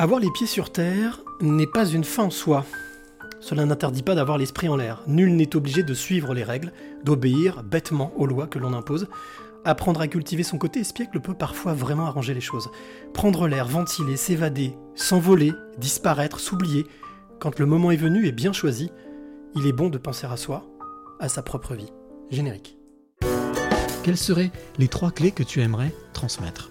[0.00, 2.64] Avoir les pieds sur terre n'est pas une fin en soi.
[3.38, 5.02] Cela n'interdit pas d'avoir l'esprit en l'air.
[5.06, 6.72] Nul n'est obligé de suivre les règles,
[7.04, 9.08] d'obéir bêtement aux lois que l'on impose.
[9.66, 12.70] Apprendre à cultiver son côté espiègle peut parfois vraiment arranger les choses.
[13.12, 16.86] Prendre l'air, ventiler, s'évader, s'envoler, disparaître, s'oublier,
[17.38, 18.90] quand le moment est venu et bien choisi,
[19.54, 20.64] il est bon de penser à soi,
[21.18, 21.92] à sa propre vie.
[22.30, 22.78] Générique.
[24.02, 26.70] Quelles seraient les trois clés que tu aimerais transmettre?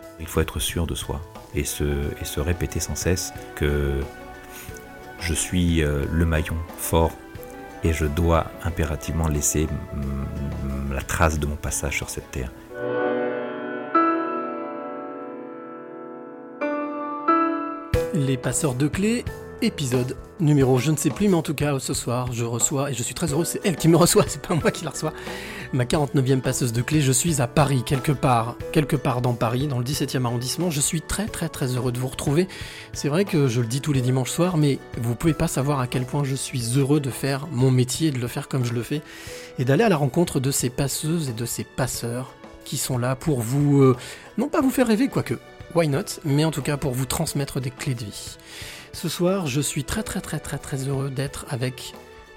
[0.21, 1.19] Il faut être sûr de soi
[1.53, 3.99] et se, répéter sans cesse que
[5.19, 7.11] je suis euh, le maillon fort
[7.83, 9.67] et je dois impérativement laisser
[10.91, 12.51] la trace de mon passage sur cette terre.
[18.13, 19.25] Les passeurs de clés,
[19.61, 22.93] épisode numéro je ne sais plus, mais en tout cas ce soir je reçois, et
[22.93, 25.13] je suis très heureux, c'est elle qui me reçoit, c'est pas moi qui la reçois,
[25.73, 27.01] ma 49e passeuse de clés.
[27.01, 30.69] Je suis à Paris, quelque part, quelque part dans Paris, dans le 17e arrondissement.
[30.69, 32.47] Je suis très très très heureux de vous retrouver.
[32.93, 35.79] C'est vrai que je le dis tous les dimanches soirs, mais vous pouvez pas savoir
[35.79, 38.73] à quel point je suis heureux de faire mon métier, de le faire comme je
[38.73, 39.01] le fais,
[39.59, 42.33] et d'aller à la rencontre de ces passeuses et de ces passeurs
[42.65, 43.97] qui sont là pour vous, euh,
[44.37, 45.35] non pas vous faire rêver, quoique,
[45.75, 48.37] why not, mais en tout cas pour vous transmettre des clés de vie.
[48.93, 51.93] Ce soir, je suis très très très très très heureux d'être avec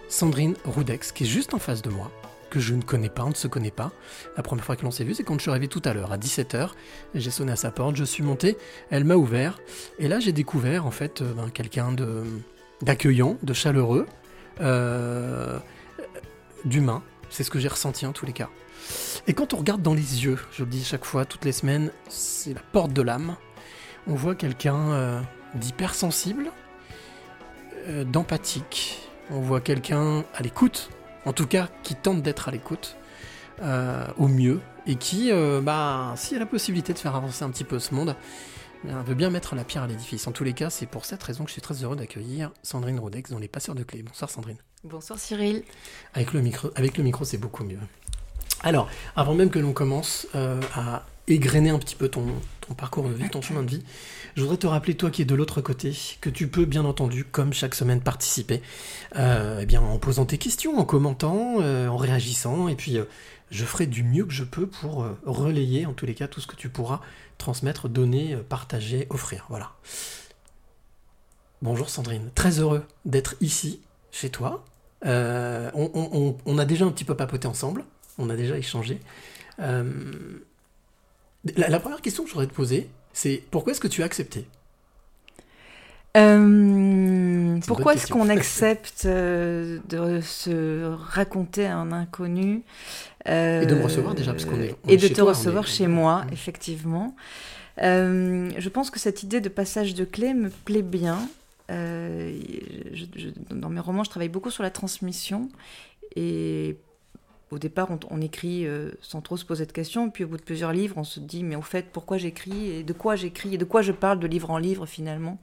[0.09, 2.11] Sandrine Roudex, qui est juste en face de moi,
[2.49, 3.91] que je ne connais pas, on ne se connaît pas.
[4.37, 6.13] La première fois que l'on s'est vu, c'est quand je suis arrivé tout à l'heure,
[6.13, 6.71] à 17h.
[7.15, 8.57] J'ai sonné à sa porte, je suis monté,
[8.91, 9.59] elle m'a ouvert,
[9.99, 12.23] et là j'ai découvert en fait euh, ben, quelqu'un de
[12.83, 14.07] d'accueillant, de chaleureux,
[14.61, 15.59] euh,
[16.65, 17.03] d'humain.
[17.31, 18.49] C'est ce que j'ai ressenti en tous les cas.
[19.27, 21.91] Et quand on regarde dans les yeux, je le dis chaque fois, toutes les semaines,
[22.09, 23.37] c'est la porte de l'âme.
[24.07, 25.21] On voit quelqu'un euh,
[25.55, 26.51] d'hypersensible,
[27.89, 29.01] euh, d'empathique.
[29.31, 30.91] On voit quelqu'un à l'écoute,
[31.25, 32.97] en tout cas qui tente d'être à l'écoute
[33.63, 37.45] euh, au mieux, et qui, euh, bah, s'il y a la possibilité de faire avancer
[37.45, 38.17] un petit peu ce monde,
[38.85, 40.27] bien, veut bien mettre la pierre à l'édifice.
[40.27, 42.99] En tous les cas, c'est pour cette raison que je suis très heureux d'accueillir Sandrine
[42.99, 44.03] Rodex dans Les Passeurs de Clés.
[44.03, 44.59] Bonsoir Sandrine.
[44.83, 45.63] Bonsoir Cyril.
[46.13, 47.79] Avec le micro, avec le micro c'est beaucoup mieux.
[48.63, 52.27] Alors, avant même que l'on commence euh, à égrener un petit peu ton,
[52.67, 53.83] ton parcours de vie, ton chemin de vie,
[54.37, 57.25] je voudrais te rappeler, toi qui es de l'autre côté, que tu peux bien entendu,
[57.25, 58.63] comme chaque semaine, participer
[59.17, 63.05] euh, eh bien, en posant tes questions, en commentant, euh, en réagissant, et puis euh,
[63.51, 66.47] je ferai du mieux que je peux pour relayer, en tous les cas, tout ce
[66.47, 67.01] que tu pourras
[67.39, 69.45] transmettre, donner, partager, offrir.
[69.51, 69.73] Voilà.
[71.63, 73.81] Bonjour Sandrine, très heureux d'être ici,
[74.11, 74.65] chez toi.
[75.05, 77.85] On, on- on- on a déjà un petit peu papoté ensemble,
[78.19, 79.01] on a déjà échangé.
[79.61, 79.93] Euh,
[81.57, 84.07] la, la première question que je voudrais te poser, c'est pourquoi est-ce que tu as
[84.07, 84.47] accepté?
[86.17, 92.63] Euh, pourquoi est-ce qu'on accepte euh, de se raconter à un inconnu?
[93.29, 95.31] Euh, Et de me recevoir déjà, parce qu'on est- on et est de te toi,
[95.31, 96.33] recevoir est- chez moi, Mm.
[96.33, 97.17] effectivement.
[97.79, 101.19] Je pense que cette idée de passage de clé me plaît bien.
[101.69, 105.49] Je- je- dans mes romans, je travaille beaucoup sur la transmission
[106.15, 106.77] et
[107.51, 110.11] au départ, on, écrit euh, sans trop se poser de questions.
[110.11, 112.83] Puis au bout de plusieurs livres, on se dit, mais au fait, pourquoi j'écris et
[112.83, 115.39] de quoi j'écris et de quoi je parle de livre en livre finalement.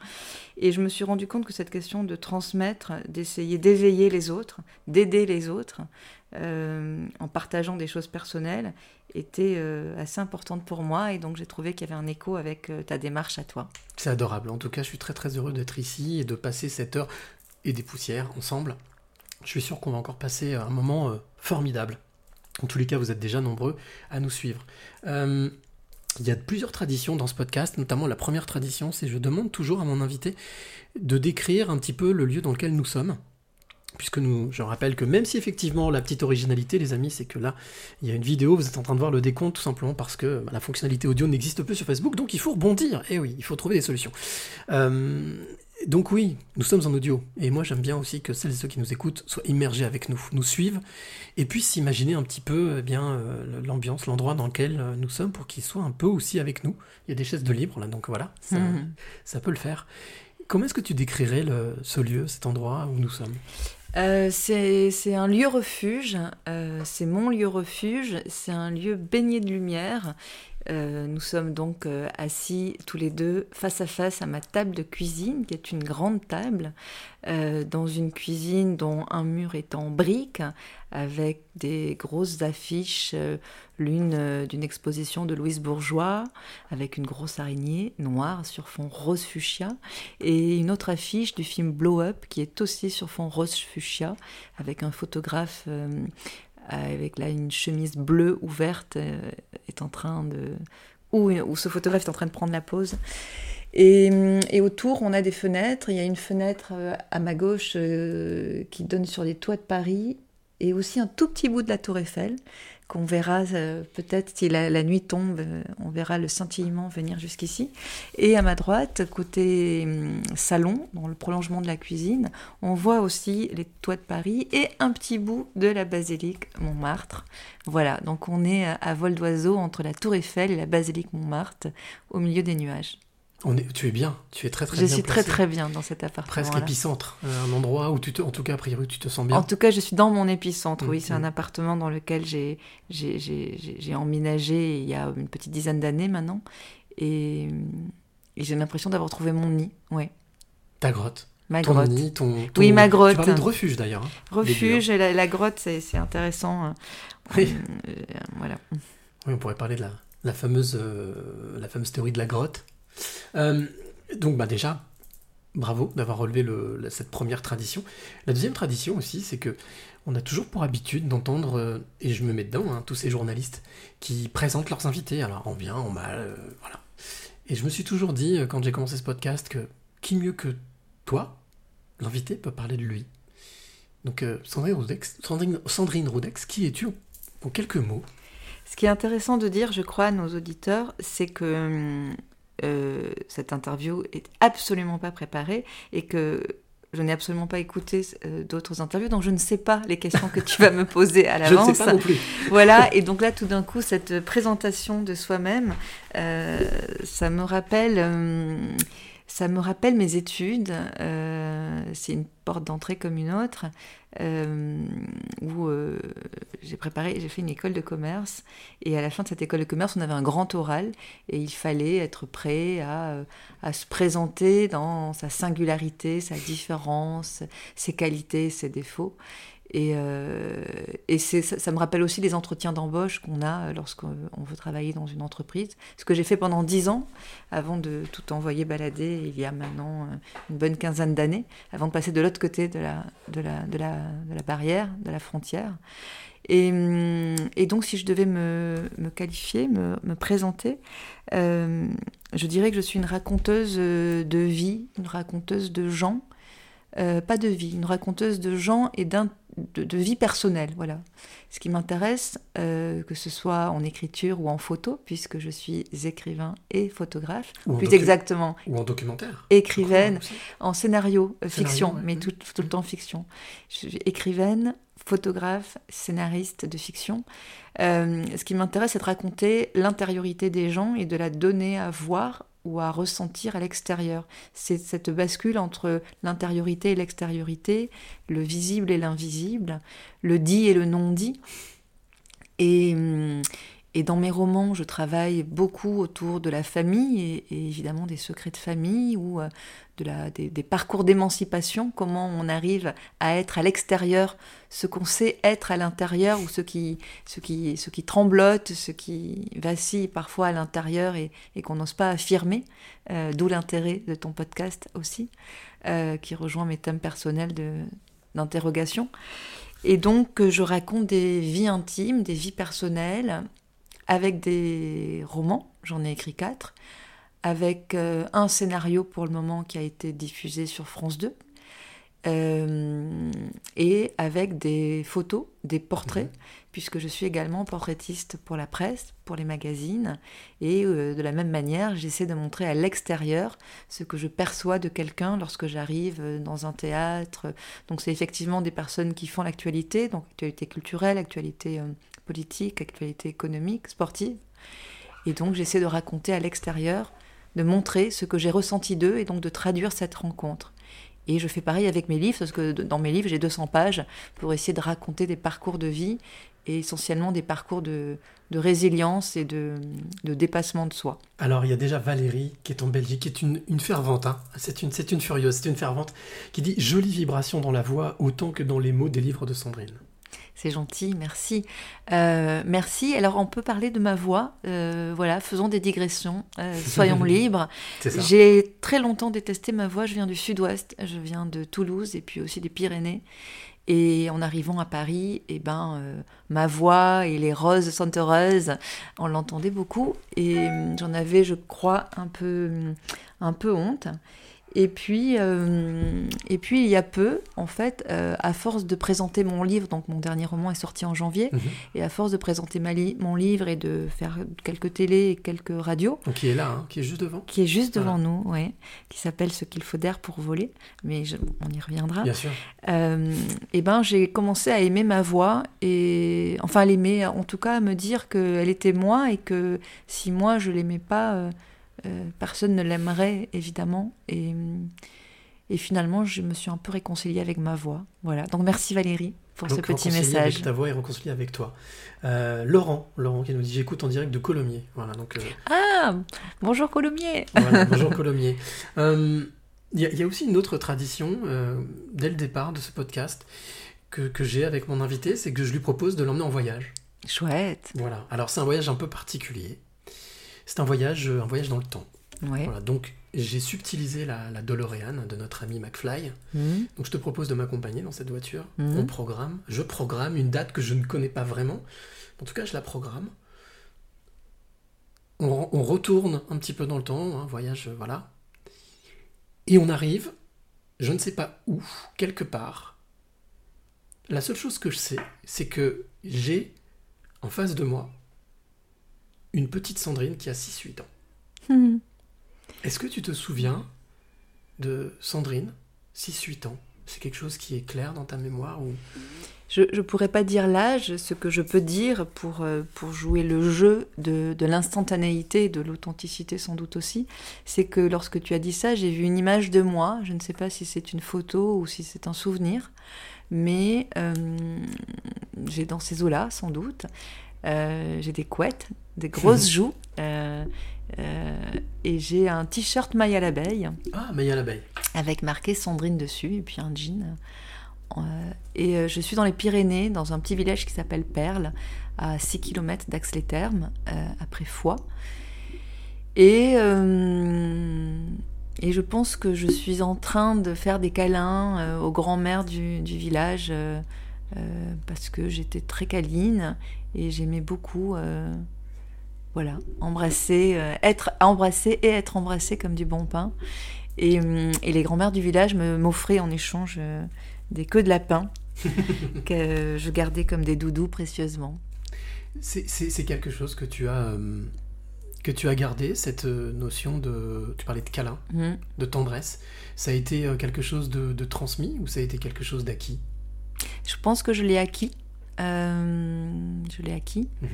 [0.57, 4.59] Et je me suis rendu compte que cette question de transmettre, d'essayer d'éveiller les autres,
[4.87, 5.81] d'aider les autres,
[6.35, 8.73] euh, en partageant des choses personnelles,
[9.13, 11.13] était euh, assez importante pour moi.
[11.13, 13.69] Et donc j'ai trouvé qu'il y avait un écho avec ta démarche à toi.
[13.95, 14.49] C'est adorable.
[14.49, 17.07] En tout cas, je suis très très heureux d'être ici et de passer cette heure
[17.63, 18.75] et des poussières ensemble.
[19.43, 21.97] Je suis sûr qu'on va encore passer un moment euh, formidable.
[22.61, 23.75] En tous les cas, vous êtes déjà nombreux
[24.09, 24.65] à nous suivre.
[25.07, 25.49] Euh,
[26.19, 29.51] il y a plusieurs traditions dans ce podcast, notamment la première tradition, c'est je demande
[29.51, 30.35] toujours à mon invité
[30.99, 33.15] de décrire un petit peu le lieu dans lequel nous sommes.
[33.97, 37.39] Puisque nous, je rappelle que même si effectivement la petite originalité, les amis, c'est que
[37.39, 37.55] là,
[38.01, 39.93] il y a une vidéo, vous êtes en train de voir le décompte tout simplement
[39.93, 43.03] parce que bah, la fonctionnalité audio n'existe plus sur Facebook, donc il faut rebondir.
[43.09, 44.11] Et oui, il faut trouver des solutions.
[44.71, 45.43] Euh,
[45.87, 47.23] donc oui, nous sommes en audio.
[47.39, 50.09] Et moi j'aime bien aussi que celles et ceux qui nous écoutent soient immergés avec
[50.09, 50.79] nous, nous suivent,
[51.37, 55.09] et puissent s'imaginer un petit peu eh bien euh, l'ambiance, l'endroit dans lequel euh, nous
[55.09, 56.75] sommes pour qu'ils soient un peu aussi avec nous.
[57.07, 58.91] Il y a des chaises de libre là, donc voilà, ça, Mhm.
[59.25, 59.87] ça peut le faire.
[60.47, 63.33] Comment est-ce que tu décrirais le- ce lieu, cet endroit où nous sommes?
[63.97, 66.17] Euh, c'est c'est un lieu refuge,
[66.47, 70.15] euh, c'est mon lieu refuge, c'est un lieu baigné de lumière
[70.69, 74.75] Euh, nous sommes donc euh, assis tous les deux face à face à ma table
[74.75, 76.73] de cuisine, qui est une grande table,
[77.27, 80.43] euh, dans une cuisine dont un mur est en briques,
[80.91, 83.15] avec des grosses affiches,
[83.79, 86.25] l'une d'une exposition de Louise Bourgeois,
[86.69, 89.69] avec une grosse araignée noire sur fond rose fuchsia,
[90.19, 94.17] et une autre affiche du film Blow Up, qui est aussi sur fond rose fuchsia,
[94.57, 95.65] avec un photographe
[96.71, 99.19] avec là une chemise bleue ouverte euh,
[99.67, 100.55] est en train de
[101.11, 102.95] où, ce photographe est en train de prendre la pose.
[103.73, 104.09] Et,
[104.49, 105.89] et autour, on a des fenêtres.
[105.89, 109.57] Il y a une fenêtre euh, à ma gauche euh, qui donne sur les toits
[109.57, 110.17] de Paris
[110.59, 112.35] et aussi un tout petit bout de la Tour Eiffel
[112.91, 117.71] qu'on verra euh, peut-être si la, nuit tombe, euh, on verra le scintillement venir jusqu'ici.
[118.17, 122.99] Et à ma droite, côté hum, salon, dans le prolongement de la cuisine, on voit
[122.99, 127.23] aussi les toits de Paris et un petit bout de la basilique Montmartre.
[127.65, 131.69] Voilà, donc on est à vol d'oiseau entre la Tour Eiffel et la basilique Montmartre,
[132.09, 132.99] au milieu des nuages.
[133.43, 135.67] On est, tu es bien, tu es très très Je bien suis très très bien
[135.69, 136.31] dans cet appartement.
[136.31, 139.09] Presque épicentre, euh, un endroit où tu te, en tout cas a priori tu te
[139.09, 139.35] sens bien.
[139.35, 140.85] En tout cas, je suis dans mon épicentre.
[140.87, 141.17] Oui, Mm, c'est mm.
[141.17, 142.59] un appartement dans lequel j'ai
[142.89, 146.41] j'ai- emménagé il y a une petite dizaine d'années maintenant.
[146.97, 147.47] Et,
[148.37, 149.71] et j'ai l'impression d'avoir trouvé mon nid.
[149.89, 150.11] Ouais,
[150.79, 151.89] Ta grotte, ma ton grotte.
[151.89, 153.11] nid, ton, ton- Oui, ma grotte.
[153.11, 154.03] Tu parlais de refuge d'ailleurs.
[154.05, 154.09] hein.
[154.35, 156.63] Refuge, et la, la grotte, c'est intéressant.
[156.63, 156.75] hein.
[157.35, 157.55] Oui.
[157.87, 157.93] Euh,
[158.37, 158.57] voilà.
[159.25, 159.91] Oui, on pourrait parler de la,
[160.23, 162.65] la fameuse, euh, la fameuse théorie de la grotte.
[163.35, 163.65] Euh,
[164.17, 164.83] donc, bah déjà,
[165.55, 166.45] bravo d'avoir relevé
[166.89, 167.83] cette première tradition.
[168.27, 169.55] La deuxième tradition aussi, c'est que
[170.07, 173.09] on a toujours pour habitude d'entendre, euh, et je me mets dedans, hein, tous ces
[173.09, 173.61] journalistes
[173.99, 176.79] qui présentent leurs invités, alors en bien, en mal, euh, voilà.
[177.47, 179.67] Et je me suis toujours dit, quand j'ai commencé ce podcast, que
[180.01, 180.55] qui mieux que
[181.05, 181.37] toi,
[181.99, 183.05] l'invité, peut parler de lui.
[184.05, 186.93] Donc, Sandrine, Roudex, Sandrine, Sandrine Roudex, qui es-tu en-
[187.43, 188.03] en quelques mots?
[188.65, 192.15] Ce qui est intéressant de dire, je crois, à nos auditeurs, c'est que hum,
[192.63, 196.43] euh, cette interview est absolument pas préparée et que
[196.93, 200.27] je n'ai absolument pas écouté euh, d'autres interviews, donc je ne sais pas les questions
[200.27, 201.77] que tu vas me poser à Je ne l'avance.
[201.77, 202.17] sais pas non plus.
[202.49, 205.73] Voilà, et donc là, tout d'un coup, cette présentation de soi-même,
[206.17, 206.59] euh,
[207.05, 207.97] ça me rappelle,
[209.31, 210.73] ça me rappelle mes études.
[210.99, 213.65] euh, c'est une porte d'entrée comme une autre,
[214.19, 214.77] euh,
[215.41, 215.99] où euh,
[216.61, 218.43] j'ai préparé, j'ai fait une école de commerce,
[218.81, 220.91] et à la fin de cette école de commerce, on avait un grand oral,
[221.29, 223.23] et il fallait être prêt à,
[223.61, 227.41] à se présenter dans sa singularité, sa différence,
[227.75, 229.15] ses qualités, ses défauts.
[229.73, 230.63] Et, euh,
[231.07, 234.57] et ça, ça me rappelle aussi les entretiens d'embauche qu'on a euh, lorsqu'on on veut
[234.57, 235.77] travailler dans une entreprise.
[235.97, 237.07] Ce que j'ai fait pendant dix ans,
[237.51, 240.15] avant de tout envoyer balader, il y a maintenant euh,
[240.49, 243.77] une bonne quinzaine d'années, avant de passer de l'autre côté de la, de la, de
[243.77, 243.95] la,
[244.29, 245.73] de la barrière, de la frontière.
[246.49, 250.79] Et, hum, et donc, si je devais me, qualifier, me, présenter,
[251.33, 251.87] euh,
[252.33, 256.21] je dirais que je suis une raconteuse euh, de vie, une raconteuse de gens,
[256.97, 260.99] euh, pas de vie, une raconteuse de gens et d'un, de, de vie personnelle, voilà.
[261.49, 265.85] Ce qui m'intéresse, euh, que ce soit en écriture ou en photo, puisque je suis
[266.05, 269.45] écrivain et photographe, Ou plus exactement Ou en documentaire.
[269.49, 270.19] écrivaine,
[270.59, 273.25] en scénario, euh, Scénario, fiction, ouais, mais tout, tout le temps fiction.
[273.69, 277.23] Je suis écrivaine, photographe, scénariste de fiction.
[277.79, 281.89] Euh, ce qui m'intéresse, c'est de raconter l'intériorité des gens et de la donner à
[281.89, 284.27] voir ou à ressentir à l'extérieur.
[284.53, 287.89] C'est cette bascule entre l'intériorité et l'extériorité,
[288.29, 289.81] le visible et l'invisible,
[290.21, 291.39] le dit et le non-dit.
[292.59, 293.41] Et, hum,
[293.93, 298.51] et dans mes romans, je travaille beaucoup autour de la famille et, évidemment des secrets
[298.51, 299.49] de famille ou euh,
[299.97, 304.37] de la, des, parcours d'émancipation, comment on arrive à être à l'extérieur
[304.69, 308.91] ce qu'on sait être à l'intérieur ou ce qui, ce, qui, ce qui tremblote, ce
[308.91, 311.29] qui vacille parfois à l'intérieur et,
[311.61, 312.63] qu'on n'ose pas affirmer,
[313.09, 315.29] euh, d'où l'intérêt de ton podcast aussi,
[315.85, 317.53] euh, qui rejoint mes thèmes personnels
[318.35, 319.09] d'interrogation.
[319.83, 323.43] Et donc, je raconte des vies intimes, des vies personnelles,
[324.07, 326.73] avec des romans, j'en ai écrit quatre,
[327.43, 331.35] avec euh, un scénario pour le moment qui a été diffusé sur France 2,
[332.27, 333.31] euh,
[333.75, 336.31] et avec des photos, des portraits,
[336.71, 340.19] puisque je suis également portraitiste pour la presse, pour les magazines,
[340.61, 343.57] et euh, de la même manière, j'essaie de montrer à l'extérieur
[343.89, 347.53] ce que je perçois de quelqu'un lorsque j'arrive dans un théâtre.
[347.87, 351.87] Donc c'est effectivement des personnes qui font l'actualité, donc actualité culturelle, actualité euh,
[352.31, 354.37] politique, actualité économique, sportive.
[355.25, 357.11] Et donc j'essaie de raconter à l'extérieur,
[357.57, 360.71] de montrer ce que j'ai ressenti d'eux et donc de traduire cette rencontre.
[361.27, 364.05] Et je fais pareil avec mes livres, parce que dans mes livres, j'ai 200 pages
[364.35, 366.19] pour essayer de raconter des parcours de vie
[366.67, 368.17] et essentiellement des parcours de,
[368.49, 369.75] de résilience et de,
[370.23, 371.19] dépassement de soi.
[371.37, 374.25] Alors, il y a déjà Valérie qui est en Belgique, qui est une, une fervente,
[374.25, 374.39] hein.
[374.55, 376.13] c'est une, une furieuse, c'est une fervente,
[376.53, 379.53] qui dit jolie vibration dans la voix autant que dans les mots des livres de
[379.53, 379.91] Sandrine.
[380.61, 381.65] C'est gentil, merci.
[382.11, 383.15] Euh, merci.
[383.15, 384.53] Alors, on peut parler de ma voix.
[384.67, 386.45] Euh, voilà, faisons des digressions.
[386.59, 387.67] Euh, soyons libres.
[388.05, 390.05] J'ai très longtemps détesté ma voix.
[390.05, 390.95] Je viens du sud-ouest.
[391.03, 393.23] Je viens de Toulouse et puis aussi des Pyrénées.
[393.87, 398.73] Et en arrivant à Paris, eh ben, euh, ma voix et les roses senteureuses,
[399.17, 400.13] on l'entendait beaucoup.
[400.37, 402.69] Et euh, j'en avais, je crois, un peu,
[403.39, 404.07] un peu honte.
[404.73, 408.95] Et puis, euh, et puis, il y a peu, en fait, euh, à force de
[408.95, 411.59] présenter mon livre, donc mon dernier roman est sorti en janvier, Mhm.
[411.95, 415.35] et à force de présenter ma li- mon livre et de faire quelques télés et
[415.35, 417.41] quelques radios, Donc, qui est là, hein, qui est juste devant.
[417.47, 418.71] qui est juste devant nous, ouais,
[419.09, 420.71] qui s'appelle Ce qu'il faut d'air pour voler,
[421.03, 421.35] mais je-
[421.65, 422.23] on y reviendra.
[422.23, 422.51] Bien sûr.
[422.87, 423.33] Euh,
[423.73, 427.77] et ben j'ai commencé à aimer ma voix et enfin à l'aimer en tout cas
[427.77, 431.49] à me dire qu'elle était moi et que si moi je l'aimais pas
[432.05, 434.53] euh, personne ne l'aimerait évidemment et,
[435.69, 439.33] et finalement je me suis un peu réconciliée avec ma voix voilà donc merci Valérie
[439.55, 441.75] pour ce petit message Avec ta voix et réconcilié avec toi.
[442.23, 444.83] Euh, Laurent, Laurent qui nous dit j'écoute en direct de Colomiers.
[444.95, 446.15] Voilà, donc euh, ah
[446.63, 448.57] bonjour Colomiers voilà, bonjour Colomiers.
[448.97, 451.37] Il y, a- il y a aussi une autre tradition
[452.13, 453.45] dès le départ de ce podcast
[454.09, 456.93] que, que j'ai avec mon invité, c'est que je lui propose de l'emmener en voyage.
[457.27, 458.25] chouette Voilà.
[458.31, 459.77] Alors c'est un voyage un peu particulier.
[460.71, 462.07] C'est un voyage, euh, un voyage dans le temps.
[462.43, 462.79] ouais Voilà.
[462.79, 466.31] Donc j'ai subtilisé la, la DeLorean de notre ami McFly.
[466.53, 466.87] Mhm.
[466.95, 468.65] Donc je te propose de m'accompagner dans cette voiture.
[468.77, 468.99] Mhm.
[468.99, 469.59] On programme.
[469.67, 471.83] Je programme une date que je ne connais pas vraiment.
[472.41, 473.27] En tout cas, je la programme.
[475.41, 478.31] On, on retourne un petit peu dans le temps, un voyage, euh, voilà.
[479.67, 480.31] Et on arrive,
[481.01, 481.83] je ne sais pas où,
[482.15, 482.97] quelque part.
[484.29, 486.73] La seule chose que je sais, c'est que j'ai
[487.41, 488.09] en face de moi
[489.53, 491.07] une petite Sandrine qui a 6-8 ans.
[491.69, 491.99] Mhm.
[492.83, 493.85] Est-ce que tu te souviens
[494.79, 495.71] de Sandrine,
[496.15, 496.77] 6-8 ans?
[497.05, 498.93] C'est quelque chose qui est clair dans ta mémoire ou...
[499.69, 503.41] Je ne pourrais pas dire l'âge, ce que je peux dire pour, euh, pour jouer
[503.41, 507.25] le jeu de, de l'instantanéité et de l'authenticité sans doute aussi,
[507.63, 510.41] c'est que lorsque tu as dit ça, j'ai vu une image de moi, je ne
[510.41, 512.91] sais pas si c'est une photo ou si c'est un souvenir,
[513.49, 514.33] mais euh,
[515.67, 517.05] j'ai dans ces eaux-là sans doute,
[517.63, 520.65] Euh, j'ai des couettes, des grosses joues, euh,
[521.19, 521.57] euh,
[522.03, 524.81] et j'ai un t-shirt maille à l'abeille Ah, mais il y a l'abeille.
[525.13, 527.35] avec marqué Sandrine dessus, et puis un jean.
[528.17, 528.21] Euh,
[528.75, 531.73] et je suis dans les Pyrénées, dans un petit village qui s'appelle Perle,
[532.17, 534.97] à 6 km d'Ax-les-Thermes, euh, après Foix.
[536.37, 536.79] Et, et
[538.93, 543.17] je pense que je suis en train de faire des câlins aux grands-mères du, du
[543.17, 543.73] village,
[545.07, 546.77] parce que j'étais très câline,
[547.15, 548.15] et j'aimais beaucoup...
[549.53, 553.51] voilà, embrasser, euh, être embrassé et être embrassé comme du bon pain.
[554.17, 557.25] Et, hum, et les grands-mères du village me m'offraient en échange euh,
[557.71, 558.49] des queues de lapin
[559.45, 561.79] que je gardais comme des doudous précieusement.
[562.59, 564.63] C'est- quelque chose que tu as, euh,
[565.43, 567.73] que tu as gardé, cette euh, notion de...
[567.77, 568.77] Tu parlais de câlin, Mhm.
[568.97, 569.59] de tendresse.
[569.95, 573.19] Ça a été quelque chose de, de transmis ou ça a été quelque chose d'acquis?
[574.07, 575.11] Je pense que je l'ai acquis.
[575.57, 577.47] Je l'ai acquis.
[577.61, 577.69] Mhm.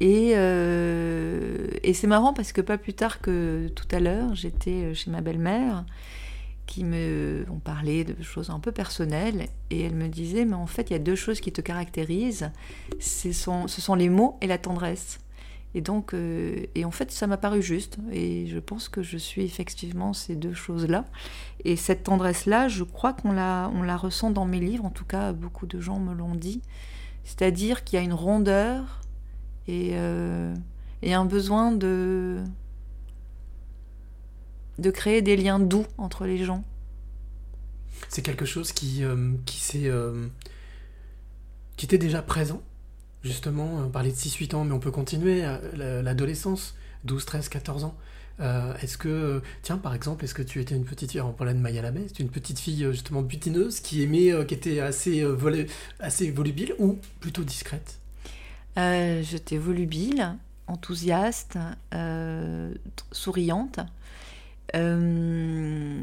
[0.00, 4.94] Et, euh, et c'est marrant parce que pas plus tard que tout à l'heure, j'étais
[4.94, 5.84] chez ma belle-mère
[6.70, 10.68] qui me on parlait de choses un peu personnelles et elle me disait mais en
[10.68, 12.52] fait il y a deux choses qui te caractérisent
[13.00, 15.18] ce sont, les mots et la tendresse.
[15.74, 19.16] Et donc euh, et en fait ça m'a paru juste et je pense que je
[19.16, 21.04] suis effectivement ces deux choses là
[21.64, 24.90] et cette tendresse là je crois qu'on la on la ressent dans mes livres en
[24.90, 26.62] tout cas beaucoup de gens me l'ont dit.
[27.24, 28.99] C'est-à-dire qu'il y a une rondeur
[29.70, 30.54] et, euh,
[31.02, 32.38] et un besoin de
[34.78, 36.64] de créer des liens doux entre les gens.
[38.08, 40.26] C'est quelque chose qui, euh, qui euh,
[41.76, 42.62] qui était déjà présent,
[43.22, 43.76] justement.
[43.84, 45.42] On parlait de 6-8 ans, mais on peut continuer.
[45.74, 46.74] la- L'adolescence,
[47.04, 47.96] 12, 13, 14 ans.
[48.80, 51.58] Est-ce que, tiens, par exemple, est-ce que tu étais une petite fille, on parlait de
[51.58, 55.22] Maya c'est une petite fille justement butineuse qui aimait, qui était assez,
[55.98, 57.98] assez volubile ou plutôt discrète?
[58.78, 60.36] Euh, J'étais volubile,
[60.66, 61.58] enthousiaste,
[61.94, 62.72] euh,
[63.12, 63.80] souriante,
[64.76, 66.02] euh,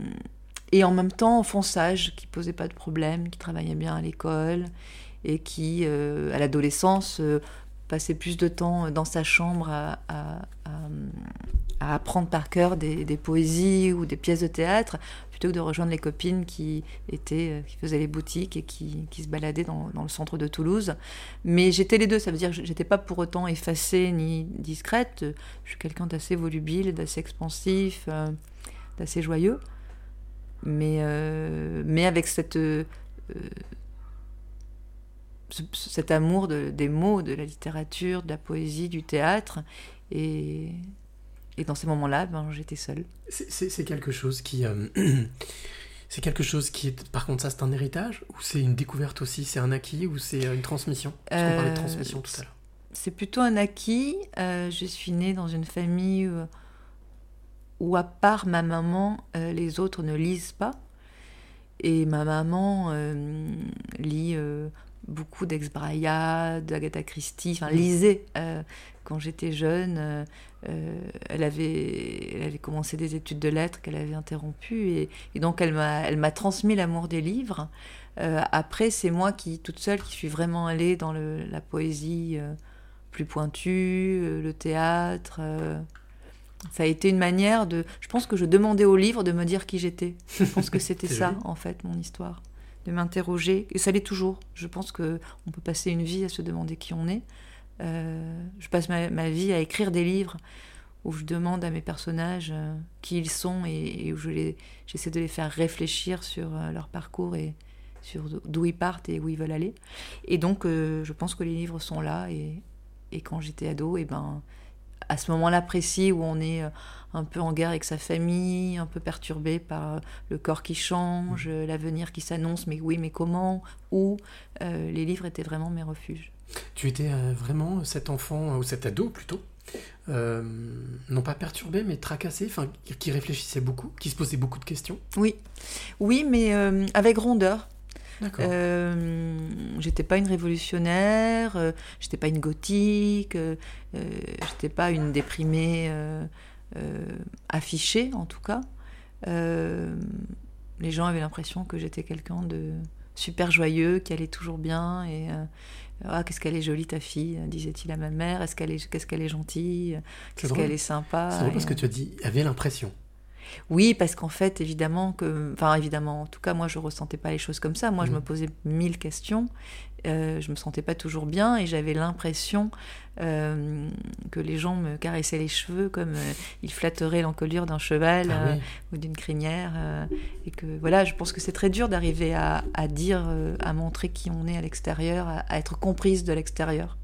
[0.71, 4.01] et en même temps enfant sage, qui posait pas de problème, qui travaillait bien à
[4.01, 4.65] l'école
[5.23, 7.21] et qui, à l'adolescence,
[7.87, 9.99] passait plus de temps dans sa chambre à,
[11.79, 14.97] apprendre par cœur des poésies ou des pièces de théâtre,
[15.37, 19.07] plutôt que de rejoindre les copines qui étaient, euh, qui faisaient les boutiques et qui,
[19.11, 20.95] qui se baladaient dans, dans, le centre de Toulouse.
[21.45, 25.25] Mais j'étais les deux, ça veut dire que j'étais pas pour autant effacée ni discrète.
[25.63, 28.27] Je suis quelqu'un d'assez volubile, d'assez expansif, euh,
[28.97, 29.59] d'assez joyeux.
[30.63, 32.83] Mais, euh, mais avec cette, euh,
[35.49, 39.59] ce, cet amour de, des mots, de la littérature, de la poésie, du théâtre.
[40.09, 40.71] Et,
[41.57, 43.03] et dans ces moments-là, ben, j'étais seule.
[43.29, 44.65] C'est quelque chose qui.
[44.65, 44.87] Euh,
[46.09, 47.09] c'est quelque chose qui est.
[47.09, 49.43] Par contre, ça, c'est un héritage Ou c'est une découverte aussi?
[49.43, 51.13] C'est un acquis Ou c'est une transmission?
[51.29, 52.55] Parce qu'on parlait de transmission tout à l'heure.
[52.93, 54.15] C'est plutôt un acquis.
[54.37, 56.45] Euh, je suis née dans une famille où,
[57.79, 60.71] où à part ma maman, euh, les autres ne lisent pas.
[61.81, 63.45] Et ma maman euh,
[63.99, 64.67] lit euh,
[65.07, 68.63] beaucoup d'Ex Braya, d'Agatha Christie, enfin lisait euh,
[69.03, 69.95] quand j'étais jeune.
[69.97, 70.25] euh,
[70.67, 70.99] euh,
[71.29, 75.61] elle, avait, elle avait commencé des études de lettres qu'elle avait interrompues et, et donc
[75.61, 77.69] elle m'a, elle m'a transmis l'amour des livres.
[78.19, 82.37] Euh, après, c'est moi qui, toute seule, qui suis vraiment allée dans le, la poésie
[82.39, 82.53] euh,
[83.11, 85.39] plus pointue, le théâtre.
[86.71, 87.85] ça a été une manière de.
[88.01, 90.15] Je pense que je demandais au livre de me dire qui j'étais.
[90.39, 91.41] Je pense que c'était ça, joli.
[91.45, 92.41] en fait, mon histoire.
[92.85, 93.67] De m'interroger.
[93.71, 94.39] Et ça l'est toujours.
[94.55, 97.21] Je pense que on peut passer une vie à se demander qui on est.
[97.81, 100.37] Euh, je passe ma, ma vie à écrire des livres
[101.05, 104.53] où je demande à mes personnages euh, qui ils sont et, et où je
[104.87, 107.53] j'essaie de les faire réfléchir sur euh, leur parcours et
[108.01, 109.75] sur d'où ils partent et où ils veulent aller.
[110.25, 112.29] Et donc, je pense que les livres sont là.
[112.29, 112.61] Et,
[113.11, 114.41] et quand j'étais ado, et ben,
[115.09, 116.63] à ce moment-là précis où on est
[117.13, 121.47] un peu en guerre avec sa famille, un peu perturbé par le corps qui change,
[121.47, 124.17] euh, l'avenir qui s'annonce, mais oui, mais comment Où
[124.61, 126.31] Les livres étaient vraiment mes refuges.
[126.75, 129.41] Tu étais euh, vraiment cet enfant, ou cet ado plutôt,
[130.09, 130.41] euh,
[131.09, 134.99] non pas perturbé, mais tracassé, enfin, qui réfléchissait beaucoup, qui se posait beaucoup de questions.
[135.17, 135.35] Oui,
[135.99, 137.67] oui, mais euh, avec rondeur.
[138.21, 138.45] D'accord.
[138.49, 139.37] Euh,
[139.79, 143.37] j'étais pas une révolutionnaire, j'étais pas une gothique,
[143.93, 145.91] j'étais pas une déprimée
[147.49, 148.61] affichée en tout cas.
[149.23, 152.71] Les gens avaient l'impression que j'étais quelqu'un de
[153.13, 155.27] super joyeux, qui allait toujours bien et
[156.05, 158.41] ah qu'est-ce qu'elle est jolie ta fille, disait-il à ma mère.
[158.41, 159.99] Est-ce qu'elle est qu'est-ce qu'elle est gentille,
[160.35, 161.29] qu'est-ce qu'elle est sympa.
[161.31, 162.91] C'est drôle parce que tu as dit, avait l'impression.
[163.69, 167.31] Oui, parce qu'en fait, évidemment que, enfin évidemment, en tout cas, moi, je ressentais pas
[167.31, 167.91] les choses comme ça.
[167.91, 168.15] Moi, je Mhm.
[168.17, 169.47] me posais mille questions.
[170.05, 172.69] Euh, je me sentais pas toujours bien et j'avais l'impression
[173.19, 173.89] euh,
[174.29, 176.31] que les gens me caressaient les cheveux comme euh,
[176.61, 178.61] ils flatteraient l'encolure d'un cheval Ah euh, oui.
[178.93, 179.71] ou d'une crinière.
[180.45, 183.27] et que voilà, je pense que c'est très dur d'arriver à, à dire,
[183.59, 186.95] à montrer qui on est à l'extérieur, à, à être comprise de l'extérieur.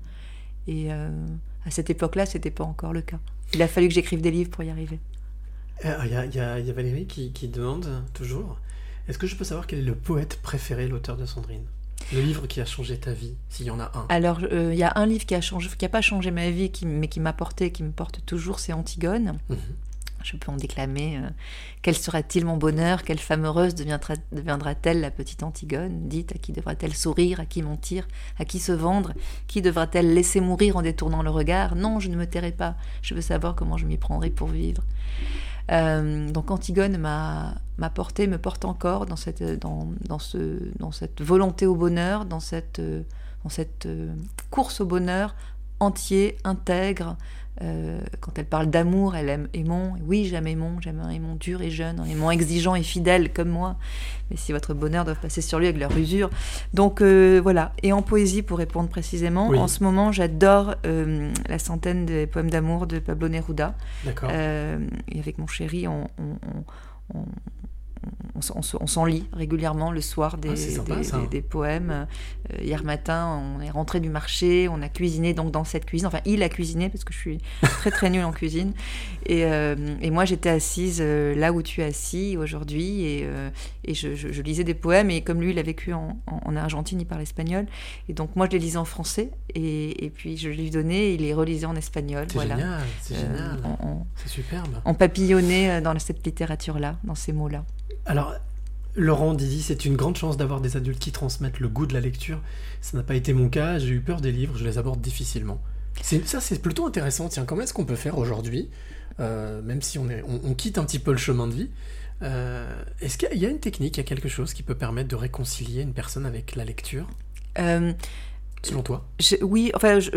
[0.68, 3.18] Et à cette époque-là, c'était pas encore le cas.
[3.56, 5.00] Il a fallu que j'écrive des livres pour y arriver.
[5.86, 8.58] Euh, Il y, a, y y Valérie qui, qui demande toujours
[9.08, 11.66] est-ce que je peux savoir quel est le poète préféré, l'auteur de Sandrine?
[12.14, 14.06] Le livre qui a changé ta vie, s'il y en a un.
[14.08, 16.50] Alors, euh, il y a un livre qui a changé, qui a pas changé ma
[16.52, 19.38] vie, qui, mais qui m'a porté, qui me porte toujours, c'est Antigone.
[19.50, 19.58] Mhm.
[20.24, 21.18] Je peux en déclamer.
[21.18, 21.30] euh,
[21.82, 23.04] Quel sera-t-il mon bonheur?
[23.04, 26.08] Quelle femme heureuse deviendra- deviendra-t-elle la petite Antigone?
[26.08, 27.42] Dites, à qui devra-t-elle sourire?
[27.42, 28.08] À qui mentir?
[28.40, 29.12] À qui se vendre?
[29.48, 31.76] Qui devra-t-elle laisser mourir en détournant le regard?
[31.76, 32.78] Non, je ne me tairai pas.
[33.02, 34.82] Je veux savoir comment je m'y prendrai pour vivre.
[35.72, 39.44] Euh, donc Antigone m'a porté, me porte encore dans cette
[41.22, 43.04] volonté au bonheur, dans cette, euh,
[43.44, 44.14] dans cette euh,
[44.50, 45.36] course au bonheur
[45.80, 47.18] entier, intègre.
[47.62, 49.96] Euh, quand elle parle d'amour, elle aime aimant.
[50.06, 53.50] Oui, j'aime aimant, j'aime un aimant dur et jeune, un aimant exigeant et fidèle comme
[53.50, 53.76] moi.
[54.32, 56.30] Mais si votre bonheur doit passer sur lui avec leur usure.
[56.74, 57.74] Donc euh, voilà.
[57.84, 59.60] Et en poésie, pour répondre précisément, Oui.
[59.60, 63.76] en ce moment, j'adore euh, la centaine des poèmes d'amour de Pablo Neruda.
[64.04, 64.32] D'accord.
[64.32, 66.38] Et avec mon chéri, on, on,
[67.14, 67.26] on, on-
[68.36, 71.18] on s'en- on lit régulièrement le soir des, Ah, c'est sympa, des, ça.
[71.20, 72.08] des- des poèmes.
[72.52, 76.08] Euh, hier matin, on est rentré du marché, on a cuisiné donc dans cette cuisine.
[76.08, 78.74] Enfin, il a cuisiné parce que je suis très très nulle en cuisine.
[79.26, 83.28] Et, euh, et moi, j'étais assise euh, là où tu es assis aujourd'hui et,
[83.86, 85.10] et je, je- je lisais des poèmes.
[85.12, 87.66] Et comme lui, il a vécu en, en- en Argentine, il parle espagnol.
[88.10, 89.30] Et donc, moi, je les lisais en français.
[89.56, 92.26] Et, et puis, je lui donnais et il les relisait en espagnol.
[92.28, 92.56] c'est voilà.
[92.56, 93.60] génial, c'est génial.
[94.16, 94.82] C'est superbe.
[94.86, 97.64] on papillonnait dans cette littérature-là, dans ces mots-là.
[98.06, 98.36] Alors,
[98.96, 102.00] Laurent Didi, c'est une grande chance d'avoir des adultes qui transmettent le goût de la
[102.00, 102.40] lecture.
[102.82, 105.62] Ça n'a pas été mon cas, j'ai eu peur des livres, je les aborde difficilement.
[106.02, 107.30] Ça, c'est plutôt intéressant.
[107.30, 108.70] Tiens, comment est-ce qu'on peut faire aujourd'hui,
[109.20, 111.70] euh, même si on, est, on, on quitte un petit peu le chemin de vie
[112.24, 112.68] euh,
[113.00, 115.16] Est-ce qu'il y a une technique, il y a quelque chose qui peut permettre de
[115.16, 117.08] réconcilier une personne avec la lecture,
[117.60, 117.94] Euh,
[118.64, 119.06] selon toi?
[119.20, 120.10] je- oui, enfin, je,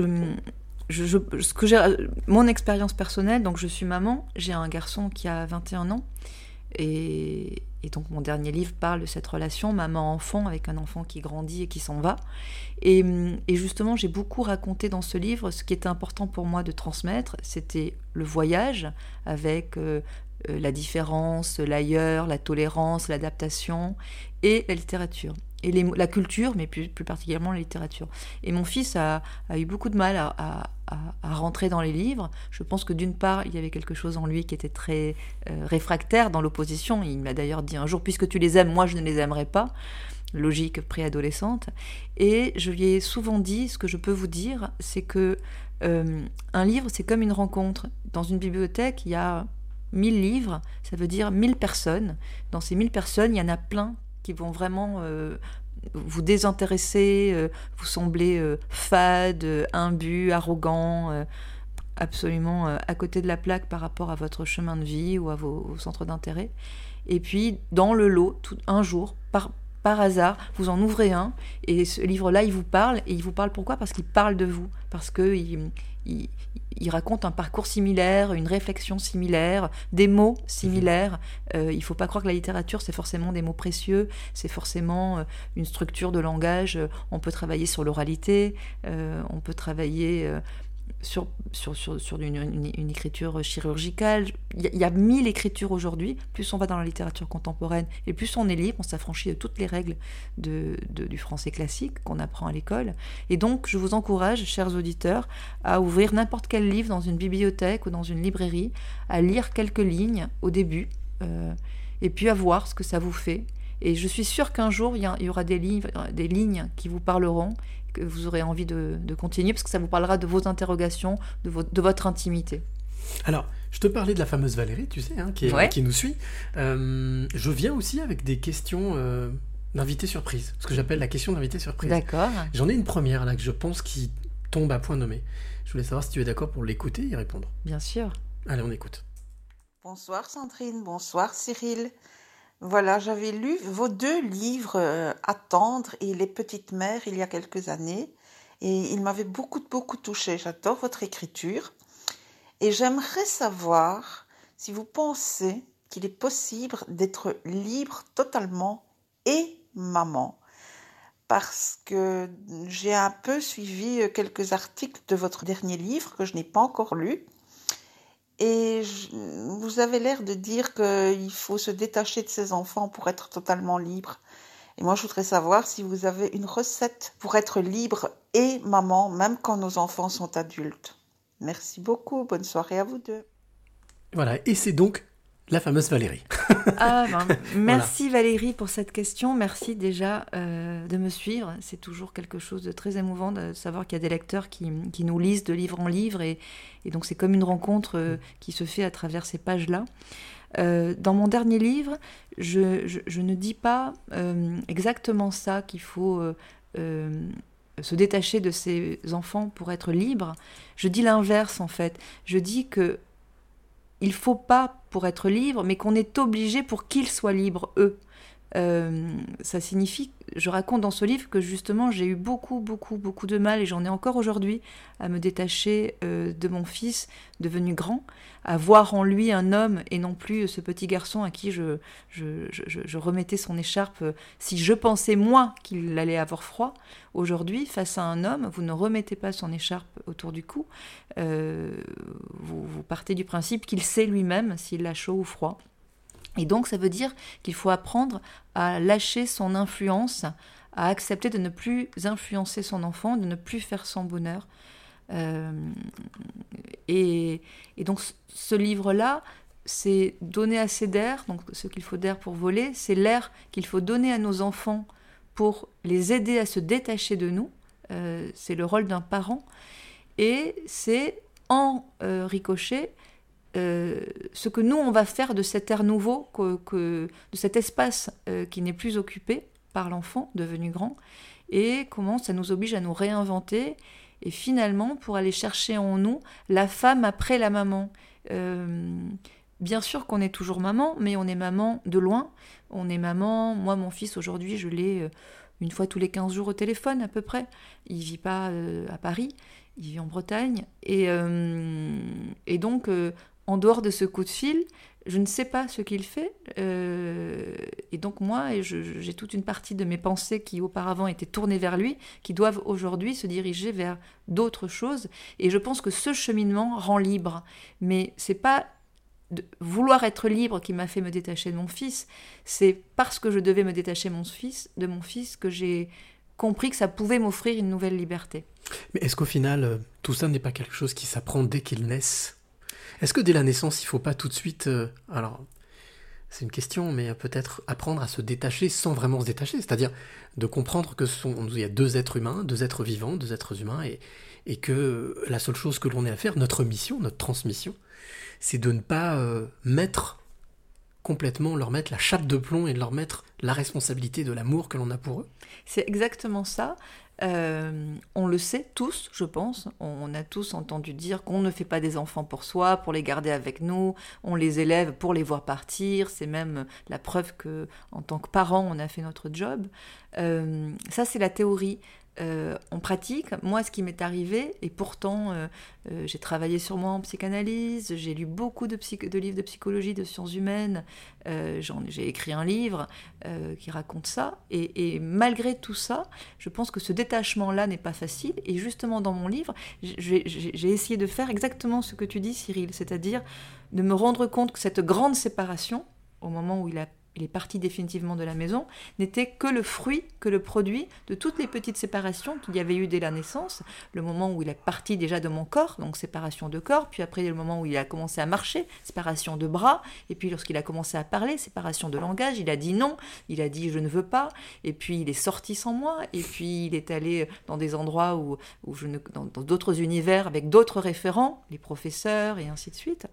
[0.89, 1.79] je- je- ce que j'ai,
[2.27, 6.05] mon expérience personnelle, donc je suis maman, j'ai un garçon qui a 21 ans,
[6.75, 11.63] et, donc mon dernier livre parle de cette relation maman-enfant avec un enfant qui grandit
[11.63, 12.17] et qui s'en va.
[12.83, 13.05] Et,
[13.47, 16.73] et justement, j'ai beaucoup raconté dans ce livre ce qui était important pour moi de
[16.73, 18.91] transmettre, c'était le voyage
[19.25, 20.01] avec euh,
[20.51, 23.95] euh, la différence, l'ailleurs, la tolérance, l'adaptation
[24.43, 25.35] et la littérature.
[25.67, 28.07] Et la culture, mais plus, particulièrement la littérature.
[28.45, 30.71] Et mon fils a, eu beaucoup de mal à,
[31.25, 32.31] rentrer dans les livres.
[32.53, 35.17] Je pense que d'une part, il y avait quelque chose en lui qui était très
[35.51, 37.03] euh, réfractaire dans l'opposition.
[37.03, 39.45] Il m'a d'ailleurs dit un jour, puisque tu les aimes, moi je ne les aimerais
[39.45, 39.75] pas.
[40.33, 41.69] Logique préadolescente.
[42.17, 45.37] Et je lui ai souvent dit, ce que je peux vous dire, c'est que
[45.83, 47.89] euh, un livre, c'est comme une rencontre.
[48.13, 49.49] Dans une bibliothèque, il y a
[49.93, 52.17] 1000 livres, ça veut dire 1000 personnes.
[52.53, 53.97] Dans ces 1000 personnes, il y en a plein
[54.27, 55.37] qui vont vraiment euh,
[55.95, 57.47] vous désintéresser, euh,
[57.79, 61.25] vous sembler euh, fade, imbu, arrogant,
[61.95, 65.37] absolument à côté de la plaque par rapport à votre chemin de vie ou à
[65.37, 66.51] vos, vos centres d'intérêt.
[67.07, 69.53] Et puis, dans le lot, tout, un jour, par,
[69.85, 71.33] par hasard, vous en ouvrez un,
[71.69, 73.77] et ce livre-là, il vous parle, et il vous parle pourquoi?
[73.77, 75.71] Parce qu'il parle de vous, parce qu'il
[76.07, 81.19] il, raconte un parcours similaire, une réflexion similaire, des mots similaires.
[81.55, 84.49] Euh, il ne faut pas croire que la littérature, c'est forcément des mots précieux, c'est
[84.49, 85.25] forcément euh,
[85.57, 86.77] une structure de langage.
[86.77, 90.31] Euh, On peut travailler sur l'oralité, on peut travailler
[91.03, 94.27] sur, sur, sur, sur une, une- une écriture chirurgicale.
[94.57, 96.17] Il y, a, mille écritures aujourd'hui.
[96.33, 99.35] Plus on va dans la littérature contemporaine et plus on est libre, on s'affranchit de
[99.35, 99.97] toutes les règles
[100.39, 102.95] de, de- du français classique qu'on apprend à l'école.
[103.31, 105.29] Et donc, je vous encourage, chers auditeurs,
[105.65, 108.73] à ouvrir n'importe quel livre dans une bibliothèque ou dans une librairie,
[109.09, 110.89] à lire quelques lignes au début,
[111.23, 111.53] euh,
[112.03, 113.45] et puis à voir ce que ça vous fait.
[113.83, 117.55] Et je suis sûre qu'un jour, il y, aura des, des lignes qui vous parleront,
[117.97, 121.19] que vous aurez envie de, de continuer, parce que ça vous parlera de vos interrogations,
[121.45, 122.63] de, vo- de votre intimité.
[123.25, 125.69] Alors, je te parlais de la fameuse Valérie, tu sais, hein, qui, est- Ouais.
[125.69, 126.17] qui nous suit.
[126.57, 129.31] Euh, je viens aussi avec des questions euh,
[129.75, 131.91] d'invité surprise, ce que j'appelle la question d'invité surprise.
[131.91, 132.31] D'accord.
[132.55, 134.11] J'en ai une première là que je pense qui
[134.51, 135.23] tombe à point nommé.
[135.65, 137.51] Je voulais savoir si tu es d'accord pour l'écouter et y répondre.
[137.65, 138.13] Bien sûr.
[138.49, 139.05] Allez, on écoute.
[139.85, 141.91] Bonsoir Sandrine, bonsoir Cyril.
[142.63, 147.27] Voilà, j'avais lu vos deux livres, euh, Attendre et Les Petites Mères, il y a
[147.27, 148.15] quelques années,
[148.63, 150.39] et ils m'avaient beaucoup, beaucoup touché.
[150.39, 151.75] J'adore votre écriture.
[152.61, 158.87] Et j'aimerais savoir si vous pensez qu'il est possible d'être libre totalement
[159.27, 160.39] et maman.
[161.29, 162.31] Parce que
[162.69, 166.61] j'ai un peu suivi euh, quelques articles de votre dernier livre que je n'ai pas
[166.61, 167.27] encore lu.
[168.39, 173.29] Et vous avez l'air de dire qu'il faut se détacher de ses enfants pour être
[173.31, 174.19] totalement libre.
[174.79, 179.09] Et moi, je voudrais savoir si vous avez une recette pour être libre et maman,
[179.09, 180.99] même quand nos enfants sont adultes.
[181.41, 182.25] Merci beaucoup.
[182.25, 183.25] Bonne soirée à vous deux.
[184.13, 185.05] Voilà, et c'est donc
[185.51, 186.25] la fameuse Valérie.
[186.79, 189.35] Ah, ben, merci Valérie pour cette question.
[189.35, 191.55] Merci déjà euh, de me suivre.
[191.61, 194.71] C'est toujours quelque chose de très émouvant de savoir qu'il y a des lecteurs qui,
[194.93, 196.21] qui nous lisent de livre en livre.
[196.23, 196.39] Et,
[196.85, 199.85] et donc c'est comme une rencontre euh, qui se fait à travers ces pages-là.
[200.59, 201.97] Euh, dans mon dernier livre,
[202.39, 203.93] je, je- je ne dis pas
[204.69, 206.23] exactement ça, qu'il faut
[206.77, 210.35] se détacher de ses enfants pour être libre.
[210.77, 211.99] Je dis l'inverse en fait.
[212.25, 212.99] Je dis que
[214.03, 217.99] il faut pas être libre, mais qu'on est obligé pour qu'ils soient libres, eux.
[218.55, 219.09] Euh,
[219.41, 223.39] ça signifie, je raconte dans ce livre que justement j'ai eu beaucoup, beaucoup, beaucoup de
[223.39, 224.61] mal, et j'en ai encore aujourd'hui,
[225.01, 227.09] à me détacher euh, de mon fils
[227.41, 228.05] devenu grand,
[228.45, 231.79] à voir en lui un homme et non plus ce petit garçon à qui je,
[232.97, 236.75] remettais son écharpe euh, si je pensais moi qu'il allait avoir froid.
[237.15, 240.67] Aujourd'hui, face à un homme, vous ne remettez pas son écharpe autour du cou,
[241.19, 241.77] euh,
[242.41, 245.59] vous partez du principe qu'il sait lui-même s'il a chaud ou froid.
[246.37, 248.21] Et donc, ça veut dire qu'il faut apprendre
[248.55, 250.25] à lâcher son influence,
[250.75, 254.47] à accepter de ne plus influencer son enfant, de ne plus faire son bonheur.
[255.13, 255.53] Euh,
[256.89, 257.41] et,
[257.79, 259.23] donc, ce- ce livre-là,
[259.65, 263.81] c'est donner assez d'air, donc ce qu'il faut d'air pour voler, c'est l'air qu'il faut
[263.81, 264.87] donner à nos enfants
[265.35, 267.51] pour les aider à se détacher de nous.
[267.91, 269.45] Euh, c'est le rôle d'un parent.
[270.19, 272.93] Et c'est en euh, ricochet
[273.57, 274.01] euh,
[274.33, 278.45] ce que nous, on va faire de cet air nouveau, que, de cet espace euh,
[278.45, 280.97] qui n'est plus occupé par l'enfant devenu grand,
[281.49, 283.77] et comment ça nous oblige à nous réinventer,
[284.23, 287.91] et finalement pour aller chercher en nous la femme après la maman.
[288.31, 288.99] Euh,
[289.61, 292.31] bien sûr qu'on est toujours maman, mais on est maman de loin.
[292.71, 295.09] On est maman, moi mon fils aujourd'hui, je l'ai
[295.61, 297.47] une fois tous les 15 jours au téléphone à peu près.
[297.87, 298.51] Il vit pas
[298.89, 299.37] à Paris,
[299.77, 300.65] il vit en Bretagne.
[300.83, 301.07] Et,
[302.47, 302.89] et donc,
[303.47, 304.65] en dehors de ce coup de fil,
[305.07, 306.33] je ne sais pas ce qu'il fait.
[306.59, 307.55] euh,
[307.93, 311.77] et donc moi, j'ai toute une partie de mes pensées qui auparavant étaient tournées vers
[311.77, 315.09] lui, qui doivent aujourd'hui se diriger vers d'autres choses.
[315.39, 317.45] Et je pense que ce cheminement rend libre.
[317.81, 318.67] Mais c'est pas
[319.31, 322.07] de vouloir être libre qui m'a fait me détacher de mon fils.
[322.45, 325.89] C'est parce que je devais me détacher mon fils, de mon fils que j'ai
[326.37, 328.45] compris que ça pouvait m'offrir une nouvelle liberté.
[328.95, 331.87] Mais est-ce qu'au final, euh, tout ça n'est pas quelque chose qui s'apprend dès qu'ils
[331.87, 332.36] naissent
[333.01, 334.67] Est-ce que dès la naissance, il faut pas tout de suite...
[334.67, 335.45] euh, alors,
[336.31, 339.91] c'est une question, mais peut-être apprendre à se détacher sans vraiment se détacher, c'est-à-dire
[340.37, 343.61] de comprendre que sont, il y a deux êtres humains, deux êtres vivants, deux êtres
[343.61, 347.75] humains, et, que la seule chose que l'on ait à faire, notre mission, notre transmission,
[348.39, 350.23] c'est de ne pas euh, mettre
[351.03, 354.77] complètement, leur mettre la chape de plomb et leur mettre la responsabilité de l'amour que
[354.77, 355.29] l'on a pour eux.
[355.65, 356.77] C'est exactement ça.
[357.23, 359.69] Euh, on le sait tous, je pense.
[359.81, 363.03] On a tous entendu dire qu'on ne fait pas des enfants pour soi, pour les
[363.03, 363.95] garder avec nous.
[364.23, 366.11] On les élève pour les voir partir.
[366.11, 369.67] C'est même la preuve que, en tant que parents, on a fait notre job.
[370.19, 371.79] Euh, ça, c'est la théorie.
[372.21, 373.27] Euh, on pratique.
[373.43, 375.49] Moi, ce qui m'est arrivé, et pourtant, euh,
[375.91, 378.79] euh, j'ai travaillé sur moi en psychanalyse, j'ai lu beaucoup de,
[379.19, 380.85] livres de psychologie, de sciences humaines,
[381.27, 382.87] euh, j'ai écrit un livre
[383.59, 384.39] qui raconte ça.
[384.51, 386.05] Et, malgré tout ça,
[386.39, 388.35] je pense que ce détachement-là n'est pas facile.
[388.45, 389.53] Et justement, dans mon livre,
[389.83, 393.23] j'ai essayé de faire exactement ce que tu dis, Cyril, c'est-à-dire
[393.73, 395.85] de me rendre compte que cette grande séparation,
[396.21, 398.67] au moment où il a il est parti définitivement de la maison,
[398.99, 402.77] n'était que le fruit, que le produit de toutes les petites séparations qu'il y avait
[402.77, 405.97] eu dès la naissance, le moment où il est parti déjà de mon corps, donc
[405.97, 409.47] séparation de corps, puis après le moment où il a commencé à marcher, séparation de
[409.47, 412.97] bras, et puis lorsqu'il a commencé à parler, séparation de langage, il a dit non,
[413.29, 414.29] il a dit je ne veux pas,
[414.63, 418.17] et puis il est sorti sans moi, et puis il est allé dans des endroits
[418.17, 418.37] où,
[418.75, 423.07] je ne, dans dans d'autres univers avec d'autres référents, les professeurs et ainsi de suite.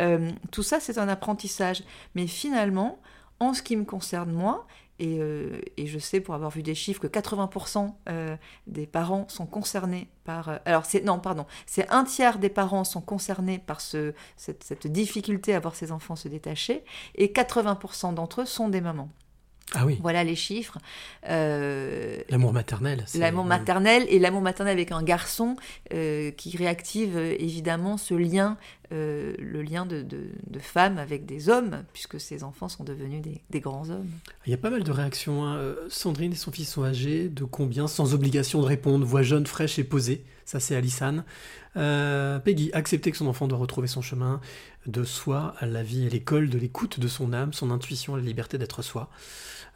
[0.00, 1.82] Euh, tout ça c'est un apprentissage,
[2.14, 2.98] mais finalement,
[3.40, 4.66] en ce qui me concerne moi,
[4.98, 9.28] et, euh, et je sais pour avoir vu des chiffres que 80% euh, des parents
[9.28, 10.48] sont concernés par...
[10.48, 11.02] euh, alors c'est...
[11.02, 11.44] Non, pardon.
[11.66, 15.92] C'est un tiers des parents sont concernés par ce, cette, cette difficulté à voir ses
[15.92, 16.82] enfants se détacher,
[17.14, 19.10] et 80% d'entre eux sont des mamans.
[19.74, 20.78] Ah oui, Voilà les chiffres.
[21.28, 23.04] Euh, l'amour maternel.
[23.18, 25.56] L'amour maternel et l'amour maternel avec un garçon
[25.92, 28.56] euh, qui réactive euh, évidemment ce lien,
[28.92, 33.20] euh, le lien de, de, de femmes avec des hommes, puisque ces enfants sont devenus
[33.22, 34.08] des, des grands hommes.
[34.46, 35.44] Il y a pas mal de réactions.
[35.44, 35.74] hein.
[35.88, 37.28] Sandrine et son fils sont âgés.
[37.28, 39.04] De combien Sans obligation de répondre.
[39.04, 40.24] Voix jeune, fraîche et posée.
[40.44, 41.24] Ça, c'est Alissane.
[41.76, 44.40] Euh, Peggy, accepter que son enfant doit retrouver son chemin
[44.86, 48.22] de soi à la vie et l'école, de l'écoute de son âme, son intuition, la
[48.22, 49.10] liberté d'être soi.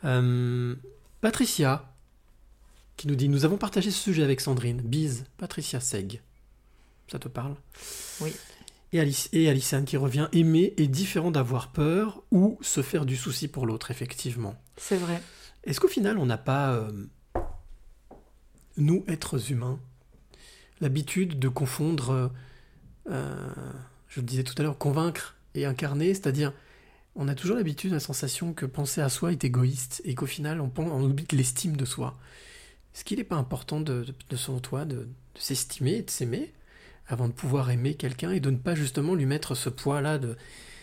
[0.05, 0.75] Euh,
[1.21, 1.93] Patricia,
[2.97, 4.81] qui nous dit Nous avons partagé ce sujet avec Sandrine.
[4.81, 6.21] Bise, Patricia Seg.
[7.09, 7.57] Ça te parle?
[8.21, 8.33] Oui.
[8.93, 13.17] Et, Alice, et Alissane qui revient aimer est différent d'avoir peur ou se faire du
[13.17, 14.55] souci pour l'autre, effectivement.
[14.77, 15.23] C'est vrai.
[15.65, 16.91] Est-ce qu'au final, on n'a pas, euh,
[18.77, 19.79] nous, êtres humains,
[20.81, 22.33] l'habitude de confondre,
[23.11, 23.53] euh,
[24.09, 26.53] je le disais tout à l'heure, convaincre et incarner, c'est-à-dire,
[27.17, 30.61] on a toujours l'habitude, la sensation que penser à soi est égoïste et qu'au final,
[30.61, 32.17] on, oublie l'estime de soi.
[32.95, 36.11] Est-ce qu'il n'est pas important, de, de, de selon toi, de, de s'estimer et de
[36.11, 36.53] s'aimer
[37.09, 40.37] avant de pouvoir aimer quelqu'un et de ne pas justement lui mettre ce poids-là de...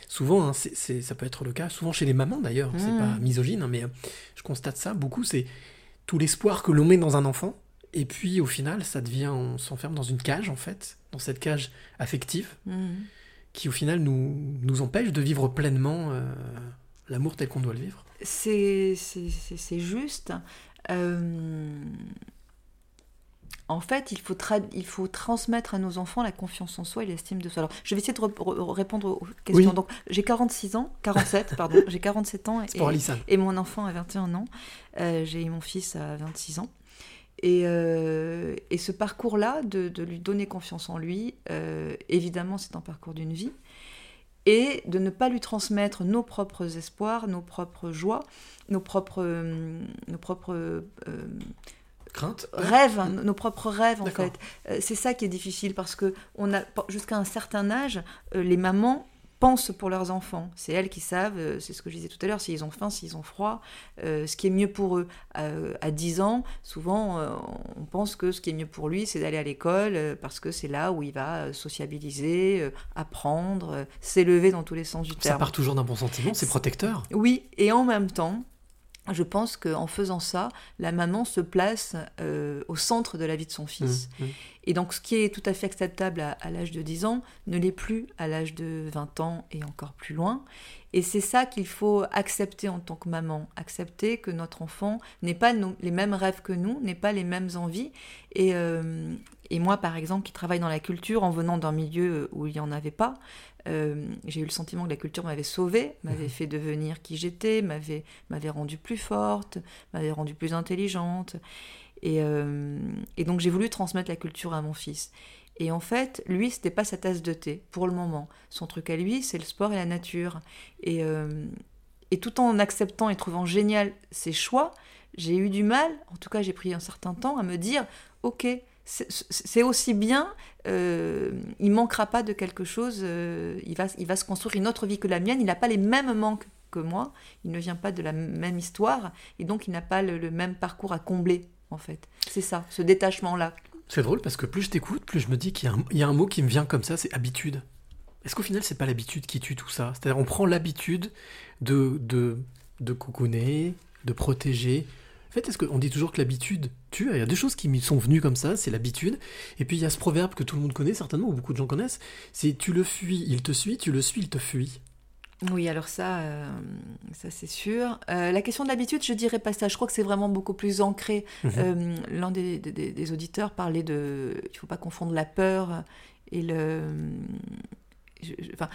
[0.09, 2.91] Souvent, hein, c'est- c'est- ça peut être le cas, souvent chez les mamans d'ailleurs, c'est
[2.91, 2.97] Mhm.
[2.99, 3.87] pas misogyne, hein, mais euh,
[4.35, 5.45] je constate ça beaucoup, c'est
[6.05, 7.57] tout l'espoir que l'on met dans un enfant,
[7.93, 11.39] et puis au final, ça devient, on s'enferme dans une cage en fait, dans cette
[11.39, 12.95] cage affective, Mhm.
[13.57, 16.21] Qui au final nous, nous empêche de vivre pleinement euh,
[17.09, 18.05] l'amour tel qu'on doit le vivre.
[18.21, 18.95] C'est
[19.79, 20.31] juste.
[20.91, 21.73] Euh,
[23.69, 24.37] En fait, il faut,
[24.73, 27.61] il faut transmettre à nos enfants la confiance en soi et l'estime de soi.
[27.63, 29.69] Alors, je vais essayer de re- re- répondre aux questions.
[29.71, 29.75] Oui.
[29.75, 32.67] Donc, j'ai 46 ans, 47, pardon, j'ai 47 ans et,
[33.37, 34.45] mon enfant a 21 ans.
[34.99, 36.69] Euh, j'ai mon fils à 26 ans.
[37.43, 42.75] Et, euh, et ce parcours-là, de, de lui donner confiance en lui, euh, évidemment, c'est
[42.75, 43.51] un parcours d'une vie.
[44.45, 48.23] Et de ne pas lui transmettre nos propres espoirs, nos propres joies,
[48.69, 50.81] nos propres, euh, nos propres euh,
[52.13, 54.33] Crainte rêves, hein, nos propres rêves en fait.
[54.79, 58.01] C'est ça qui est difficile parce que on a jusqu'à un certain âge,
[58.33, 59.05] les mamans
[59.39, 60.49] pensent pour leurs enfants.
[60.55, 62.71] C'est elles qui savent, euh, c'est ce que je disais tout à l'heure, s'ils ont
[62.71, 63.61] faim, s'ils ont froid,
[64.03, 65.07] euh, ce qui est mieux pour eux.
[65.37, 67.29] Euh, à 10 ans, souvent, euh,
[67.75, 70.51] on pense que ce qui est mieux pour lui, c'est d'aller à l'école parce que
[70.51, 75.39] c'est là où il va sociabiliser, apprendre, s'élever dans tous les sens du Ça terme.
[75.39, 77.03] part toujours d'un bon sentiment, c'est protecteur.
[77.11, 78.43] Oui, et en même temps,
[79.13, 83.45] je pense qu'en faisant ça, la maman se place euh, au centre de la vie
[83.45, 84.09] de son fils.
[84.19, 84.27] Mmh, mmh.
[84.69, 87.21] Et donc, ce qui est tout à fait acceptable à, à l'âge de 10 ans
[87.47, 90.43] ne l'est plus à l'âge de 20 ans et encore plus loin.
[90.93, 93.47] Et c'est ça qu'il faut accepter en tant que maman.
[93.55, 97.23] Accepter que notre enfant n'ait pas nos- les mêmes rêves que nous, n'ait pas les
[97.23, 97.91] mêmes envies.
[98.35, 99.13] Et, euh,
[99.49, 102.53] et moi, par exemple, qui travaille dans la culture, en venant d'un milieu où il
[102.53, 103.15] n'y en avait pas,
[103.67, 107.61] euh, j'ai eu le sentiment que la culture m'avait sauvée, m'avait fait devenir qui j'étais,
[107.61, 109.57] m'avait m'avait rendue plus forte,
[109.93, 111.35] m'avait rendue plus intelligente.
[112.01, 112.77] Et, euh,
[113.17, 115.11] et donc j'ai voulu transmettre la culture à mon fils.
[115.59, 118.29] Et en fait, lui, c'était pas sa tasse de thé pour le moment.
[118.49, 120.39] Son truc à lui, c'est le sport et la nature.
[120.83, 121.45] Et, euh,
[122.11, 124.71] et tout en acceptant et trouvant génial ses choix,
[125.17, 127.85] j'ai eu du mal, en tout cas j'ai pris un certain temps, à me dire,
[128.23, 128.47] ok,
[128.87, 130.33] c'est aussi bien,
[130.65, 134.67] euh, il manquera pas de quelque chose, euh, il, va, il va se construire une
[134.67, 137.11] autre vie que la mienne, il n'a pas les mêmes manques que moi,
[137.43, 140.55] il ne vient pas de la même histoire, et donc il n'a pas le, même
[140.55, 142.07] parcours à combler, en fait.
[142.29, 143.53] C'est ça, ce détachement-là.
[143.89, 146.13] C'est drôle parce que plus je t'écoute, plus je me dis qu'il y, a un-
[146.13, 147.61] mot qui me vient comme ça, c'est habitude.
[148.23, 149.93] Est-ce qu'au final, c'est pas l'habitude qui tue tout ça?
[149.93, 151.11] C'est-à-dire, on prend l'habitude
[151.61, 152.37] de, de,
[152.79, 153.73] de cocooner,
[154.05, 154.85] de protéger.
[155.37, 157.09] En fait, est-ce qu'on dit toujours que l'habitude tue?
[157.11, 159.19] Il y a deux choses qui me sont venues comme ça, c'est l'habitude.
[159.59, 161.53] Et puis, il y a ce proverbe que tout le monde connaît, certainement, ou beaucoup
[161.53, 161.99] de gens connaissent
[162.33, 164.81] c'est tu le fuis, il te suit, tu le suis, il te fuit.
[165.51, 166.49] Oui, alors ça, euh,
[167.13, 167.99] ça c'est sûr.
[168.09, 169.67] Euh, la question de l'habitude, je dirais pas ça.
[169.67, 171.23] Je crois que c'est vraiment beaucoup plus ancré.
[171.43, 171.51] Mhm.
[171.57, 175.83] Euh, L'un des, des- des auditeurs parlait de, il faut pas confondre la peur
[176.31, 176.81] et le.
[178.23, 178.69] je- je- enfin,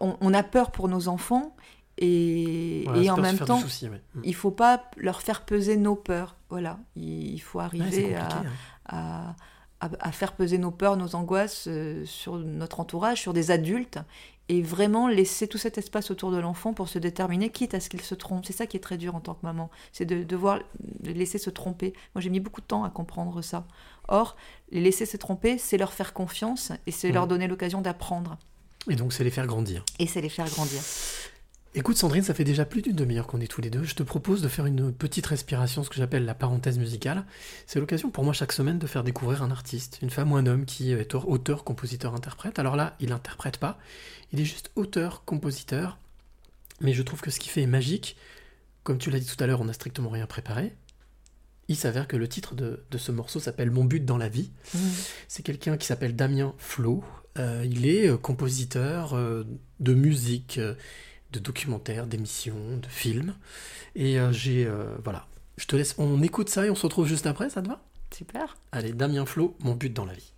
[0.00, 1.54] on, on a peur pour nos enfants
[1.98, 4.00] et, Voilà, et c'est en même temps, du souci, ouais.
[4.24, 6.36] Il faut pas leur faire peser nos peurs.
[6.50, 8.42] Voilà, il, faut Ouais, arriver à, hein.
[8.86, 9.34] à,
[9.80, 13.98] à- à faire peser nos peurs, nos angoisses euh, sur notre entourage, sur des adultes,
[14.48, 17.88] et vraiment laisser tout cet espace autour de l'enfant pour se déterminer, quitte à ce
[17.88, 18.44] qu'il se trompe.
[18.44, 20.60] C'est ça qui est très dur en tant que maman, c'est de devoir
[21.02, 21.94] les laisser se tromper.
[22.14, 23.66] Moi, j'ai mis beaucoup de temps à comprendre ça.
[24.08, 24.36] Or,
[24.70, 27.14] les laisser se tromper, c'est leur faire confiance et c'est Mhm.
[27.14, 28.36] leur donner l'occasion d'apprendre.
[28.90, 29.84] Et donc, c'est les faire grandir.
[30.00, 30.80] Et c'est les faire grandir.
[31.74, 33.82] Écoute Sandrine, ça fait déjà plus d'une demi-heure qu'on est tous les deux.
[33.82, 37.24] Je te propose de faire une petite respiration, ce que j'appelle la parenthèse musicale.
[37.66, 40.44] C'est l'occasion pour moi chaque semaine de faire découvrir un artiste, une femme ou un
[40.44, 42.58] homme qui est auteur, compositeur, interprète.
[42.58, 43.78] Alors là, il n'interprète pas,
[44.34, 45.98] il est juste auteur, compositeur.
[46.82, 48.16] Mais je trouve que ce qu'il fait est magique.
[48.82, 50.74] Comme tu l'as dit tout à l'heure, on n'a strictement rien préparé.
[51.68, 54.50] Il s'avère que le titre de, de ce morceau s'appelle Mon but dans la vie.
[55.26, 57.02] C'est quelqu'un qui s'appelle Damien Flo.
[57.38, 59.44] Euh, il est euh, compositeur euh,
[59.80, 60.74] de musique, euh,
[61.32, 63.34] de documentaires, d'émissions, de films.
[63.94, 64.66] Et euh, j'ai.
[64.66, 65.26] euh, voilà.
[65.58, 65.94] Je te laisse.
[65.98, 67.82] On écoute ça et on se retrouve juste après, ça te va?
[68.14, 68.56] Super.
[68.72, 70.32] Allez, Damien Flo, mon but dans la vie.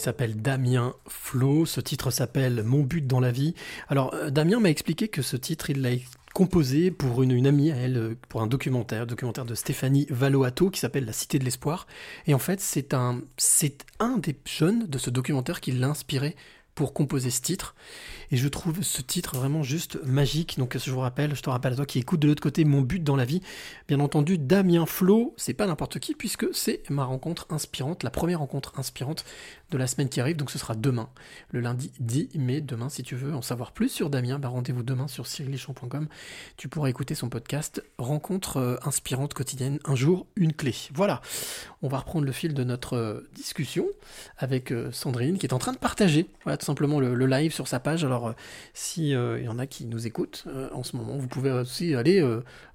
[0.00, 1.66] Il s'appelle Damien Flo.
[1.66, 3.54] Ce titre s'appelle Mon but dans la vie.
[3.88, 5.90] Alors, euh, Damien m'a expliqué que ce titre, il l'a
[6.32, 10.80] composé pour une, amie à elle, euh, pour un documentaire, documentaire de Stéphanie Valoato qui
[10.80, 11.86] s'appelle La Cité de l'Espoir.
[12.26, 16.34] Et en fait, c'est un, c'est un des jeunes de ce documentaire qui l'a inspiré
[16.74, 17.74] pour composer ce titre.
[18.32, 20.56] Et je trouve ce titre vraiment juste magique.
[20.58, 22.80] Donc je vous rappelle, je te rappelle à toi qui écoute de l'autre côté mon
[22.80, 23.40] but dans la vie.
[23.88, 28.38] Bien entendu, Damien Flo, c'est pas n'importe qui puisque c'est ma rencontre inspirante, la première
[28.38, 29.24] rencontre inspirante
[29.70, 30.36] de la semaine qui arrive.
[30.36, 31.08] Donc ce sera demain,
[31.50, 32.60] le lundi 10 mai.
[32.60, 36.08] Demain, si tu veux en savoir plus sur Damien, bah, rendez-vous demain sur cyrilichamp.com.
[36.56, 40.74] Tu pourras écouter son podcast Rencontre euh, inspirante quotidienne, un jour, une clé.
[40.94, 41.20] Voilà,
[41.82, 43.86] on va reprendre le fil de notre euh, discussion
[44.38, 47.52] avec euh, Sandrine qui est en train de partager voilà, tout simplement le, le live
[47.52, 48.04] sur sa page.
[48.04, 48.19] Alors,
[48.74, 52.22] s'il y en a qui nous écoutent en ce moment, vous pouvez aussi aller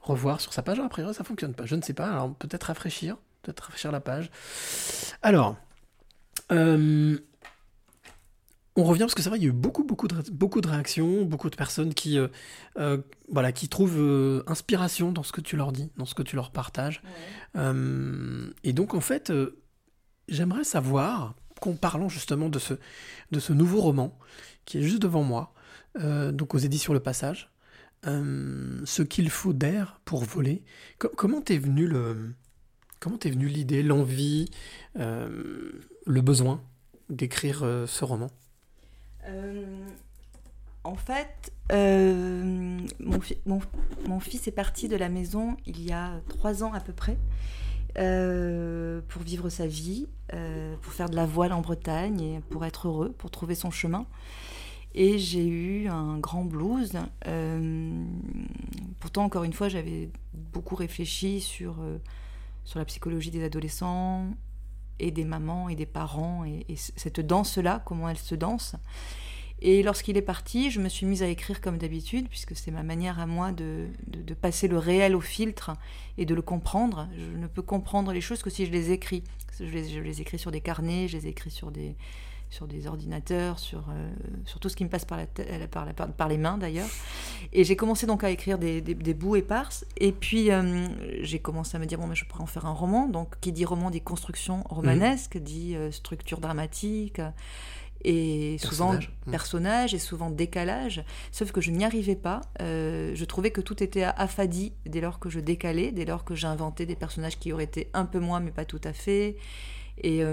[0.01, 0.79] revoir sur sa page.
[0.79, 1.65] Après, ça fonctionne pas.
[1.65, 2.09] Je ne sais pas.
[2.09, 3.17] Alors, peut-être rafraîchir.
[3.45, 4.31] Peut-être rafraîchir la page.
[5.21, 5.55] Alors,
[6.51, 7.17] euh,
[8.75, 10.67] on revient parce que c'est vrai, il y a eu beaucoup, beaucoup de, beaucoup de
[10.67, 12.27] réactions, beaucoup de personnes qui, euh,
[12.77, 12.97] euh,
[13.31, 16.51] voilà, qui trouvent inspiration dans ce que tu leur dis, dans ce que tu leur
[16.51, 17.01] partages.
[17.55, 19.31] et donc, en fait,
[20.27, 22.73] j'aimerais savoir, qu'en parlant justement de ce,
[23.31, 24.17] de ce nouveau roman
[24.65, 25.53] qui est juste devant moi,
[25.99, 27.51] donc aux éditions Le Passage,
[28.03, 30.63] ce qu'il faut d'air pour voler.
[30.97, 32.33] comment t'es venu le,
[32.99, 34.49] comment t'es venu l'idée, l'envie,
[34.95, 36.61] le besoin
[37.09, 38.29] d'écrire euh, ce roman?
[39.27, 39.65] Euh,
[40.83, 43.59] En fait, euh, mon,
[44.07, 47.17] mon, fils est parti de la maison il y a trois ans à peu près.
[49.07, 50.07] pour vivre sa vie,
[50.81, 54.05] pour faire de la voile en Bretagne et pour être heureux, pour trouver son chemin.
[54.95, 56.93] Et j'ai eu un grand blues.
[58.99, 61.75] pourtant, encore une fois, j'avais beaucoup réfléchi sur,
[62.63, 64.25] sur la psychologie des adolescents,
[64.99, 68.75] et des mamans et des parents et, cette danse-là, comment elle se danse.
[69.61, 72.83] Et lorsqu'il est parti, je me suis mise à écrire comme d'habitude, puisque c'est ma
[72.83, 75.71] manière à moi de, de, passer le réel au filtre
[76.17, 77.07] et de le comprendre.
[77.17, 79.23] Je ne peux comprendre les choses que si je les écris.
[79.59, 81.95] Je les, je les écris sur des carnets, je les écris sur des,
[82.49, 84.09] sur des ordinateurs, sur, euh,
[84.45, 85.25] sur tout ce qui me passe par, la
[85.67, 86.87] par, la, par, les mains d'ailleurs.
[87.53, 89.85] Et j'ai commencé donc à écrire des, des, bouts éparses.
[89.97, 90.87] Et puis euh,
[91.21, 93.07] j'ai commencé à me dire, bon, mais je pourrais en faire un roman.
[93.07, 97.21] Donc qui dit roman dit construction romanesque, dit euh, structure dramatique.
[98.07, 99.31] Et souvent mmh.
[99.31, 102.41] personnage et souvent décalage, sauf que je n'y arrivais pas.
[102.59, 106.85] je trouvais que tout était affadi dès lors que je décalais, dès lors que j'inventais
[106.85, 109.37] des personnages qui auraient été un peu moins, mais pas tout à fait.
[110.03, 110.23] Et,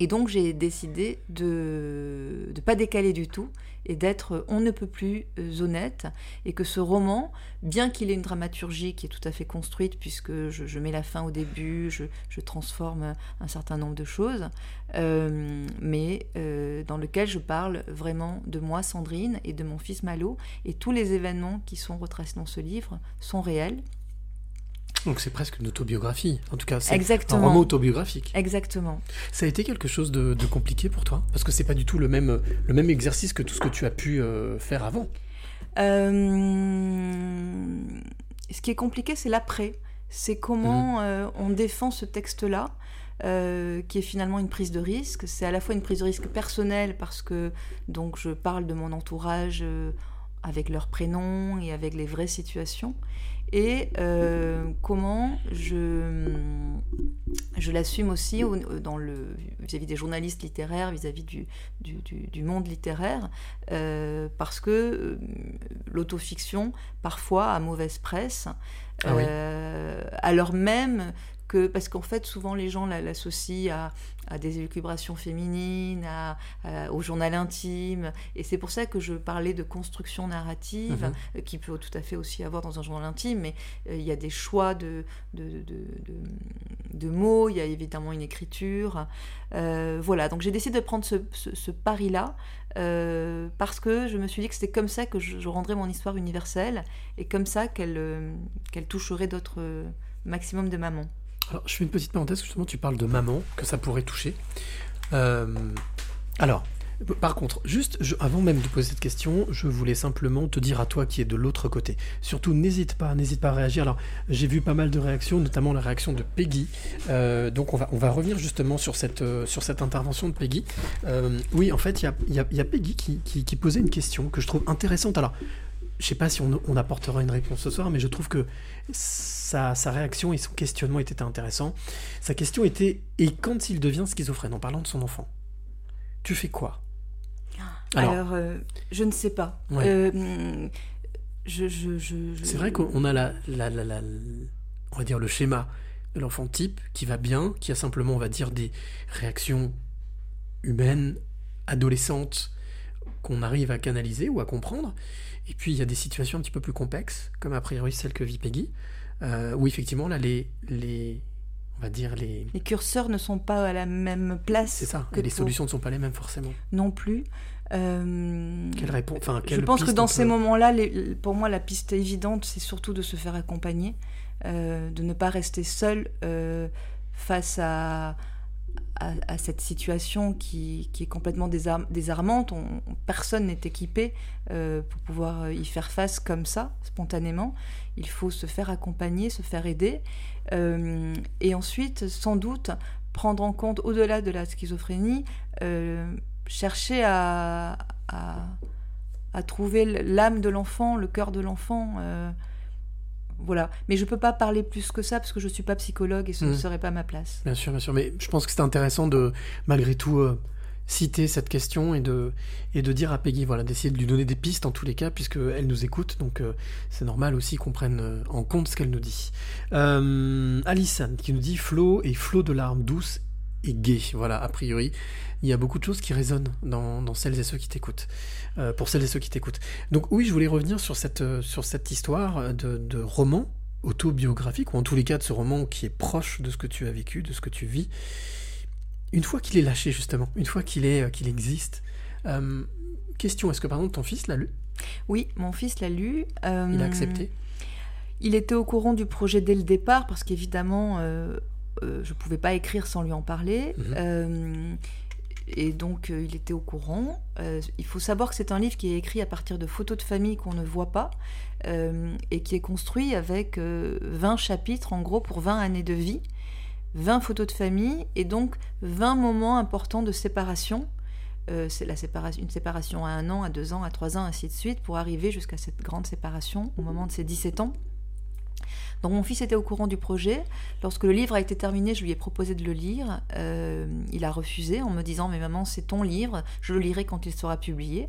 [0.00, 3.50] et donc j'ai décidé de ne pas décaler du tout
[3.86, 6.06] et d'être on ne peut plus euh, honnête.
[6.44, 7.32] Et que ce roman,
[7.62, 11.02] bien qu'il ait une dramaturgie qui est tout à fait construite puisque je, mets la
[11.02, 12.04] fin au début, je,
[12.40, 14.48] transforme un certain nombre de choses,
[14.94, 20.02] euh, mais euh, dans lequel je parle vraiment de moi, Sandrine, et de mon fils
[20.02, 23.82] Malo, et tous les événements qui sont retracés dans ce livre sont réels
[25.06, 26.40] donc c'est presque une autobiographie.
[26.52, 28.32] En tout cas, c'est un roman autobiographique.
[28.34, 29.00] Exactement.
[29.32, 31.22] Ça a été quelque chose de, compliqué pour toi?
[31.32, 33.68] Parce que c'est pas du tout le même, le même exercice que tout ce que
[33.68, 35.08] tu as pu euh, faire avant.
[35.78, 36.10] Euh,
[38.50, 39.78] ce qui est compliqué, c'est l'après.
[40.08, 41.04] C'est comment mhm.
[41.04, 42.70] euh, on défend ce texte-là.
[43.22, 45.28] qui est finalement une prise de risque.
[45.28, 47.52] C'est à la fois une prise de risque personnelle parce que
[47.88, 49.64] donc je parle de mon entourage
[50.42, 52.94] avec leurs prénoms et avec les vraies situations,
[53.52, 56.24] et euh, comment je,
[57.56, 58.44] je l'assume aussi
[58.80, 61.46] dans le, vis-à-vis des journalistes littéraires, vis-à-vis du,
[61.80, 63.28] du, du, monde littéraire,
[63.72, 65.18] euh, parce que euh,
[65.90, 66.72] l'autofiction,
[67.02, 68.46] parfois, a mauvaise presse,
[69.04, 69.16] ah
[70.22, 71.12] alors même
[71.72, 73.90] parce qu'en fait souvent les gens l'associent
[74.28, 76.06] à, des élucubrations féminines,
[76.90, 81.12] au journal intime, et c'est pour ça que je parlais de construction narrative, mhm.
[81.36, 83.54] euh, qui peut tout à fait aussi avoir dans un journal intime, mais
[83.88, 89.06] euh, il y a des choix de, de, mots, il y a évidemment une écriture,
[89.54, 92.36] euh, voilà, donc j'ai décidé de prendre ce, pari-là,
[92.74, 96.16] parce que je me suis dit que c'était comme ça que je, rendrais mon histoire
[96.16, 96.84] universelle,
[97.18, 98.34] et comme ça qu'elle
[98.72, 99.84] qu'elle toucherait d'autres
[100.24, 101.08] maximum de mamans.
[101.66, 104.34] Je fais une petite parenthèse, justement, tu parles de maman, que ça pourrait toucher.
[105.12, 105.46] Euh,
[106.38, 106.64] alors,
[107.20, 110.86] par contre, juste avant même de poser cette question, je voulais simplement te dire à
[110.86, 111.96] toi qui est de l'autre côté.
[112.20, 113.84] Surtout, n'hésite pas, n'hésite pas à réagir.
[113.84, 113.96] Alors,
[114.28, 116.68] j'ai vu pas mal de réactions, notamment la réaction de Peggy.
[117.08, 120.34] Euh, donc, on va, on va revenir justement sur cette, euh, sur cette intervention de
[120.34, 120.64] Peggy.
[121.52, 124.28] oui, en fait, il y a, y a, Peggy qui, qui, qui, posait une question
[124.28, 125.16] que je trouve intéressante.
[125.16, 125.32] Alors,
[126.00, 128.46] je sais pas si on, apportera une réponse ce soir, mais je trouve que
[128.90, 131.74] sa, réaction et son questionnement étaient intéressants.
[132.22, 135.28] Sa question était Et quand il devient schizophrène En parlant de son enfant.
[136.22, 136.80] tu fais quoi?
[137.94, 138.56] Alors, euh,
[138.92, 139.60] je ne sais pas.
[139.70, 139.84] Ouais.
[139.86, 140.68] Euh,
[141.44, 144.00] je, je, je- je- C'est vrai qu'on a la, la, la- la-
[144.92, 145.68] on va dire le schéma
[146.14, 148.70] de l'enfant type qui va bien, qui a simplement, on va dire, des
[149.08, 149.72] réactions
[150.62, 151.16] humaines,
[151.66, 152.52] adolescentes,
[153.22, 154.94] qu'on arrive à canaliser ou à comprendre.
[155.50, 157.92] Et puis il y a des situations un petit peu plus complexes, comme a priori
[157.92, 158.70] celle que vit Peggy,
[159.22, 161.20] euh, où effectivement là les, les,
[161.76, 164.70] on va dire les, Les curseurs ne sont pas à la même place.
[164.72, 166.52] c'est ça, que et les pour- solutions ne sont pas les mêmes forcément.
[166.72, 167.24] non plus.
[167.72, 171.60] Euh, Quelle réponse, enfin je pense que dans ces peut- moments-là, les- pour moi, la
[171.60, 173.94] piste évidente, c'est surtout de se faire accompagner,
[174.44, 176.08] euh, de ne pas rester seul
[177.12, 178.16] face à,
[179.00, 182.52] à, cette situation qui, qui est complètement désar- désarmante.
[182.52, 184.14] On- personne n'est équipé
[184.50, 187.54] euh, pour pouvoir euh, y faire face comme ça, spontanément.
[187.96, 190.02] Il faut se faire accompagner, se faire aider.
[190.52, 192.70] Euh, et ensuite, sans doute,
[193.12, 195.24] prendre en compte, au-delà de la schizophrénie,
[196.46, 197.76] chercher à,
[198.08, 198.36] à,
[199.32, 201.96] à trouver l'âme de l'enfant, le cœur de l'enfant.
[203.44, 203.70] Voilà.
[203.88, 206.32] Mais je peux pas parler plus que ça parce que je suis pas psychologue et
[206.32, 206.56] ce ne Mhm.
[206.56, 207.40] serait pas ma place.
[207.44, 207.92] Bien sûr, bien sûr.
[207.92, 209.32] Mais je pense que c'est intéressant de,
[209.66, 210.38] malgré tout, euh,
[210.86, 212.32] citer cette question et de,
[212.74, 214.94] et de dire à Peggy, voilà, d'essayer de lui donner des pistes en tous les
[214.96, 216.16] cas, puisqu'elle nous écoute.
[216.18, 216.52] Donc euh,
[216.90, 219.30] c'est normal aussi qu'on prenne euh, en compte ce qu'elle nous dit.
[219.72, 220.60] Euh,
[221.18, 223.20] qui nous dit flot et flot de larmes douces
[223.64, 224.02] et gaies.
[224.14, 224.92] Voilà, a priori,
[225.42, 228.08] il y a beaucoup de choses qui résonnent dans, dans celles et ceux qui t'écoutent.
[228.58, 229.60] Euh, pour celles et ceux qui t'écoutent.
[229.90, 233.52] Donc oui, je voulais revenir sur cette, euh, sur cette histoire de, de roman
[233.82, 236.66] autobiographique, ou en tous les cas de ce roman qui est proche de ce que
[236.66, 237.88] tu as vécu, de ce que tu vis.
[239.12, 241.82] Une fois qu'il est lâché, justement, une fois qu'il est, euh, qu'il existe,
[242.26, 242.64] euh,
[243.18, 244.50] question, est-ce que par exemple ton fils l'a lu?
[245.08, 246.26] Oui, mon fils l'a lu.
[246.44, 247.30] euh, Il a accepté?
[248.20, 251.38] Il était au courant du projet dès le départ parce qu'évidemment, euh,
[251.82, 253.74] euh, je ne pouvais pas écrire sans lui en parler.
[253.76, 253.94] Mhm.
[253.96, 254.74] Euh,
[255.56, 257.22] et donc, euh, il était au courant.
[257.78, 260.02] Il faut savoir que c'est un livre qui est écrit à partir de photos de
[260.02, 261.10] famille qu'on ne voit pas
[261.64, 266.22] et qui est construit avec euh, 20 chapitres, en gros, pour 20 années de vie,
[266.94, 270.86] 20 photos de famille et donc 20 moments importants de séparation.
[271.68, 274.46] C'est la séparation, une séparation à un an, à deux ans, à trois ans, ainsi
[274.46, 277.72] de suite, pour arriver jusqu'à cette grande séparation au moment de ses 17 ans.
[279.02, 280.44] Donc mon fils était au courant du projet.
[280.82, 283.20] Lorsque le livre a été terminé, je lui ai proposé de le lire.
[283.36, 287.04] Euh, il a refusé en me disant Mais maman, c'est ton livre, je le lirai
[287.04, 288.08] quand il sera publié.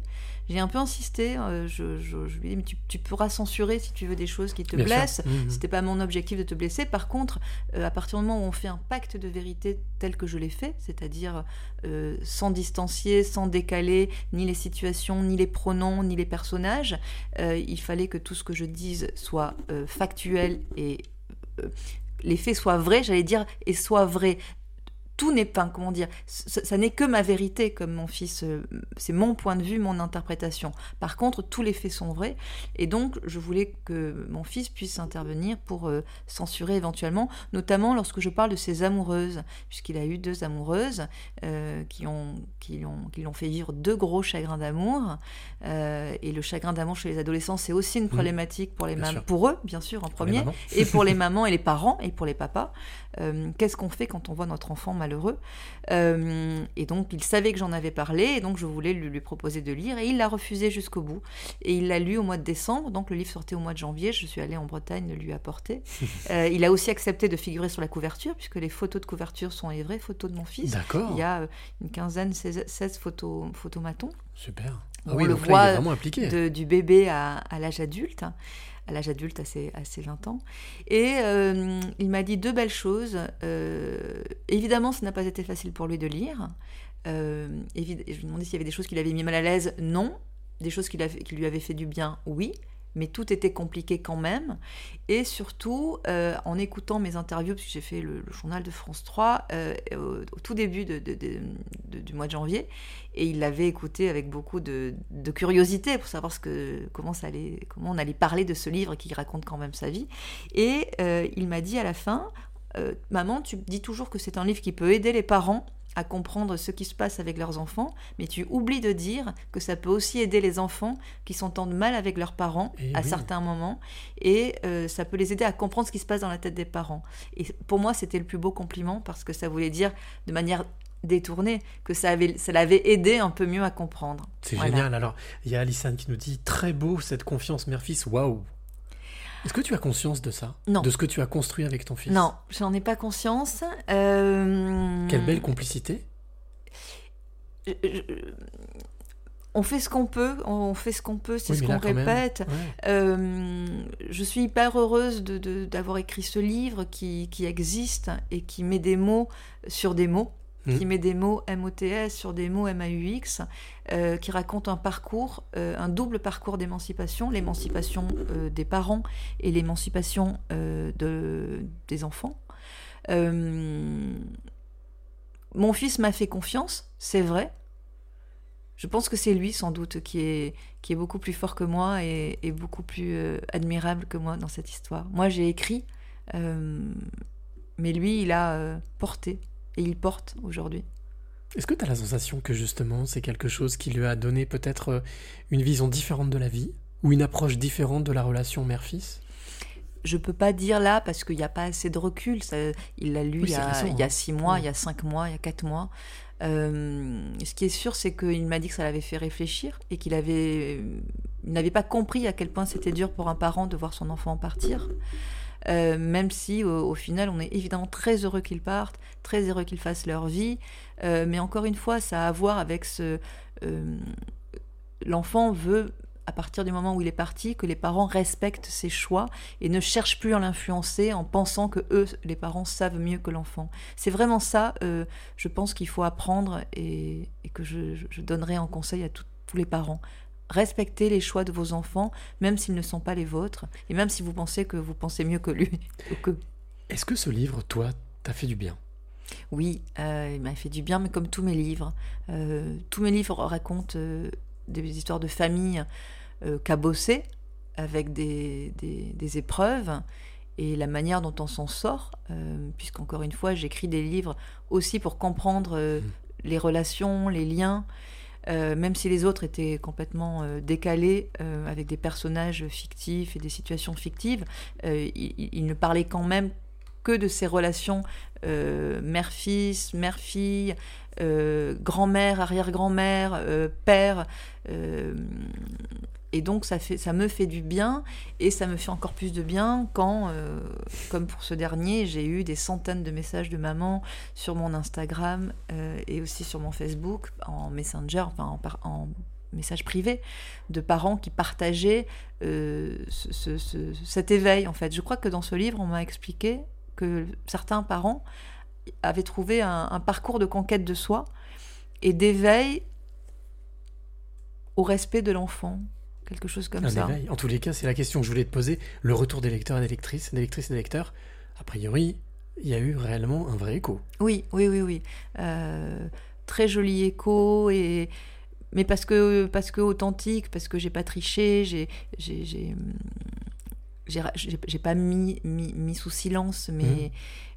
[0.50, 1.38] J'ai un peu insisté.
[1.38, 4.16] euh, je, je- je lui ai dit Mais tu, tu pourras censurer si tu veux
[4.16, 5.22] des choses qui te Bien blessent.
[5.26, 5.50] Mhm.
[5.50, 6.86] C'était pas mon objectif de te blesser.
[6.86, 7.40] Par contre,
[7.76, 10.38] euh, à partir du moment où on fait un pacte de vérité tel que je
[10.38, 11.46] l'ai fait, c'est-à-dire
[11.86, 17.00] euh, sans distancier, sans décaler ni les situations, ni les pronoms, ni les personnages,
[17.40, 19.54] il fallait que tout ce que je dise soit
[19.88, 21.00] factuel et
[22.24, 24.38] les faits soient vrais, j'allais dire, et soient vrais.
[25.18, 28.64] Tout n'est pas, comment dire, ça, ça n'est que ma vérité, comme mon fils, euh,
[28.98, 30.72] c'est mon point de vue, mon interprétation.
[31.00, 32.36] Par contre, tous les faits sont vrais,
[32.76, 38.20] et donc je voulais que mon fils puisse intervenir pour euh, censurer éventuellement, notamment lorsque
[38.20, 41.08] je parle de ses amoureuses, puisqu'il a eu deux amoureuses
[41.44, 45.18] euh, qui ont qui l'ont qui l'ont fait vivre deux gros chagrins d'amour,
[45.64, 48.96] Euh, et le chagrin d'amour chez les adolescents, c'est aussi une problématique pour les
[49.28, 50.44] pour eux, bien sûr, en premier,
[50.76, 52.74] et pour les mamans et les parents et pour les papas.
[53.20, 55.38] Euh, Qu'est-ce qu'on fait quand on voit notre enfant malheureux
[55.92, 59.22] Euh, Et donc, il savait que j'en avais parlé, et donc je voulais lui, lui
[59.22, 61.22] proposer de lire, et il l'a refusé jusqu'au bout.
[61.62, 63.78] Et il l'a lu au mois de décembre, donc le livre sortait au mois de
[63.78, 65.82] janvier, je suis allée en Bretagne le lui apporter.
[66.30, 69.52] Euh, il a aussi accepté de figurer sur la couverture, puisque les photos de couverture
[69.52, 70.72] sont les vraies photos de mon fils.
[70.72, 71.10] D'accord.
[71.12, 71.48] Il y a
[71.82, 74.80] une quinzaine, 16, 16 photos, photomatons Super.
[75.08, 76.28] On Ah oui, le donc là, il voit est vraiment impliqué.
[76.28, 78.24] de- du bébé à, à l'âge adulte,
[78.88, 80.40] à l'âge adulte à ses, à ses 20 ans.
[80.88, 83.18] Et euh, il m'a dit deux belles choses.
[83.44, 86.52] Euh, évidemment, ce n'a pas été facile pour lui de lire.
[87.08, 89.74] Euh, je lui ai s'il y avait des choses qui l'avaient mis mal à l'aise.
[89.80, 90.16] Non.
[90.60, 90.98] Des choses qui
[91.32, 92.20] lui avaient fait du bien.
[92.26, 92.54] Oui.
[92.96, 94.58] Mais tout était compliqué quand même.
[95.08, 99.04] Et surtout, euh, en écoutant mes interviews, parce que j'ai fait le, journal de France
[99.04, 102.68] 3 euh, au, tout début du mois de janvier,
[103.14, 104.94] et il l'avait écouté avec beaucoup de,
[105.34, 108.96] curiosité pour savoir ce que, comment, ça allait, comment on allait parler de ce livre
[108.96, 110.08] qui raconte quand même sa vie.
[110.54, 112.30] Et euh, il m'a dit à la fin,
[113.10, 115.66] maman, tu dis toujours que c'est un livre qui peut aider les parents
[115.96, 119.60] à comprendre ce qui se passe avec leurs enfants, mais tu oublies de dire que
[119.60, 123.10] ça peut aussi aider les enfants qui s'entendent mal avec leurs parents Eh à oui.
[123.10, 123.80] certains moments,
[124.22, 126.54] et euh, ça peut les aider à comprendre ce qui se passe dans la tête
[126.54, 127.04] des parents.
[127.36, 129.92] Et pour moi, c'était le plus beau compliment parce que ça voulait dire
[130.28, 130.64] de manière
[131.04, 134.28] détournée que ça, avait, ça l'avait aidé un peu mieux à comprendre.
[134.44, 134.72] C'est Voilà.
[134.72, 134.94] génial.
[134.94, 135.16] Alors,
[135.46, 138.06] il y a Alison qui nous dit très beau cette confiance mère-fils.
[138.06, 138.44] Waouh.
[139.46, 140.56] Est-ce que tu as conscience de ça?
[140.68, 140.82] Non.
[140.82, 142.12] De ce que tu as construit avec ton fils?
[142.14, 143.64] Non, j'en ai pas conscience.
[143.90, 146.06] Euh, Quelle belle complicité.
[147.68, 148.02] je- je-
[149.54, 152.44] on fait ce qu'on peut, on fait ce qu'on peut, c'est Oui, ce qu'on répète.
[152.48, 152.56] ouais.
[152.88, 153.68] Euh,
[154.10, 158.64] je suis hyper heureuse de- de- d'avoir écrit ce livre qui, qui existe et qui
[158.64, 159.28] met des mots
[159.68, 160.32] sur des mots,
[160.66, 160.78] Mhm.
[160.78, 163.42] qui met des mots MOTS sur des mots MAUX,
[163.92, 169.02] euh, qui raconte un parcours, euh, un double parcours d'émancipation, l'émancipation euh, des parents
[169.40, 172.40] et l'émancipation euh, de, des enfants.
[175.54, 177.52] Mon fils m'a fait confiance, c'est vrai.
[178.78, 181.64] Je pense que c'est lui sans doute qui est, qui est beaucoup plus fort que
[181.64, 185.06] moi et, et beaucoup plus admirable que moi dans cette histoire.
[185.10, 185.84] Moi j'ai écrit,
[186.34, 189.42] mais lui il a porté
[189.78, 190.84] et il porte aujourd'hui.
[191.56, 194.46] Est-ce que tu as la sensation que justement c'est quelque chose qui lui a donné
[194.46, 195.00] peut-être euh,
[195.50, 196.72] une vision différente de la vie
[197.04, 199.20] ou une approche différente de la relation mère-fils?
[200.04, 202.42] Je peux pas dire là parce qu'il n'y a pas assez de recul.
[202.42, 202.56] Ça,
[202.98, 204.10] il l'a lu Oui, il, y a, récent, il y a hein.
[204.10, 204.62] six mois, Ouais.
[204.62, 205.90] il y a cinq mois, il y a quatre mois.
[206.42, 209.98] Euh, ce qui est sûr, c'est qu'il m'a dit que ça l'avait fait réfléchir et
[209.98, 210.78] qu'il avait,
[211.44, 214.10] il n'avait pas compris à quel point c'était dur pour un parent de voir son
[214.10, 214.90] enfant partir.
[215.68, 219.80] Euh, même si au, final, on est évidemment très heureux qu'ils partent, très heureux qu'ils
[219.80, 220.58] fassent leur vie.
[221.04, 223.20] Euh, mais encore une fois, ça a à voir avec ce.
[223.64, 223.98] euh,
[225.06, 225.94] L'enfant veut,
[226.28, 229.26] à partir du moment où il est parti, que les parents respectent ses choix
[229.62, 233.32] et ne cherchent plus à l'influencer en pensant que eux, les parents, savent mieux que
[233.32, 233.70] l'enfant.
[233.96, 239.04] C'est vraiment ça, je pense qu'il faut apprendre et, que je, je- donnerai en conseil
[239.04, 239.26] à tous
[239.58, 240.02] les parents.
[240.52, 244.10] Respectez les choix de vos enfants, même s'ils ne sont pas les vôtres, et même
[244.10, 245.80] si vous pensez que vous pensez mieux que lui.
[246.22, 246.38] que.
[246.90, 247.90] Est-ce que ce livre, toi,
[248.22, 248.78] t'a fait du bien?
[249.52, 251.94] Oui, euh, il m'a fait du bien, mais comme tous mes livres.
[252.30, 254.30] Euh, tous mes livres racontent euh,
[254.68, 255.84] des histoires de famille
[256.64, 257.24] cabossées,
[257.76, 260.02] avec des, des- des épreuves,
[260.58, 262.12] et la manière dont on s'en sort,
[262.78, 264.36] puisqu'encore une fois, j'écris des livres
[264.70, 266.02] aussi pour comprendre euh,
[266.44, 267.86] les relations, les liens.
[268.48, 273.40] Euh, même si les autres étaient complètement euh, décalés, euh, avec des personnages fictifs et
[273.40, 274.46] des situations fictives,
[274.84, 275.12] il,
[275.52, 276.50] il- ne parlait quand même
[277.04, 278.04] que de ces relations
[278.44, 280.76] mère-fils, mère-fille,
[281.20, 283.40] grand-mère, arrière-grand-mère,
[283.86, 284.26] père.
[286.34, 286.78] Et donc ça,
[287.14, 288.04] me fait du bien
[288.40, 290.60] et ça me fait encore plus de bien quand, euh,
[291.10, 294.02] comme pour ce dernier, j'ai eu des centaines de messages de maman
[294.34, 299.10] sur mon Instagram euh, et aussi sur mon Facebook, en Messenger, enfin en,
[299.54, 300.22] message privé,
[300.70, 302.08] de parents qui partageaient
[302.42, 304.94] euh, ce- ce- ce- cet éveil en fait.
[304.94, 306.62] Je crois que dans ce livre, on m'a expliqué
[306.96, 308.24] que certains parents
[309.04, 311.26] avaient trouvé un parcours de conquête de soi
[312.02, 312.84] et d'éveil
[314.78, 315.80] au respect de l'enfant,
[316.32, 317.08] quelque chose comme Un ça.
[317.10, 317.30] éveil.
[317.30, 318.80] En tous les cas, c'est la question que je voulais te poser.
[319.02, 321.14] Le retour des lecteurs et des lectrices, des lectrices et des lecteurs,
[321.60, 322.16] a priori,
[322.64, 324.00] il y a eu réellement un vrai écho.
[324.20, 325.02] Oui, oui, oui, oui.
[325.40, 326.08] Euh,
[326.46, 328.10] très joli écho et
[328.74, 331.88] mais parce que parce que authentique, parce que j'ai pas triché, j'ai
[334.08, 337.10] j'ai pas mis, mis mis sous silence mes Mhm.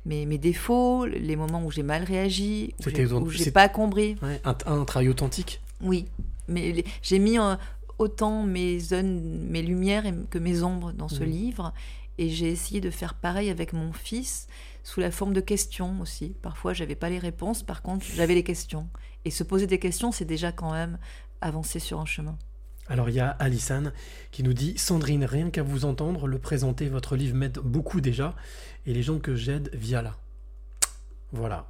[0.07, 4.17] mes, mes défauts, les moments où j'ai mal réagi, où j'ai pas compris.
[4.23, 5.61] Ouais, un, un travail authentique.
[5.81, 6.05] Oui,
[6.47, 7.57] mais j'ai mis euh,
[7.99, 11.31] autant mes zones, mes lumières que mes ombres dans ce Mhm.
[11.31, 11.75] livre,
[12.19, 14.47] et j'ai essayé de faire pareil avec mon fils
[14.83, 16.35] sous la forme de questions aussi.
[16.43, 18.89] Parfois, j'avais pas les réponses, par contre, j'avais les questions.
[19.25, 20.99] Et se poser des questions, c'est déjà quand même
[21.41, 22.37] avancer sur un chemin.
[22.87, 23.93] Alors il y a Alissane
[24.31, 28.35] qui nous dit Sandrine, rien qu'à vous entendre, le présenter, votre livre m'aide beaucoup déjà,
[28.85, 30.19] et les gens que j'aide via là.
[31.33, 31.67] Voilà.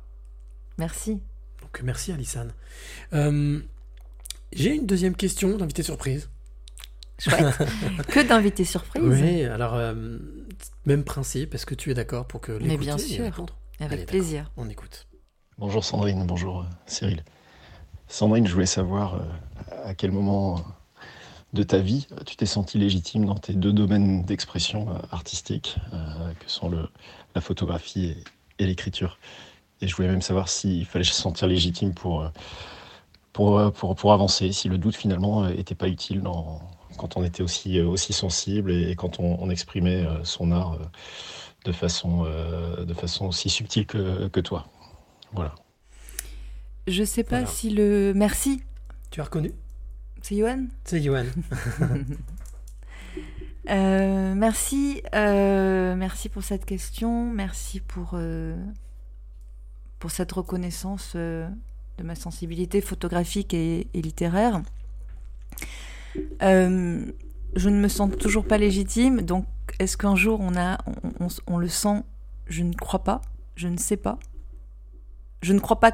[0.77, 1.21] Merci.
[1.63, 2.53] Donc merci Alissane.
[3.13, 3.61] Euh,
[4.55, 6.29] J'ai une deuxième question d'invité surprise.
[7.19, 7.57] Chouette.
[8.09, 9.03] que d'invités surprises.
[9.05, 10.19] Oui, alors euh,
[10.85, 13.25] même principe, est-ce que tu es d'accord pour que Mais l'écouter bien et sûr.
[13.25, 13.57] répondre?
[13.81, 14.51] Avec Allez, plaisir.
[14.57, 15.07] On écoute.
[15.59, 17.25] Bonjour Sandrine, bonjour euh, Cyril.
[18.09, 19.21] Sandrine, je voulais savoir euh,
[19.85, 20.65] à quel moment
[21.53, 26.33] de ta vie tu t'es sentie légitime dans tes deux domaines d'expression euh, artistique, euh,
[26.41, 26.89] que sont le,
[27.35, 28.25] la photographie et,
[28.65, 29.19] et l'écriture.
[29.81, 32.29] Et je voulais même savoir s'il fallait se sentir légitime pour, euh,
[33.35, 36.63] pour, euh, pour, pour avancer, si le doute finalement n'était pas utile dans,
[36.97, 40.53] quand on était aussi, euh, aussi sensible et, et quand on, on exprimait euh, son
[40.53, 40.85] art euh,
[41.67, 44.69] de, façon, euh, de façon aussi subtile que, que toi.
[45.33, 45.55] Voilà.
[46.87, 47.47] Je sais pas Voilà.
[47.47, 48.13] si le.
[48.15, 48.63] Merci.
[49.11, 49.53] Tu as reconnu?
[50.23, 50.67] C'est Johan?
[50.85, 51.27] C'est Johan.
[53.71, 58.63] Euh, merci, euh, merci pour cette question, merci pour, euh,
[59.99, 61.49] pour cette reconnaissance euh,
[61.99, 64.63] de ma sensibilité photographique et, littéraire.
[66.43, 67.05] Euh,
[67.57, 69.47] je ne me sens toujours pas légitime, donc
[69.79, 70.79] est-ce qu'un jour on, a,
[71.47, 72.03] on, le sent?
[72.47, 73.21] Je ne crois pas,
[73.57, 74.19] je ne sais pas.
[75.43, 75.93] Je ne crois pas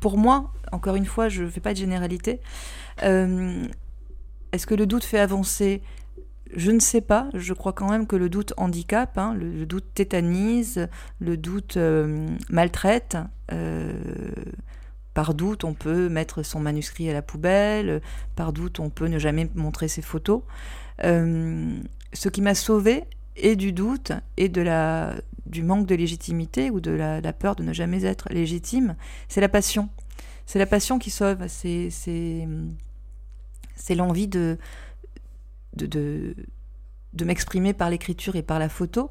[0.00, 2.40] pour moi, encore une fois, je ne fais pas de généralité,
[3.02, 3.66] euh,
[4.52, 5.82] est-ce que le doute fait avancer?
[6.54, 9.86] Je ne sais pas, je crois quand même que le doute handicape, hein, le, doute
[9.94, 10.88] tétanise,
[11.18, 13.16] le doute euh, maltraite.
[15.14, 18.02] Par doute, on peut mettre son manuscrit à la poubelle,
[18.34, 20.42] par doute, on peut ne jamais montrer ses photos.
[21.04, 21.78] Euh,
[22.12, 23.04] ce qui m'a sauvé
[23.36, 25.14] et du doute et de la,
[25.46, 28.96] du manque de légitimité ou de la, peur de ne jamais être légitime,
[29.28, 29.88] c'est la passion.
[30.46, 31.88] C'est la passion qui sauve, c'est,
[33.90, 34.58] l'envie de,
[35.74, 35.86] de,
[37.12, 39.10] de, m'exprimer par l'écriture et par la photo.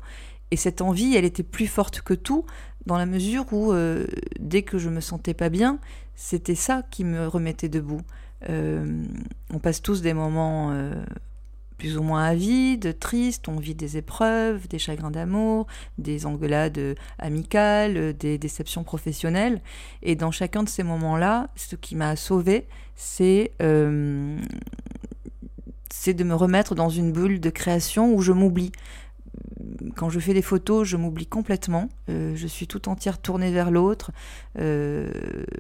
[0.51, 2.45] Et cette envie, elle était plus forte que tout,
[2.86, 4.05] dans la mesure où, euh,
[4.39, 5.79] dès que je me sentais pas bien,
[6.15, 8.01] c'était ça qui me remettait debout.
[8.49, 9.03] Euh,
[9.53, 10.93] on passe tous des moments euh,
[11.77, 15.67] plus ou moins avides, tristes, on vit des épreuves, des chagrins d'amour,
[15.97, 19.61] des engueulades amicales, des déceptions professionnelles.
[20.01, 23.51] Et dans chacun de ces moments-là, ce qui m'a sauvé, c'est
[25.89, 28.73] c'est de me remettre dans une bulle de création où je m'oublie.
[29.95, 31.89] Quand je fais des photos, je m'oublie complètement.
[32.09, 34.11] Euh, je suis tout entière tournée vers l'autre.
[34.59, 35.11] Euh,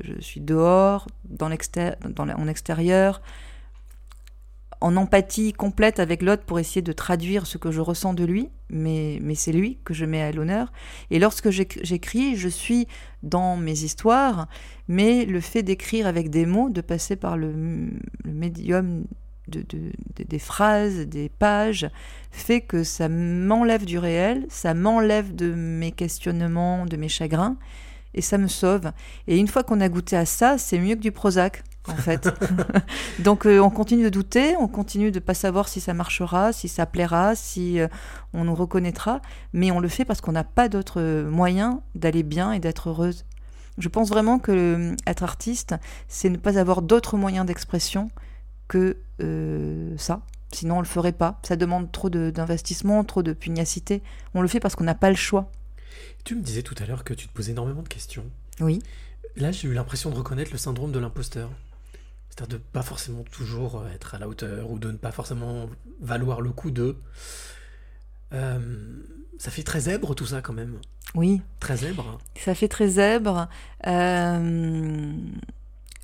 [0.01, 3.21] je suis dehors, dans en extérieur,
[4.83, 8.49] en empathie complète avec l'autre pour essayer de traduire ce que je ressens de lui,
[8.69, 10.73] mais, mais c'est lui que je mets à l'honneur.
[11.09, 12.87] Et lorsque j'écris, je suis
[13.23, 14.49] dans mes histoires,
[14.89, 17.53] mais le fait d'écrire avec des mots, de passer par le
[18.25, 19.05] médium
[19.47, 19.63] de,
[20.17, 21.89] des phrases, des pages,
[22.31, 27.57] fait que ça m'enlève du réel, ça m'enlève de mes questionnements, de mes chagrins,
[28.13, 28.91] et ça me sauve.
[29.27, 32.29] Et une fois qu'on a goûté à ça, c'est mieux que du Prozac, en fait.
[33.19, 36.67] Donc euh, on continue de douter, on continue de pas savoir si ça marchera, si
[36.67, 37.87] ça plaira, si euh,
[38.33, 39.21] on nous reconnaîtra,
[39.51, 43.25] mais on le fait parce qu'on n'a pas d'autre moyen d'aller bien et d'être heureuse.
[43.77, 45.75] Je pense vraiment que euh, être artiste,
[46.07, 48.11] c'est ne pas avoir d'autres moyens d'expression
[48.67, 50.21] que euh, ça.
[50.51, 51.39] Sinon, on le ferait pas.
[51.43, 54.03] Ça demande trop d'investissement, trop de pugnacité.
[54.33, 55.51] On le fait parce qu'on n'a pas le choix.
[56.23, 58.25] Tu me disais tout à l'heure que tu te posais énormément de questions.
[58.59, 58.79] Oui.
[59.35, 61.49] Là, j'ai eu l'impression de reconnaître le syndrome de l'imposteur.
[62.29, 65.69] C'est-à-dire de pas forcément toujours euh, être à la hauteur ou de ne pas forcément
[66.01, 66.97] valoir le coup de.
[68.33, 68.59] Euh,
[69.37, 70.79] ça fait très zèbre tout ça quand même.
[71.15, 71.41] Oui.
[71.59, 72.19] Très zèbre.
[72.35, 73.47] Ça fait très zèbre.
[73.85, 75.13] Euh...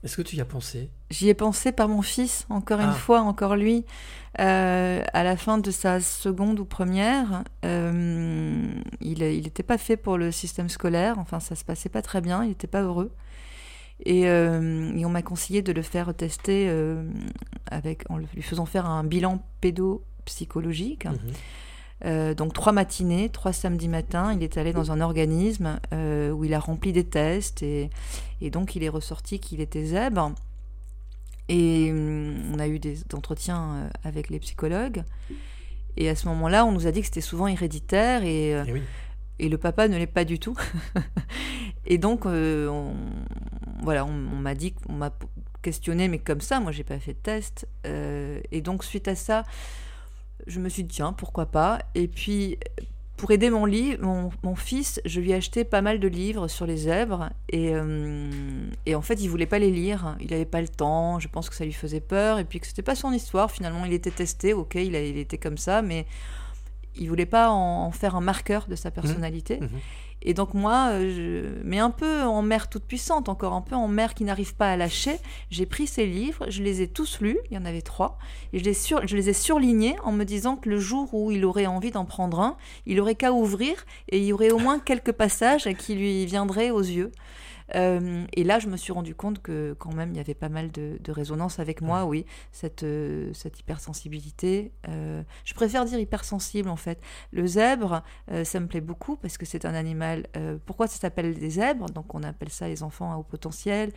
[0.04, 0.90] Est-ce que tu y as pensé?
[1.10, 2.94] J'y ai pensé par mon fils, encore une Ah.
[2.94, 3.84] fois, encore lui.
[4.40, 8.72] Euh, à la fin de sa seconde ou première, euh,
[9.02, 12.44] il n'était pas fait pour le système scolaire, enfin ça se passait pas très bien,
[12.44, 13.12] il n'était pas heureux.
[14.06, 16.72] Et, euh, et on m'a conseillé de le faire tester
[17.70, 21.06] avec, en lui faisant faire un bilan pédopsychologique.
[21.06, 21.18] Mhm.
[22.06, 26.46] Euh, donc trois matinées, trois samedis matins, il est allé dans un organisme euh, où
[26.46, 27.90] il a rempli des tests et,
[28.40, 30.32] et donc il est ressorti qu'il était zèbre.
[31.50, 35.04] Et hum, on a eu des entretiens euh, avec les psychologues.
[35.98, 38.82] Et à ce moment-là, on nous a dit que c'était souvent héréditaire et, Eh oui.
[39.40, 40.56] et le papa ne l'est pas du tout.
[41.86, 42.94] et donc, euh, on,
[43.84, 45.12] voilà, on, on m'a dit, on m'a
[45.62, 47.68] questionné, mais comme ça, moi, j'ai pas fait de test.
[47.84, 49.44] Et donc, suite à ça,
[50.48, 51.80] je me suis dit, tiens, pourquoi pas.
[51.96, 52.58] Et puis,
[53.18, 56.48] pour aider mon, lit, mon, mon fils, je lui ai acheté pas mal de livres
[56.48, 57.30] sur les zèbres.
[57.50, 58.30] Et, euh,
[58.86, 60.16] et en fait, il voulait pas les lire.
[60.22, 61.20] Il avait pas le temps.
[61.20, 62.40] Je pense que ça lui faisait peur.
[62.40, 63.52] Et puis que c'était pas son histoire.
[63.52, 64.54] Finalement, il était testé.
[64.54, 65.82] Ok, il, a- il était comme ça.
[65.82, 66.06] Mais
[66.96, 69.60] il voulait pas en, en faire un marqueur de sa personnalité.
[69.60, 69.70] Mhm.
[70.22, 73.76] Et donc moi, euh, je, mais un peu en mère toute puissante, encore un peu
[73.76, 75.18] en mère qui n'arrive pas à lâcher,
[75.50, 78.18] j'ai pris ces livres, je les ai tous lus, il y en avait trois,
[78.52, 81.46] et je les, je les ai surlignés en me disant que le jour où il
[81.46, 84.80] aurait envie d'en prendre un, il aurait qu'à ouvrir et il y aurait au moins
[84.80, 87.12] quelques passages qui lui viendraient aux yeux.
[87.76, 90.50] Euh, et là, je me suis rendu compte que quand même, il y avait pas
[90.50, 94.72] mal de, de résonance avec moi, oui, cette, euh, cette hypersensibilité.
[94.88, 97.02] Euh, je préfère dire hypersensible, en fait.
[97.32, 98.04] Le zèbre,
[98.44, 100.28] ça me plaît beaucoup parce que c'est un animal.
[100.66, 101.90] pourquoi ça s'appelle des zèbres?
[101.90, 103.92] Donc, on appelle ça les enfants à haut potentiel.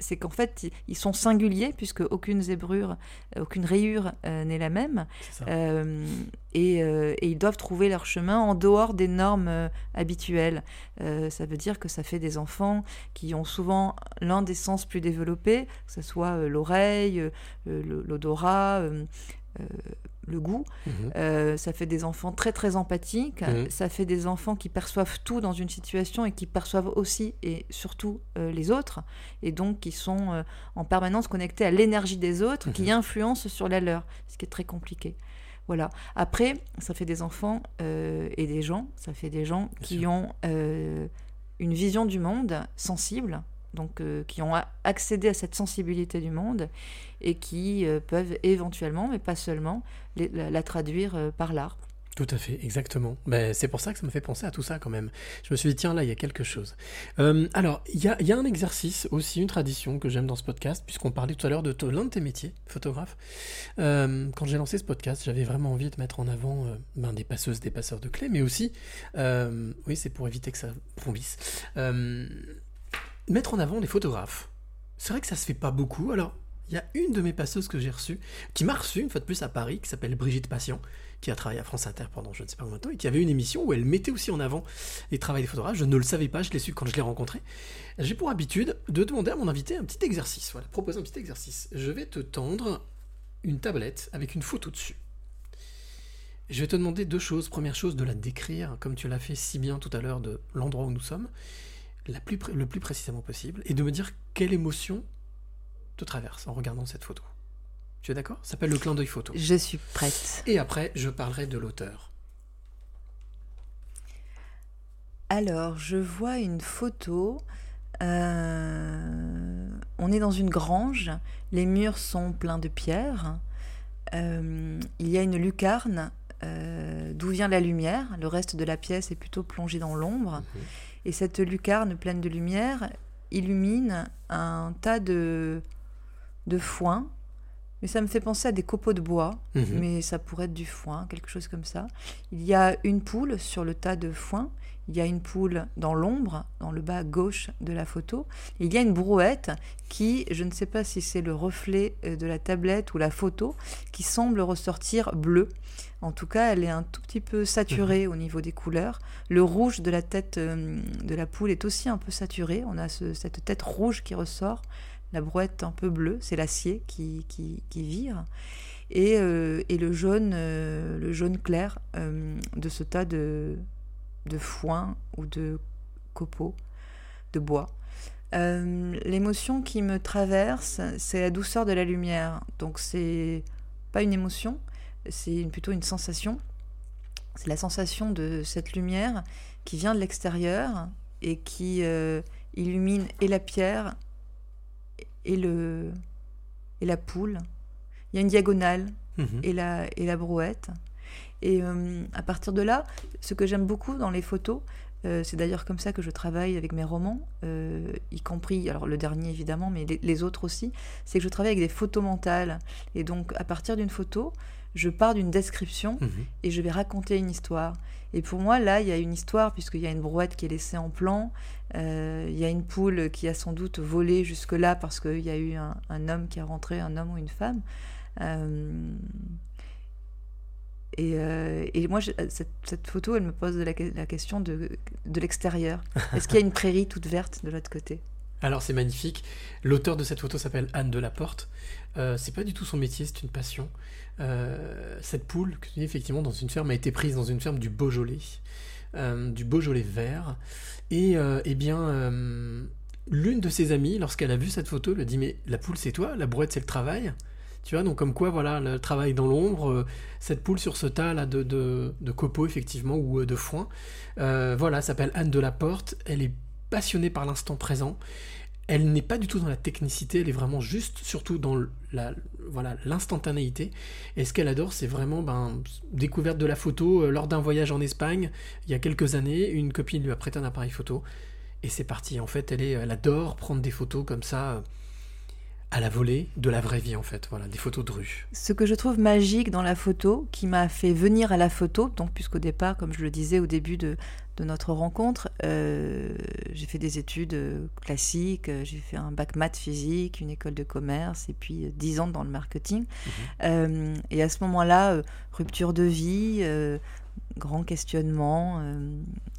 [0.00, 2.96] C'est qu'en fait, ils- sont singuliers puisque aucune zébrure,
[3.36, 5.06] euh, aucune rayure euh, n'est la même.
[5.48, 6.06] Euh,
[6.54, 10.62] et, euh, et ils doivent trouver leur chemin en dehors des normes habituelles.
[11.00, 12.84] Ça veut dire que ça fait des enfants
[13.14, 17.30] qui ont souvent l'un des sens plus développés, que ce soit l'oreille,
[17.66, 18.82] le- l'odorat,
[20.28, 20.64] le goût.
[20.86, 20.92] Mhm.
[21.16, 23.42] Euh, ça fait des enfants très très empathiques.
[23.42, 23.70] Mhm.
[23.70, 27.66] Ça fait des enfants qui perçoivent tout dans une situation et qui perçoivent aussi et
[27.70, 29.00] surtout euh, les autres.
[29.42, 30.42] Et donc qui sont euh,
[30.76, 34.48] en permanence connectés à l'énergie des autres qui influencent sur la leur, ce qui est
[34.48, 35.16] très compliqué.
[35.66, 35.90] Voilà.
[36.16, 38.88] Après, ça fait des enfants et des gens.
[38.96, 40.10] Ça fait des gens qui sûr.
[40.10, 40.28] ont
[41.58, 43.42] une vision du monde sensible,
[43.74, 44.54] donc euh, qui ont
[44.84, 46.68] accédé à cette sensibilité du monde
[47.20, 49.82] et qui euh, peuvent éventuellement, mais pas seulement,
[50.16, 51.76] la, traduire euh, par l'art.
[52.16, 53.16] Tout à fait, exactement.
[53.26, 55.08] Ben, c'est pour ça que ça me fait penser à tout ça quand même.
[55.44, 56.74] Je me suis dit, tiens, là, il y a quelque chose.
[57.16, 61.12] Alors, il y a, un exercice aussi, une tradition que j'aime dans ce podcast, puisqu'on
[61.12, 63.16] parlait tout à l'heure de l'un de tes métiers, photographe.
[63.76, 66.66] Quand j'ai lancé ce podcast, j'avais vraiment envie de mettre en avant
[66.96, 68.72] ben, des passeuses, des passeurs de clés, mais aussi,
[69.14, 71.36] oui, c'est pour éviter que ça brombisse,
[73.30, 74.50] mettre en avant des photographes.
[74.96, 76.12] C'est vrai que ça se fait pas beaucoup.
[76.12, 76.34] Alors,
[76.68, 78.20] il y a une de mes passeuses que j'ai reçue,
[78.52, 80.80] qui m'a reçue une fois de plus à Paris, qui s'appelle Brigitte Patient,
[81.20, 82.96] qui a travaillé à France Inter pendant je ne sais pas combien de temps, et
[82.96, 84.64] qui avait une émission où elle mettait aussi en avant
[85.10, 85.76] les travaux des photographes.
[85.76, 87.40] Je ne le savais pas, je l'ai su quand je l'ai rencontré.
[87.98, 91.18] J'ai pour habitude de demander à mon invité un petit exercice, voilà, proposer un petit
[91.18, 91.68] exercice.
[91.72, 92.86] Je vais te tendre
[93.44, 94.96] une tablette avec une photo dessus.
[96.50, 97.48] Je vais te demander deux choses.
[97.48, 100.40] Première chose, de la décrire, comme tu l'as fait si bien tout à l'heure de
[100.54, 101.28] l'endroit où nous sommes,
[102.08, 105.04] la plus pré- le plus précisément possible, et de me dire quelle émotion
[105.96, 107.22] te traverse en regardant cette photo.
[108.02, 108.38] Tu es d'accord?
[108.42, 109.32] Ça s'appelle le clin d'œil photo.
[109.36, 110.42] Je suis prête.
[110.46, 112.12] Et après, je parlerai de l'auteur.
[115.28, 117.42] Alors, je vois une photo.
[118.02, 121.10] euh, on est dans une grange.
[121.52, 123.38] Les murs sont pleins de pierres.
[124.14, 126.10] Euh, il y a une lucarne
[126.44, 128.06] euh, d'où vient la lumière.
[128.20, 130.42] Le reste de la pièce est plutôt plongé dans l'ombre.
[131.04, 132.90] Et cette lucarne pleine de lumière
[133.30, 135.62] illumine un tas de,
[136.46, 137.06] de foin.
[137.80, 139.78] Mais ça me fait penser à des copeaux de bois, Mhm.
[139.78, 141.86] mais ça pourrait être du foin, quelque chose comme ça.
[142.32, 144.50] Il y a une poule sur le tas de foin.
[144.88, 148.26] Il y a une poule dans l'ombre, dans le bas gauche de la photo.
[148.58, 149.50] Il y a une brouette
[149.90, 153.10] qui, je ne sais pas si c'est le reflet euh, de la tablette ou la
[153.10, 153.54] photo,
[153.92, 155.50] qui semble ressortir bleue.
[156.00, 159.00] En tout cas, elle est un tout petit peu saturée au niveau des couleurs.
[159.28, 162.62] Le rouge de la tête euh, de la poule est aussi un peu saturé.
[162.66, 164.62] On a ce- cette tête rouge qui ressort.
[165.12, 168.24] La brouette un peu bleue, c'est l'acier qui, qui, qui vire.
[168.90, 173.56] Et, euh, et le, jaune, euh, le jaune clair euh, de ce tas de,
[174.26, 175.58] de foin ou de
[176.14, 176.54] copeaux,
[177.32, 177.70] de bois.
[178.32, 182.40] L'émotion qui me traverse, c'est la douceur de la lumière.
[182.58, 183.42] Donc c'est
[183.92, 184.58] pas une émotion,
[185.10, 186.38] c'est plutôt une sensation.
[187.36, 189.22] C'est la sensation de cette lumière
[189.64, 190.88] qui vient de l'extérieur
[191.22, 192.22] et qui euh,
[192.54, 193.94] illumine et la pierre
[195.24, 195.92] et, le,
[196.80, 197.38] et la poule.
[198.12, 198.86] Il y a une diagonale
[199.18, 199.40] Mhm.
[199.42, 200.68] et, la, et la brouette.
[201.42, 202.84] Et euh, à partir de là,
[203.20, 204.60] ce que j'aime beaucoup dans les photos,
[205.04, 208.86] euh, c'est d'ailleurs comme ça que je travaille avec mes romans, euh, y compris, alors
[208.86, 210.72] le dernier évidemment, mais les, les autres aussi,
[211.04, 212.58] c'est que je travaille avec des photos mentales.
[212.94, 214.32] Et donc à partir d'une photo,
[214.78, 216.10] je pars d'une description Mhm.
[216.44, 217.74] et je vais raconter une histoire.
[218.14, 220.46] Et pour moi, là, il y a une histoire, puisqu'il y a une brouette qui
[220.46, 221.30] est laissée en plan,
[221.74, 225.28] euh, il y a une poule qui a sans doute volé jusque-là parce qu'il y
[225.30, 227.60] a eu un, un homme qui est rentré, un homme ou une femme.
[228.22, 228.94] Euh,
[230.96, 234.40] et, euh, et moi, je- cette, cette photo, elle me pose la, que- la question
[234.40, 234.70] de,
[235.06, 235.80] de l'extérieur.
[236.14, 238.00] Est-ce qu'il y a une prairie toute verte de l'autre côté?
[238.42, 239.24] Alors c'est magnifique.
[239.62, 241.48] L'auteur de cette photo s'appelle Anne Delaporte.
[241.96, 243.68] Euh, c'est pas du tout son métier, c'est une passion.
[244.20, 248.18] Euh, cette poule, effectivement dans une ferme, a été prise dans une ferme du Beaujolais,
[248.94, 250.36] euh, du Beaujolais vert.
[250.90, 252.10] Et euh, eh bien,
[253.10, 255.92] l'une de ses amies, lorsqu'elle a vu cette photo, lui dit mais la poule c'est
[255.92, 257.12] toi, la brouette c'est le travail.
[257.64, 259.84] Tu vois, donc comme quoi, voilà, le travail dans l'ombre,
[260.20, 263.68] cette poule sur ce tas là de, de, de copeaux, effectivement, ou de foin.
[264.16, 265.96] Voilà, elle s'appelle Anne Delaporte.
[266.06, 266.32] Elle est
[266.70, 267.98] passionnée par l'instant présent.
[268.66, 271.58] Elle n'est pas du tout dans la technicité, elle est vraiment juste, surtout dans
[271.90, 272.12] la,
[272.50, 273.70] voilà, l'instantanéité.
[274.16, 277.72] Et ce qu'elle adore, c'est vraiment ben, découverte de la photo euh, lors d'un voyage
[277.72, 278.30] en Espagne,
[278.66, 279.48] il y a quelques années.
[279.48, 281.02] Une copine lui a prêté un appareil photo.
[281.62, 282.20] Et c'est parti.
[282.20, 284.60] En fait, elle adore prendre des photos comme ça, euh,
[285.70, 287.26] à la volée, de la vraie vie, en fait.
[287.30, 288.26] Voilà, des photos de rue.
[288.32, 291.90] Ce que je trouve magique dans la photo, qui m'a fait venir à la photo,
[291.96, 293.96] donc puisqu'au départ, comme je le disais au début de,
[294.38, 296.16] de notre rencontre, euh,
[296.52, 300.54] j'ai fait des études euh, classiques, euh, j'ai fait un bac maths physique, une école
[300.54, 302.86] de commerce, et puis euh, 10 ans dans le marketing.
[303.42, 305.02] Euh, et à ce moment-là,
[305.32, 306.78] rupture de vie, euh,
[307.36, 308.62] grand questionnement,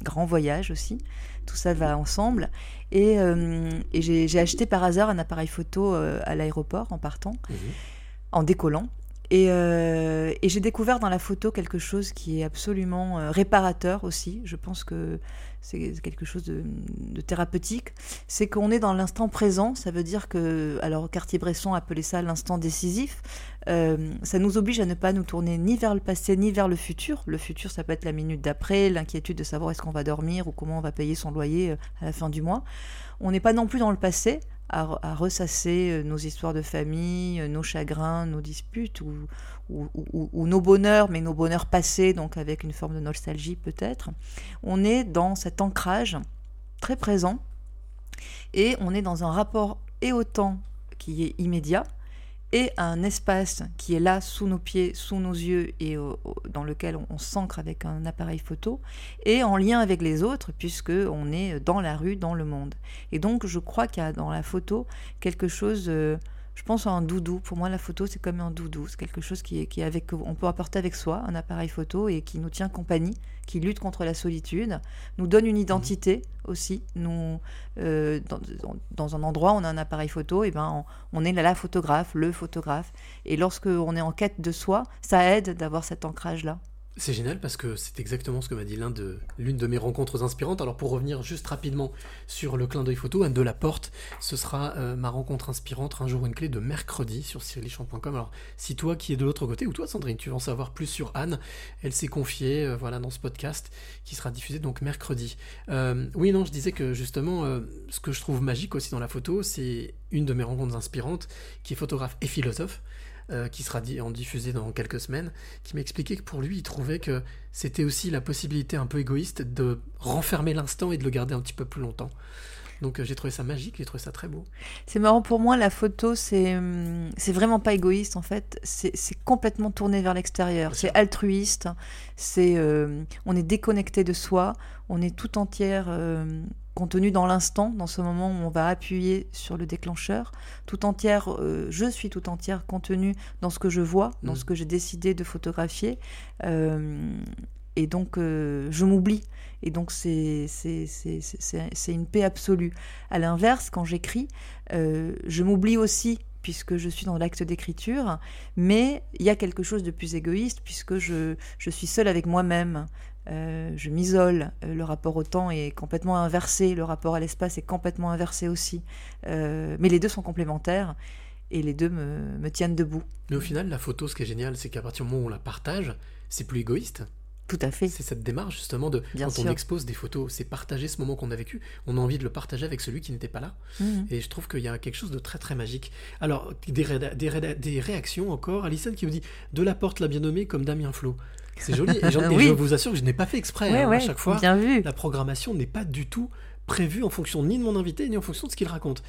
[0.02, 0.98] grand voyage aussi,
[1.46, 2.50] tout ça va ensemble.
[2.92, 7.32] Et, euh, et j'ai acheté par hasard un appareil photo euh, à l'aéroport en partant
[8.32, 8.88] en décollant.
[9.30, 14.02] Et, euh, et j'ai découvert dans la photo quelque chose qui est absolument euh, réparateur
[14.02, 14.42] aussi.
[14.44, 15.20] Je pense que
[15.60, 17.92] c'est quelque chose de, thérapeutique.
[18.26, 19.76] C'est qu'on est dans l'instant présent.
[19.76, 23.22] Ça veut dire que, alors Cartier-Bresson appelait ça l'instant décisif.
[23.68, 26.66] Euh, ça nous oblige à ne pas nous tourner ni vers le passé ni vers
[26.66, 27.22] le futur.
[27.26, 30.48] Le futur, ça peut être la minute d'après, l'inquiétude de savoir est-ce qu'on va dormir
[30.48, 32.64] ou comment on va payer son loyer à la fin du mois.
[33.20, 34.40] On n'est pas non plus dans le passé
[34.70, 39.26] à, ressasser euh, nos histoires de famille, euh, nos chagrins, nos disputes ou-
[39.68, 44.10] ou nos bonheurs, mais nos bonheurs passés, donc avec une forme de nostalgie peut-être.
[44.64, 46.16] On est dans cet ancrage
[46.80, 47.38] très présent
[48.52, 50.58] et on est dans un rapport et au temps
[50.98, 51.84] qui est immédiat
[52.52, 55.96] et un espace qui est là sous nos pieds, sous nos yeux et
[56.48, 58.80] dans lequel on, on s'ancre avec un appareil photo
[59.24, 62.74] et en lien avec les autres puisque on est dans la rue, dans le monde.
[63.12, 64.86] Et donc je crois qu'il y a dans la photo
[65.20, 66.16] quelque chose euh,
[66.60, 67.40] je pense à un doudou.
[67.40, 68.86] Pour moi, la photo, c'est comme un doudou.
[68.86, 71.70] C'est quelque chose qui est, qui est avec, on peut apporter avec soi, un appareil
[71.70, 74.78] photo, et qui nous tient compagnie, qui lutte contre la solitude,
[75.16, 76.84] nous donne une identité aussi.
[76.96, 77.40] Nous,
[77.78, 78.20] euh,
[78.90, 80.84] dans, un endroit, on a un appareil photo, et ben,
[81.14, 82.92] on, on est là, la photographe, le photographe.
[83.24, 86.58] Et lorsque on est en quête de soi, ça aide d'avoir cet ancrage-là.
[87.00, 90.60] C'est génial parce que c'est exactement ce que m'a dit l'une de mes rencontres inspirantes.
[90.60, 91.92] Alors pour revenir juste rapidement
[92.26, 93.90] sur le clin d'œil photo, Anne de la Porte,
[94.20, 98.14] ce sera euh, ma rencontre inspirante un jour une clé de mercredi sur cyrilichamp.com.
[98.14, 100.72] Alors si toi qui es de l'autre côté ou toi Sandrine, tu veux en savoir
[100.72, 101.38] plus sur Anne,
[101.82, 103.70] elle s'est confiée euh, voilà dans ce podcast
[104.04, 105.38] qui sera diffusé donc mercredi.
[105.70, 107.46] Euh, oui non, je disais que justement
[107.88, 111.28] ce que je trouve magique aussi dans la photo, c'est une de mes rencontres inspirantes
[111.62, 112.82] qui est photographe et philosophe
[113.30, 115.32] euh, qui sera di- en diffusé dans quelques semaines,
[115.64, 117.22] qui m'expliquait que pour lui, il trouvait que
[117.52, 121.40] c'était aussi la possibilité un peu égoïste de renfermer l'instant et de le garder un
[121.40, 122.10] petit peu plus longtemps.
[122.82, 124.44] Donc euh, j'ai trouvé ça magique, j'ai trouvé ça très beau.
[124.86, 126.58] C'est marrant pour moi, la photo, c'est
[127.18, 128.58] c'est vraiment pas égoïste en fait.
[128.62, 130.74] C'est c'est complètement tourné vers l'extérieur.
[130.74, 131.68] C'est altruiste.
[132.16, 134.54] C'est euh, on est déconnecté de soi.
[134.88, 136.42] On est tout entière euh,
[136.74, 140.32] contenue dans l'instant, dans ce moment où on va appuyer sur le déclencheur.
[140.66, 144.36] Tout entière, euh, je suis tout entière contenue dans ce que je vois, dans Mm.
[144.36, 145.98] ce que j'ai décidé de photographier.
[146.44, 147.12] Euh,
[147.76, 149.22] et donc, euh, je m'oublie.
[149.62, 152.72] Et donc, c'est c'est- c'est- c'est- c'est- c'est une paix absolue.
[153.10, 154.28] À l'inverse, quand j'écris,
[154.72, 158.18] je m'oublie aussi puisque je suis dans l'acte d'écriture,
[158.56, 162.24] mais il y a quelque chose de plus égoïste puisque je, je suis seule avec
[162.24, 162.86] moi-même.
[163.28, 167.58] Euh, je m'isole, Euh, le rapport au temps est complètement inversé, le rapport à l'espace
[167.58, 168.82] est complètement inversé aussi.
[169.26, 170.96] Euh, mais les deux sont complémentaires
[171.50, 173.02] et les deux me, me tiennent debout.
[173.30, 175.26] Mais au final, la photo, ce qui est génial, c'est qu'à partir du moment où
[175.26, 175.94] on la partage,
[176.28, 177.04] c'est plus égoïste.
[177.50, 177.88] Tout à fait.
[177.88, 181.16] C'est cette démarche justement de Bien quand on expose des photos, c'est partager ce moment
[181.16, 181.60] qu'on a vécu.
[181.88, 183.56] On a envie de le partager avec celui qui n'était pas là.
[183.80, 184.06] Mhm.
[184.08, 185.90] Et je trouve qu'il y a quelque chose de très très magique.
[186.20, 188.66] Alors, des, réactions encore.
[188.66, 191.16] Alison qui me dit De la porte l'a bien nommé comme Damien Flo.
[191.60, 191.96] C'est joli.
[191.96, 192.04] Et,
[192.34, 192.46] Oui.
[192.48, 193.70] je vous assure que je n'ai pas fait exprès.
[193.70, 194.82] Ouais, hein, ouais, à chaque fois, bien vu.
[194.82, 196.30] la programmation n'est pas du tout
[196.66, 199.02] prévue en fonction ni de mon invité ni en fonction de ce qu'il raconte.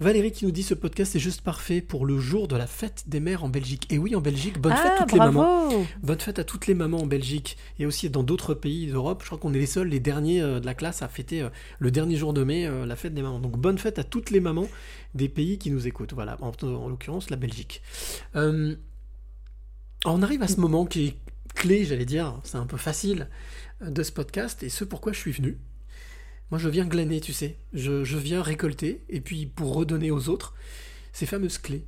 [0.00, 3.04] Valérie qui nous dit ce podcast est juste parfait pour le jour de la fête
[3.06, 3.86] des mères en Belgique.
[3.92, 5.86] Et oui, en Belgique, bonne fête Ah, toutes les bravo mamans.
[6.02, 9.20] Bonne fête à toutes les mamans en Belgique et aussi dans d'autres pays d'Europe.
[9.22, 11.48] Je crois qu'on est les seuls, les derniers euh, de la classe à fêter euh,
[11.78, 13.38] le dernier jour de mai euh, la fête des mamans.
[13.38, 14.66] Donc bonne fête à toutes les mamans
[15.14, 16.12] des pays qui nous écoutent.
[16.12, 17.80] Voilà, en, en l'occurrence la Belgique.
[18.34, 18.74] Euh,
[20.06, 21.14] on arrive à ce moment qui est
[21.54, 23.28] clé, j'allais dire, c'est un peu facile
[23.82, 25.58] euh, de ce podcast et ce pourquoi je suis venu.
[26.50, 27.56] Moi, je viens glaner, tu sais.
[27.72, 30.54] Je, je viens récolter, et puis pour redonner aux autres
[31.12, 31.86] ces fameuses clés.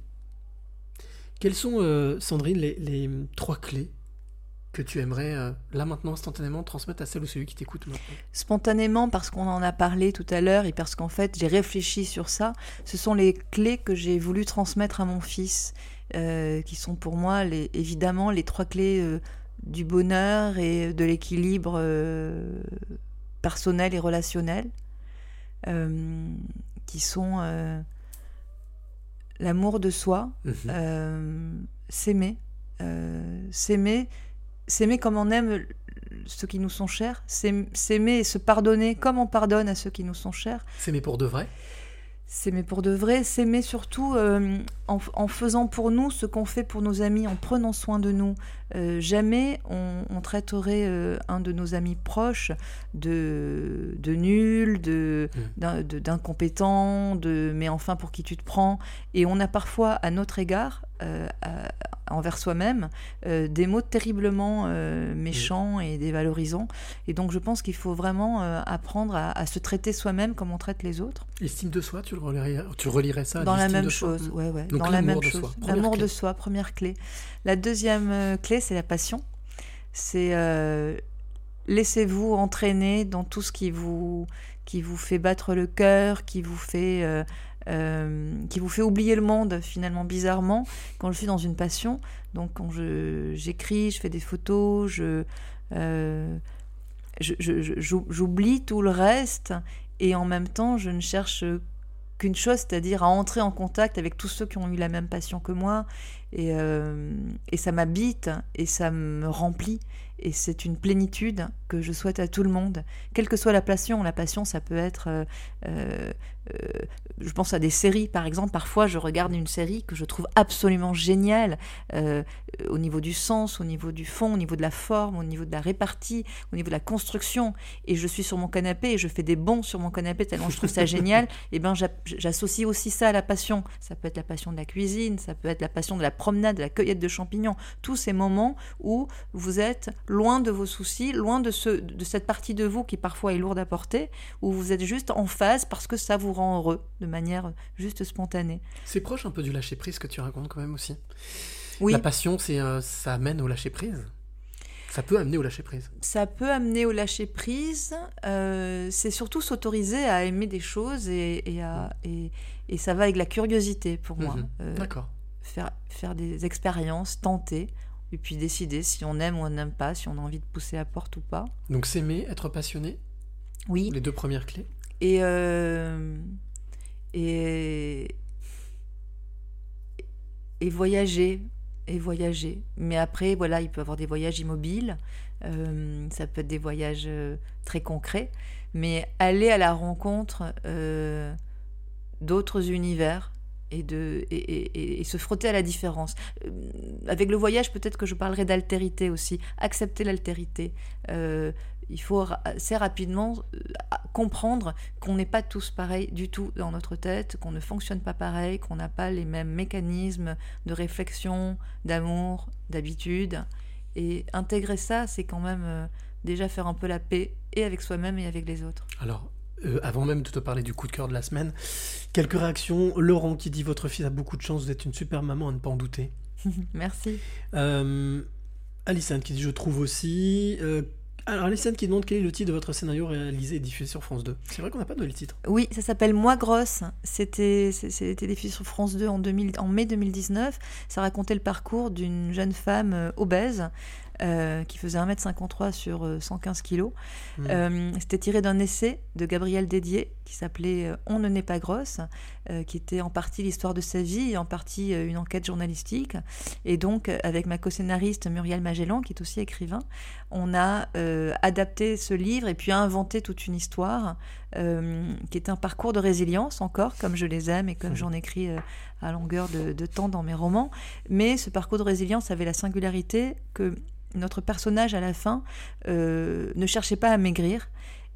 [1.41, 3.91] Quelles sont, euh, Sandrine, les, les trois clés
[4.73, 7.87] que tu aimerais, euh, là maintenant, instantanément, transmettre à celle ou celui qui t'écoute
[8.33, 12.05] Spontanément, parce qu'on en a parlé tout à l'heure et parce qu'en fait j'ai réfléchi
[12.05, 12.53] sur ça,
[12.85, 15.73] ce sont les clés que j'ai voulu transmettre à mon fils,
[16.13, 19.19] qui sont pour moi les, évidemment les trois clés
[19.63, 22.61] du bonheur et de l'équilibre euh,
[23.43, 24.69] personnel et relationnel,
[25.67, 26.29] euh,
[26.87, 27.81] qui sont euh,
[29.41, 31.67] l'amour de soi, Mhm.
[31.89, 32.37] s'aimer,
[33.51, 34.09] s'aimer,
[34.67, 35.65] s'aimer comme on aime
[36.27, 39.91] ceux qui nous sont chers, s'aim- s'aimer et se pardonner comme on pardonne à ceux
[39.91, 41.49] qui nous sont chers, S'aimer pour de vrai?
[42.27, 44.17] S'aimer pour de vrai, s'aimer surtout
[44.89, 48.13] en, en faisant pour nous ce qu'on fait pour nos amis, en prenant soin de
[48.13, 48.35] nous.
[48.75, 52.51] Euh, jamais on, on traiterait euh, un de nos amis proches
[52.95, 58.79] de, de nul, de, d'un- de- d'incompétent, de mais enfin pour qui tu te prends.
[59.15, 61.69] Et on a parfois à notre égard, euh, à-
[62.09, 62.89] envers soi-même,
[63.27, 64.69] des mots terriblement
[65.17, 66.69] méchants et dévalorisants.
[67.09, 70.57] Et donc je pense qu'il faut vraiment apprendre à, à se traiter soi-même comme on
[70.59, 71.27] traite les autres.
[71.41, 74.37] Estime de soi, tu, le relirais, tu relirais ça à Dans la même chose, Mm.
[74.37, 74.67] ouais, ouais.
[74.79, 75.57] Donc, dans la même de chose.
[75.67, 76.95] L'amour de soi, première clé.
[77.45, 79.21] La deuxième euh, clé, c'est la passion.
[79.93, 80.97] C'est euh,
[81.67, 84.27] laissez-vous entraîner dans tout ce qui vous,
[84.65, 87.25] qui vous fait battre le cœur, qui vous fait, euh,
[87.69, 90.67] euh, qui vous fait oublier le monde finalement bizarrement.
[90.99, 92.01] Quand je suis dans une passion,
[92.35, 95.25] donc quand je j'écris, je fais des photos, je
[95.73, 96.37] euh,
[97.21, 99.55] je- je- je- j'ou- j'oublie tout le reste
[99.99, 101.43] et en même temps je ne cherche
[102.19, 105.09] qu'une chose, c'est-à-dire à entrer en contact avec tous ceux qui ont eu la même
[105.09, 105.87] passion que moi
[106.37, 107.11] et, euh,
[107.51, 109.81] et ça m'habite et ça me remplit
[110.19, 113.61] et c'est une plénitude que je souhaite à tout le monde, quelle que soit la
[113.61, 114.03] passion.
[114.03, 115.25] La passion, ça peut être, euh,
[115.69, 116.13] euh,
[117.19, 118.51] je pense à des séries par exemple.
[118.51, 121.59] Parfois, je regarde une série que je trouve absolument géniale
[121.93, 122.23] euh,
[122.71, 125.45] au niveau du sens, au niveau du fond, au niveau de la forme, au niveau
[125.45, 127.53] de la répartie, au niveau de la construction.
[127.87, 130.49] Et je suis sur mon canapé et je fais des bons sur mon canapé tellement
[130.49, 131.29] je trouve ça génial.
[131.53, 133.65] Et ben, j'app- j'associe aussi ça à la passion.
[133.81, 136.11] Ça peut être la passion de la cuisine, ça peut être la passion de la
[136.27, 137.57] promenade, de la cueillette de champignons.
[137.83, 141.69] Tous ces moments où vous êtes loin de vos soucis, loin de, ce,
[142.01, 144.11] de cette partie de vous qui parfois est lourde à porter,
[144.43, 148.03] où vous êtes juste en phase parce que ça vous rend heureux de manière juste
[148.03, 148.61] spontanée.
[148.85, 150.97] C'est proche un peu du lâcher prise que tu racontes quand même aussi.
[151.81, 151.93] Oui.
[151.93, 154.05] La passion, c'est euh, ça amène au lâcher prise.
[154.91, 155.91] Ça peut amener au lâcher prise.
[156.01, 157.95] Ça peut amener au lâcher prise.
[158.25, 162.31] euh, c'est surtout s'autoriser à aimer des choses et, et, à- et,
[162.69, 164.35] et ça va avec la curiosité pour moi.
[164.37, 164.49] Mhm.
[164.63, 165.09] Euh, D'accord.
[165.47, 167.69] Faire, faire des expériences, tenter,
[168.13, 170.45] et puis décider si on aime ou on n'aime pas, si on a envie de
[170.53, 171.45] pousser la porte ou pas.
[171.71, 172.99] Donc s'aimer, être passionné,
[173.69, 173.91] Oui.
[173.93, 174.67] les deux premières clés.
[175.01, 176.17] Et, euh,
[177.15, 178.09] et,
[180.61, 181.43] et voyager,
[181.87, 182.63] et voyager.
[182.77, 184.99] Mais après, voilà, il peut y avoir des voyages immobiles,
[185.45, 188.31] euh, ça peut être des voyages euh, très concrets,
[188.75, 191.33] mais aller à la rencontre euh,
[192.21, 193.33] d'autres univers
[193.71, 196.15] et, de, et, et- se frotter à la différence.
[196.45, 196.51] Euh,
[197.09, 200.73] avec le voyage, peut-être que je parlerai d'altérité aussi, accepter l'altérité.
[201.11, 201.53] Euh,
[201.89, 203.59] il faut assez rapidement euh,
[204.13, 208.15] comprendre qu'on n'est pas tous pareils du tout dans notre tête, qu'on ne fonctionne pas
[208.15, 210.37] pareil, qu'on n'a pas les mêmes mécanismes
[210.67, 213.45] de réflexion, d'amour, d'habitude.
[213.95, 215.89] Et intégrer ça, c'est quand même
[216.25, 218.87] déjà faire un peu la paix et avec soi-même et avec les autres.
[219.01, 219.31] Alors,
[219.65, 221.53] euh, avant même de te parler du coup de cœur de la semaine,
[222.13, 222.93] quelques réactions.
[222.99, 225.53] Laurent qui dit Votre fils a beaucoup de chance, vous êtes une super maman à
[225.53, 226.11] ne pas en douter.
[226.75, 227.19] Merci.
[227.55, 228.23] Euh,
[228.85, 230.59] Alissane qui dit Je trouve aussi.
[230.61, 230.83] Euh,
[231.29, 234.05] alors, Alissane qui demande quel est le titre de votre scénario réalisé et diffusé sur
[234.05, 234.37] France 2.
[234.45, 235.37] C'est vrai qu'on n'a pas donné le titre.
[235.49, 236.85] Oui, ça s'appelle Moi grosse.
[237.03, 237.73] C'était
[238.21, 240.57] diffusé sur France 2 en, 2000 en mai 2019.
[240.89, 243.71] Ça racontait le parcours d'une jeune femme euh, obèse
[244.23, 246.93] euh, qui faisait 1m53 sur euh, 115 kilos.
[247.39, 247.47] Mm.
[247.51, 251.59] Euh, C'était tiré d'un essai de Gabriel Dédier qui s'appelait euh, On ne n'est pas
[251.59, 252.01] grosse,
[252.51, 256.17] euh, qui était en partie l'histoire de sa vie et en partie une enquête journalistique.
[256.65, 259.81] Et donc, avec ma co-scénariste Muriel Magellan, qui est aussi écrivain,
[260.31, 264.17] on a euh, adapté ce livre et puis inventé toute une histoire
[264.57, 268.13] euh, qui est un parcours de résilience encore, comme je les aime et comme j'en
[268.13, 268.59] écris euh,
[269.03, 270.71] à longueur de, de temps dans mes romans.
[271.09, 273.75] Mais ce parcours de résilience avait la singularité que
[274.15, 275.43] notre personnage à la fin
[275.87, 277.69] ne cherchait pas à maigrir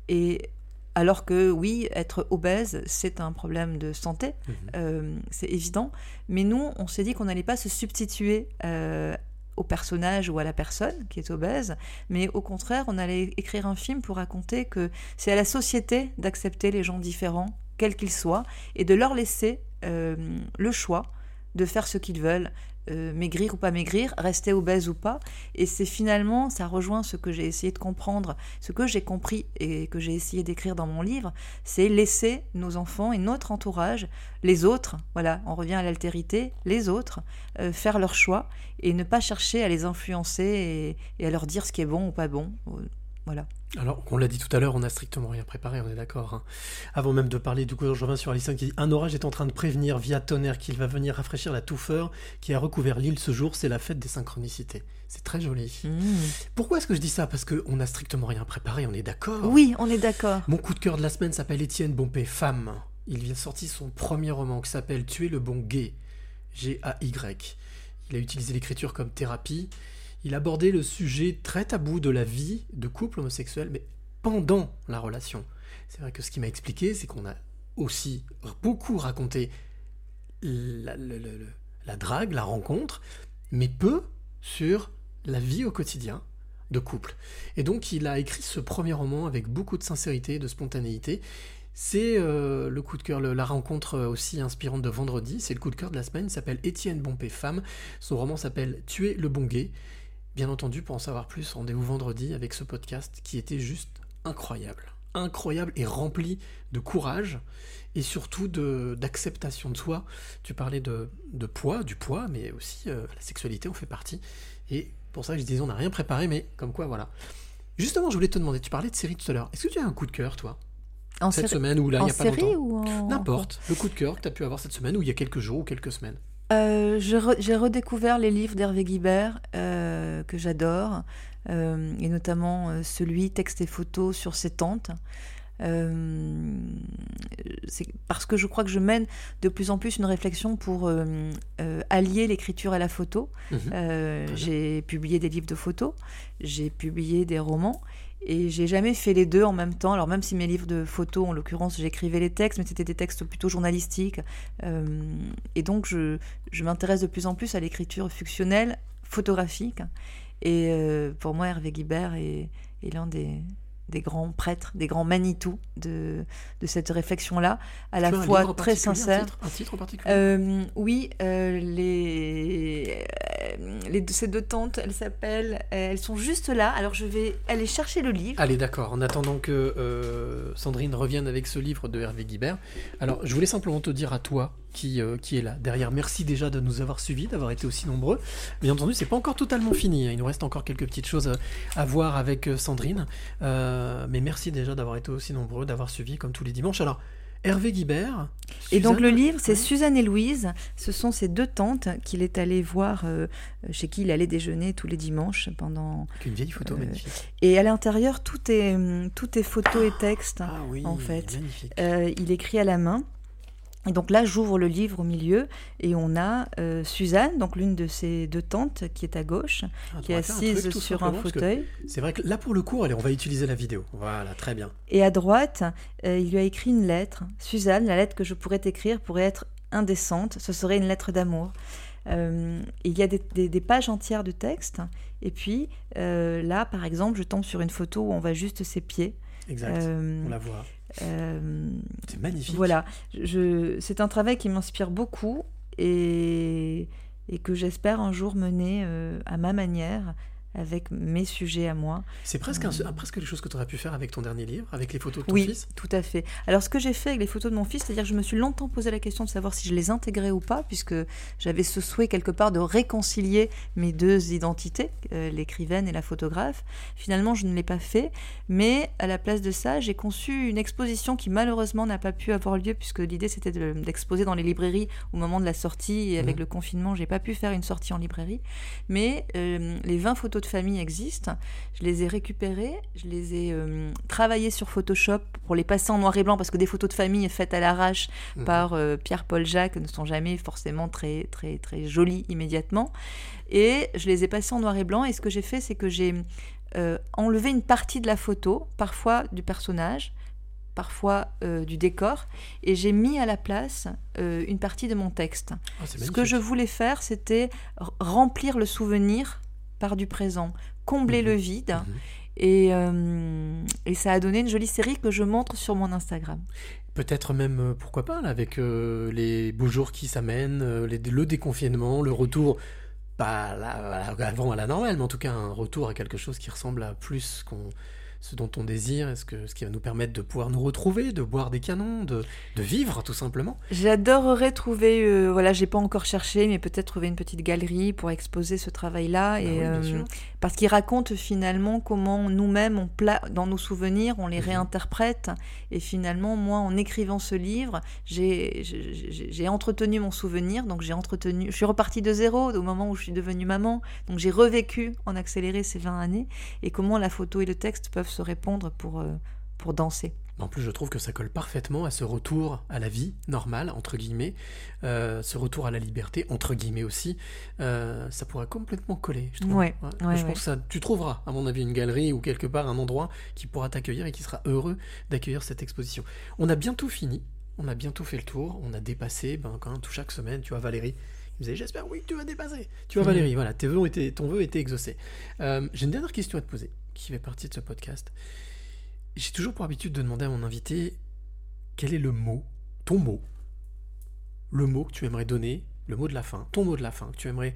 [0.08, 0.50] et
[0.94, 4.34] alors que oui, être obèse, c'est un problème de santé,
[4.74, 5.92] euh, c'est évident.
[6.28, 9.16] Mais nous, on s'est dit qu'on n'allait pas se substituer euh,
[9.60, 11.76] au personnage ou à la personne qui est obèse,
[12.08, 16.12] mais au contraire, on allait écrire un film pour raconter que c'est à la société
[16.16, 18.44] d'accepter les gens différents, quels qu'ils soient,
[18.74, 20.16] et de leur laisser euh,
[20.58, 21.12] le choix
[21.56, 22.50] de faire ce qu'ils veulent,
[22.90, 25.20] euh, maigrir ou pas maigrir, rester obèse ou pas.
[25.54, 29.46] Et c'est finalement, ça rejoint ce que j'ai essayé de comprendre, ce que j'ai compris
[29.58, 31.32] et que j'ai essayé d'écrire dans mon livre,
[31.64, 34.08] c'est laisser nos enfants et notre entourage,
[34.42, 37.20] les autres, voilà, on revient à l'altérité, les autres,
[37.58, 38.48] euh, faire leur choix
[38.80, 41.86] et ne pas chercher à les influencer et, et à leur dire ce qui est
[41.86, 42.52] bon ou pas bon.
[43.30, 43.46] Voilà.
[43.78, 46.34] Alors, on l'a dit tout à l'heure, on n'a strictement rien préparé, on est d'accord.
[46.34, 46.42] hein.
[46.94, 49.24] Avant même de parler, du coup, je reviens sur Alison qui dit Un orage est
[49.24, 52.98] en train de prévenir via tonnerre qu'il va venir rafraîchir la touffeur qui a recouvert
[52.98, 53.54] l'île ce jour.
[53.54, 54.82] C'est la fête des synchronicités.
[55.06, 55.82] C'est très joli.
[56.56, 57.28] Pourquoi est-ce que je dis ça?
[57.28, 60.42] Parce qu'on n'a strictement rien préparé, on est d'accord Oui, on est d'accord.
[60.48, 62.74] Mon coup de cœur de la semaine s'appelle Étienne Bompé, femme.
[63.06, 65.94] Il vient de sortir son premier roman qui s'appelle Tuer le bon gay.
[66.54, 67.56] G-A-Y.
[68.10, 69.68] Il a utilisé l'écriture comme thérapie.
[70.24, 73.82] Il abordait le sujet très tabou de la vie de couple homosexuel, mais
[74.22, 75.44] pendant la relation.
[75.88, 77.34] C'est vrai que ce qui m'a expliqué, c'est qu'on a
[77.76, 78.24] aussi
[78.62, 79.50] beaucoup raconté
[80.42, 83.00] la, drague, la rencontre,
[83.50, 84.02] mais peu
[84.40, 84.90] sur
[85.24, 86.22] la vie au quotidien
[86.70, 87.16] de couple.
[87.56, 91.20] Et donc il a écrit ce premier roman avec beaucoup de sincérité, de spontanéité.
[91.72, 95.40] C'est euh, le coup de cœur, la rencontre euh, aussi inspirante de vendredi.
[95.40, 96.26] C'est le coup de cœur de la semaine.
[96.26, 97.62] Il s'appelle Étienne Bompé Femme.
[98.00, 99.70] Son roman s'appelle Tuer le bon gay.
[100.40, 104.86] Bien entendu, pour en savoir plus, rendez-vous vendredi avec ce podcast qui était juste incroyable.
[105.12, 106.38] Incroyable et rempli
[106.72, 107.38] de courage
[107.94, 110.06] et surtout d'acceptation de, soi.
[110.42, 114.22] Tu parlais de, de poids, du poids, mais aussi euh, la sexualité en fait partie.
[114.70, 117.10] Et pour ça, je disais, on n'a rien préparé, mais comme quoi, voilà.
[117.76, 119.50] Justement, je voulais te demander, tu parlais de série tout à l'heure.
[119.52, 120.58] Est-ce que tu as un coup de cœur, toi?
[121.20, 123.08] En Cette série- semaine ou là, il en n'y a pas série longtemps ou en-
[123.08, 123.60] N'importe.
[123.68, 125.14] Le coup de cœur que tu as pu avoir cette semaine ou il y a
[125.14, 126.16] quelques jours ou quelques semaines?
[126.52, 131.02] Euh, j'ai re- j'ai redécouvert les livres d'Hervé Guibert euh, que j'adore,
[131.48, 134.90] euh, et notamment celui Texte et photos sur ses tantes.
[135.62, 136.52] Euh,
[137.68, 139.06] c'est parce que je crois que je mène
[139.42, 140.90] de plus en plus une réflexion pour
[141.90, 143.28] allier l'écriture et la photo.
[143.52, 144.26] Mhm.
[144.34, 145.92] J'ai publié des livres de photos,
[146.40, 147.80] j'ai publié des romans.
[148.22, 149.92] Et j'ai jamais fait les deux en même temps.
[149.92, 152.94] Alors même si mes livres de photos, en l'occurrence, j'écrivais les textes, mais c'était des
[152.94, 154.20] textes plutôt journalistiques.
[154.62, 155.00] Euh,
[155.54, 156.18] et donc je,
[156.52, 159.82] je m'intéresse de plus en plus à l'écriture fictionnelle, photographique.
[160.42, 162.48] Et euh, pour moi, Hervé Guibert est,
[162.82, 163.42] est l'un des,
[163.90, 166.24] des grands prêtres, des grands Manitou de,
[166.60, 167.58] de cette réflexion-là,
[167.92, 169.22] à la fois très sincère.
[169.22, 170.14] Un titre, un titre en particulier?
[170.14, 173.04] Euh, oui, euh, les,
[173.60, 176.70] euh, les ces deux tantes, elles s'appellent, elles sont juste là.
[176.70, 178.40] Alors je vais aller chercher le livre.
[178.40, 178.92] Allez, d'accord.
[178.92, 182.58] En attendant que euh, Sandrine revienne avec ce livre de Hervé Guibert.
[183.00, 185.90] Alors, je voulais simplement te dire à toi qui, euh, qui est là derrière.
[185.90, 188.20] Merci déjà de nous avoir suivis, d'avoir été aussi nombreux.
[188.62, 190.06] Bien entendu, c'est pas encore totalement fini.
[190.08, 190.12] hein.
[190.12, 193.06] Il nous reste encore quelques petites choses à, à voir avec euh, Sandrine.
[193.42, 196.80] Euh, mais merci déjà d'avoir été aussi nombreux, d'avoir suivi comme tous les dimanches.
[196.80, 197.00] Alors,
[197.42, 198.28] Hervé Guibert.
[198.70, 199.54] Et donc le livre, c'est.
[199.54, 200.52] Suzanne et Louise.
[200.76, 203.28] Ce sont ces deux tantes qu'il est allé voir, euh,
[203.70, 206.06] chez qui il allait déjeuner tous les dimanches pendant.
[206.16, 207.32] Avec une vieille photo Euh, magnifique.
[207.40, 208.76] Et à l'intérieur, tout est
[209.14, 210.42] tout est photo et texte.
[210.42, 211.32] Ah oui, en fait.
[211.34, 211.72] magnifique.
[211.80, 213.04] Euh, il écrit à la main.
[213.88, 215.48] Et donc là, j'ouvre le livre au milieu
[215.80, 219.64] et on a euh, Suzanne, donc l'une de ses deux tantes, qui est à gauche,
[219.96, 221.64] Ah, qui est truc, assise sur un fauteuil.
[221.88, 223.84] C'est vrai que là, pour le cours, allez, on va utiliser la vidéo.
[223.94, 224.70] Voilà, très bien.
[224.88, 225.62] Et à droite,
[226.04, 227.24] euh, il lui a écrit une lettre.
[227.38, 230.36] Suzanne, la lettre que je pourrais t'écrire pourrait être indécente.
[230.38, 231.50] Ce serait une lettre d'amour.
[232.06, 234.82] Euh, il y a des, des- des pages entières de texte.
[235.22, 238.80] Et puis là, par exemple, je tombe sur une photo où on voit juste ses
[238.82, 239.14] pieds.
[239.48, 239.82] Exact.
[239.86, 240.64] On la voit.
[241.02, 241.68] Euh,
[242.08, 242.54] C'est magnifique.
[242.54, 242.84] Voilà,
[243.14, 245.44] je, c'est un travail qui m'inspire beaucoup
[245.78, 246.88] et,
[247.28, 250.14] et que j'espère un jour mener euh, à ma manière,
[250.54, 252.02] avec mes sujets à moi.
[252.24, 254.46] C'est presque, un- un- presque les choses que tu aurais pu faire avec ton dernier
[254.46, 255.68] livre, avec les photos de ton Oui, fils.
[255.76, 256.24] tout à fait.
[256.46, 258.22] Alors, ce que j'ai fait avec les photos de mon fils, c'est-à-dire que je me
[258.22, 260.94] suis longtemps posé la question de savoir si je les intégrais ou pas, puisque
[261.38, 266.64] j'avais ce souhait quelque part de réconcilier mes deux identités, euh, l'écrivaine et la photographe.
[266.96, 268.10] Finalement, je ne l'ai pas fait,
[268.48, 272.32] mais à la place de ça, j'ai conçu une exposition qui malheureusement n'a pas pu
[272.32, 276.12] avoir lieu, puisque l'idée c'était de- d'exposer dans les librairies au moment de la sortie,
[276.14, 276.40] et avec Mhm.
[276.40, 278.40] le confinement, j'ai pas pu faire une sortie en librairie.
[278.88, 281.36] Mais euh, les 20 photos de famille existent.
[281.74, 285.98] Je les ai récupérées, je les ai euh, travaillées sur Photoshop pour les passer en
[285.98, 288.44] noir et blanc parce que des photos de famille faites à l'arrache Mhm.
[288.44, 292.92] par euh, Pierre-Paul Jacques ne sont jamais forcément très très très jolies immédiatement.
[293.50, 295.04] Et je les ai passées en noir et blanc.
[295.04, 296.14] Et ce que j'ai fait, c'est que j'ai
[296.76, 300.12] euh, enlevé une partie de la photo, parfois du personnage,
[300.76, 302.26] parfois euh, du décor,
[302.62, 303.88] et j'ai mis à la place
[304.18, 305.52] euh, une partie de mon texte.
[305.82, 307.50] Ah, Ce que je voulais faire, c'était
[307.98, 309.40] remplir le souvenir
[309.80, 310.52] par du présent,
[310.84, 311.26] combler Mhm.
[311.26, 311.70] le vide.
[311.74, 311.94] Mhm.
[312.36, 316.38] Et, euh, et ça a donné une jolie série que je montre sur mon Instagram.
[316.94, 322.00] Peut-être même, euh, pourquoi pas, là, avec euh, les beaux jours qui s'amènent, le déconfinement,
[322.02, 322.56] le retour,
[323.16, 323.50] pas
[324.18, 326.82] avant à la normale, mais en tout cas un retour à quelque chose qui ressemble
[326.82, 327.68] à plus qu'on
[328.20, 331.12] ce dont on désire, est-ce que ce qui va nous permettre de pouvoir nous retrouver,
[331.12, 332.22] de boire des canons, de,
[332.56, 333.58] de vivre tout simplement.
[333.70, 338.10] J'adorerais trouver, euh, voilà, j'ai pas encore cherché, mais peut-être trouver une petite galerie pour
[338.10, 340.04] exposer ce travail-là, Bah et oui, bien euh, sûr.
[340.40, 344.44] Parce qu'il raconte finalement comment nous-mêmes, on pla- dans nos souvenirs, on les Mhm.
[344.46, 345.30] réinterprète,
[345.70, 351.56] et finalement, moi, en écrivant ce livre, j'ai entretenu mon souvenir, donc j'ai entretenu, je
[351.56, 355.16] suis repartie de zéro au moment où je suis devenue maman, donc j'ai revécu en
[355.16, 356.26] accéléré ces 20 années,
[356.62, 359.14] et comment la photo et le texte peuvent se répondre pour, euh,
[359.58, 360.12] pour danser.
[360.42, 363.70] En plus, je trouve que ça colle parfaitement à ce retour à la vie normale,
[363.70, 364.34] entre guillemets,
[364.84, 367.16] euh, ce retour à la liberté, entre guillemets aussi.
[367.60, 369.54] Euh, ça pourrait complètement coller, je trouve.
[369.54, 372.46] Ouais, ouais, je pense que ça, tu trouveras, à mon avis, une galerie ou quelque
[372.46, 374.76] part un endroit qui pourra t'accueillir et qui sera heureux
[375.10, 376.04] d'accueillir cette exposition.
[376.38, 377.22] On a bientôt fini,
[377.58, 380.40] on a bientôt fait le tour, on a dépassé, ben, quand même, tout chaque semaine,
[380.40, 380.94] tu vois, Valérie.
[381.38, 382.68] Il me disait, j'espère, oui, que tu vas dépasser.
[382.88, 383.14] Tu vois, Mhm.
[383.14, 384.96] Valérie, voilà, tes vœux ont été, ton vœu était exaucé.
[385.40, 388.10] Euh, J'ai une dernière question à te poser, qui fait partie de ce podcast.
[389.16, 390.94] J'ai toujours pour habitude de demander à mon invité
[391.76, 392.44] quel est le mot,
[392.84, 393.20] ton mot,
[394.52, 396.90] le mot que tu aimerais donner, le mot de la fin, ton mot de la
[396.90, 397.54] fin, que tu aimerais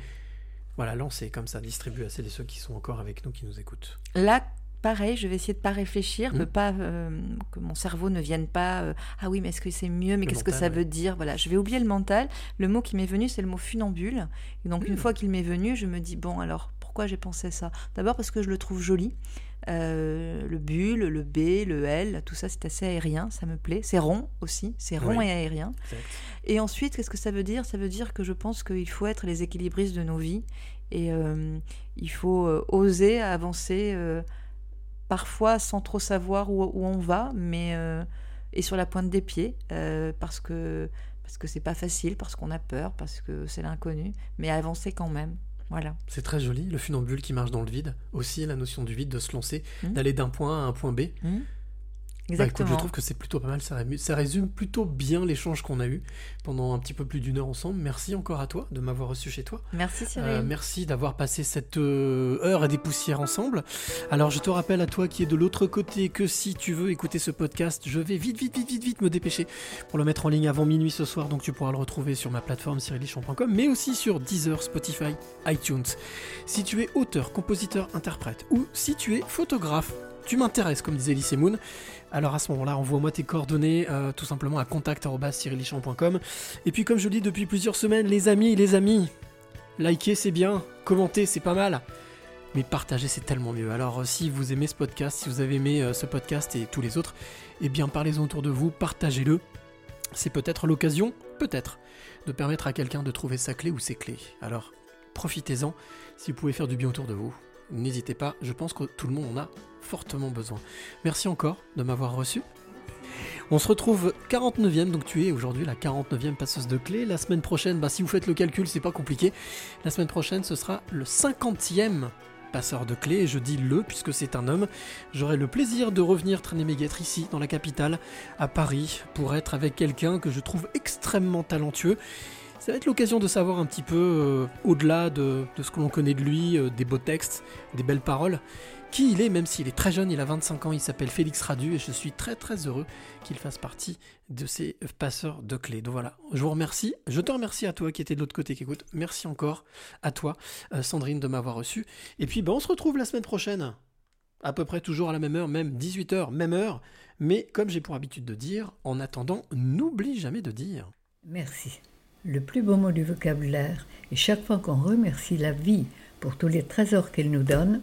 [0.77, 3.45] voilà, lancer comme ça, distribuer à celles et ceux qui sont encore avec nous, qui
[3.47, 4.45] nous écoutent Là,
[4.83, 6.39] pareil, je vais essayer de pas réfléchir, Mmh.
[6.39, 7.21] de pas euh,
[7.53, 8.83] que mon cerveau ne vienne pas.
[8.83, 10.71] euh, ah oui, mais est-ce que c'est mieux Mais qu'est-ce que ça ouais.
[10.71, 11.15] veut dire?
[11.17, 12.29] Voilà, je vais oublier le mental.
[12.59, 14.27] Le mot qui m'est venu, c'est le mot funambule.
[14.65, 14.87] Et donc Mmh.
[14.93, 18.15] une fois qu'il m'est venu, je me dis bon, alors pourquoi j'ai pensé ça D'abord
[18.15, 19.17] parce que je le trouve joli.
[19.69, 23.81] Euh, le bulle, le B, le L, tout ça c'est assez aérien, ça me plaît.
[23.83, 25.27] C'est rond aussi, c'est rond Oui.
[25.27, 25.73] et aérien.
[25.87, 26.05] Exact.
[26.45, 27.65] Et ensuite, qu'est-ce que ça veut dire?
[27.67, 30.45] Ça veut dire que je pense qu'il faut être les équilibristes de nos vies
[30.93, 31.59] et euh,
[31.97, 34.23] il faut euh, oser avancer euh,
[35.09, 37.77] parfois sans trop savoir où, où on va, mais
[38.53, 39.57] et sur la pointe des pieds
[40.21, 40.89] parce que
[41.25, 44.93] parce que c'est pas facile, parce qu'on a peur, parce que c'est l'inconnu, mais avancer
[44.93, 45.37] quand même.
[45.71, 45.97] Voilà.
[46.07, 47.95] C'est très joli, le funambule qui marche dans le vide.
[48.13, 49.93] Aussi, la notion du vide, de se lancer, Mhm.
[49.95, 51.01] d'aller d'un point à un point B.
[52.31, 52.69] Hmm Bah, écoute, Exactement.
[52.71, 56.03] je trouve que c'est plutôt pas mal, ça, résume plutôt bien l'échange qu'on a eu
[56.43, 57.79] pendant un petit peu plus d'une heure ensemble.
[57.79, 59.61] Merci encore à toi de m'avoir reçu chez toi.
[59.73, 60.29] Merci Cyril.
[60.29, 63.63] Euh, merci d'avoir passé cette euh, heure et des poussières ensemble.
[64.11, 66.91] Alors je te rappelle à toi qui est de l'autre côté que si tu veux
[66.91, 69.47] écouter ce podcast, je vais vite vite vite vite vite me dépêcher
[69.91, 71.29] pour le mettre en ligne avant minuit ce soir.
[71.29, 75.15] Donc tu pourras le retrouver sur ma plateforme cyrilichamp.com, mais aussi sur Deezer, Spotify,
[75.47, 75.85] iTunes.
[76.47, 79.93] Si tu es auteur, compositeur, interprète ou si tu es photographe,
[80.25, 81.59] tu m'intéresses comme disait Elise Moon.
[82.13, 86.21] Alors à ce moment-là, envoie-moi tes coordonnées euh, tout simplement à contact@cyrilichamp.com.
[86.67, 89.09] Et puis comme je le dis depuis plusieurs semaines, les amis, les amis,
[89.79, 91.81] liker c'est bien, commenter c'est pas mal,
[92.55, 93.71] mais partager c'est tellement mieux.
[93.71, 96.67] Alors euh, si vous aimez ce podcast, si vous avez aimé euh, ce podcast et
[96.71, 97.15] tous les autres,
[97.61, 99.41] eh bien parlez-en autour de vous, partagez-le.
[100.13, 101.81] C'est peut-être l'occasion, peut-être,
[102.27, 104.19] de permettre à quelqu'un de trouver sa clé ou ses clés.
[104.41, 104.73] Alors
[105.15, 105.75] profitez-en,
[106.17, 107.35] si vous pouvez faire du bien autour de vous,
[107.71, 109.51] n'hésitez pas, je pense que tout le monde en a
[109.85, 110.59] fortement besoin.
[111.05, 112.43] Merci encore de m'avoir reçu.
[113.51, 117.05] On se retrouve 49e, donc tu es aujourd'hui la 49e passeuse de clés.
[117.05, 119.33] La semaine prochaine, bah, si vous faites le calcul, c'est pas compliqué.
[119.85, 122.09] La semaine prochaine, ce sera le 50e
[122.53, 124.67] passeur de clés, et je dis le puisque c'est un homme.
[125.13, 127.99] J'aurai le plaisir de revenir traîner mes guêtres ici, dans la capitale,
[128.39, 131.99] à Paris, pour être avec quelqu'un que je trouve extrêmement talentueux.
[132.61, 135.81] Ça va être l'occasion de savoir un petit peu, euh, au-delà de, de ce que
[135.81, 137.45] l'on connaît de lui, euh, des beaux textes,
[137.75, 138.41] des belles paroles,
[138.95, 141.43] qui il est, même s'il est très jeune, il a 25 ans, il s'appelle Félix
[141.43, 142.87] Radu, et je suis très très heureux
[143.25, 143.99] qu'il fasse partie
[144.29, 145.83] de ces passeurs de clés.
[145.83, 148.55] Donc voilà, je vous remercie, je te remercie à toi qui étais de l'autre côté
[148.55, 149.65] qui écoute, merci encore
[150.03, 150.37] à toi,
[150.73, 151.87] euh, Sandrine, de m'avoir reçu,
[152.21, 153.75] et puis ben, on se retrouve la semaine prochaine,
[154.45, 156.81] à peu près toujours à la même heure, même 18h, même heure,
[157.19, 160.89] mais comme j'ai pour habitude de dire, en attendant, n'oublie jamais de dire...
[161.27, 161.81] Merci.
[162.25, 165.87] Le plus beau mot du vocabulaire, et chaque fois qu'on remercie la vie
[166.21, 167.83] pour tous les trésors qu'elle nous donne,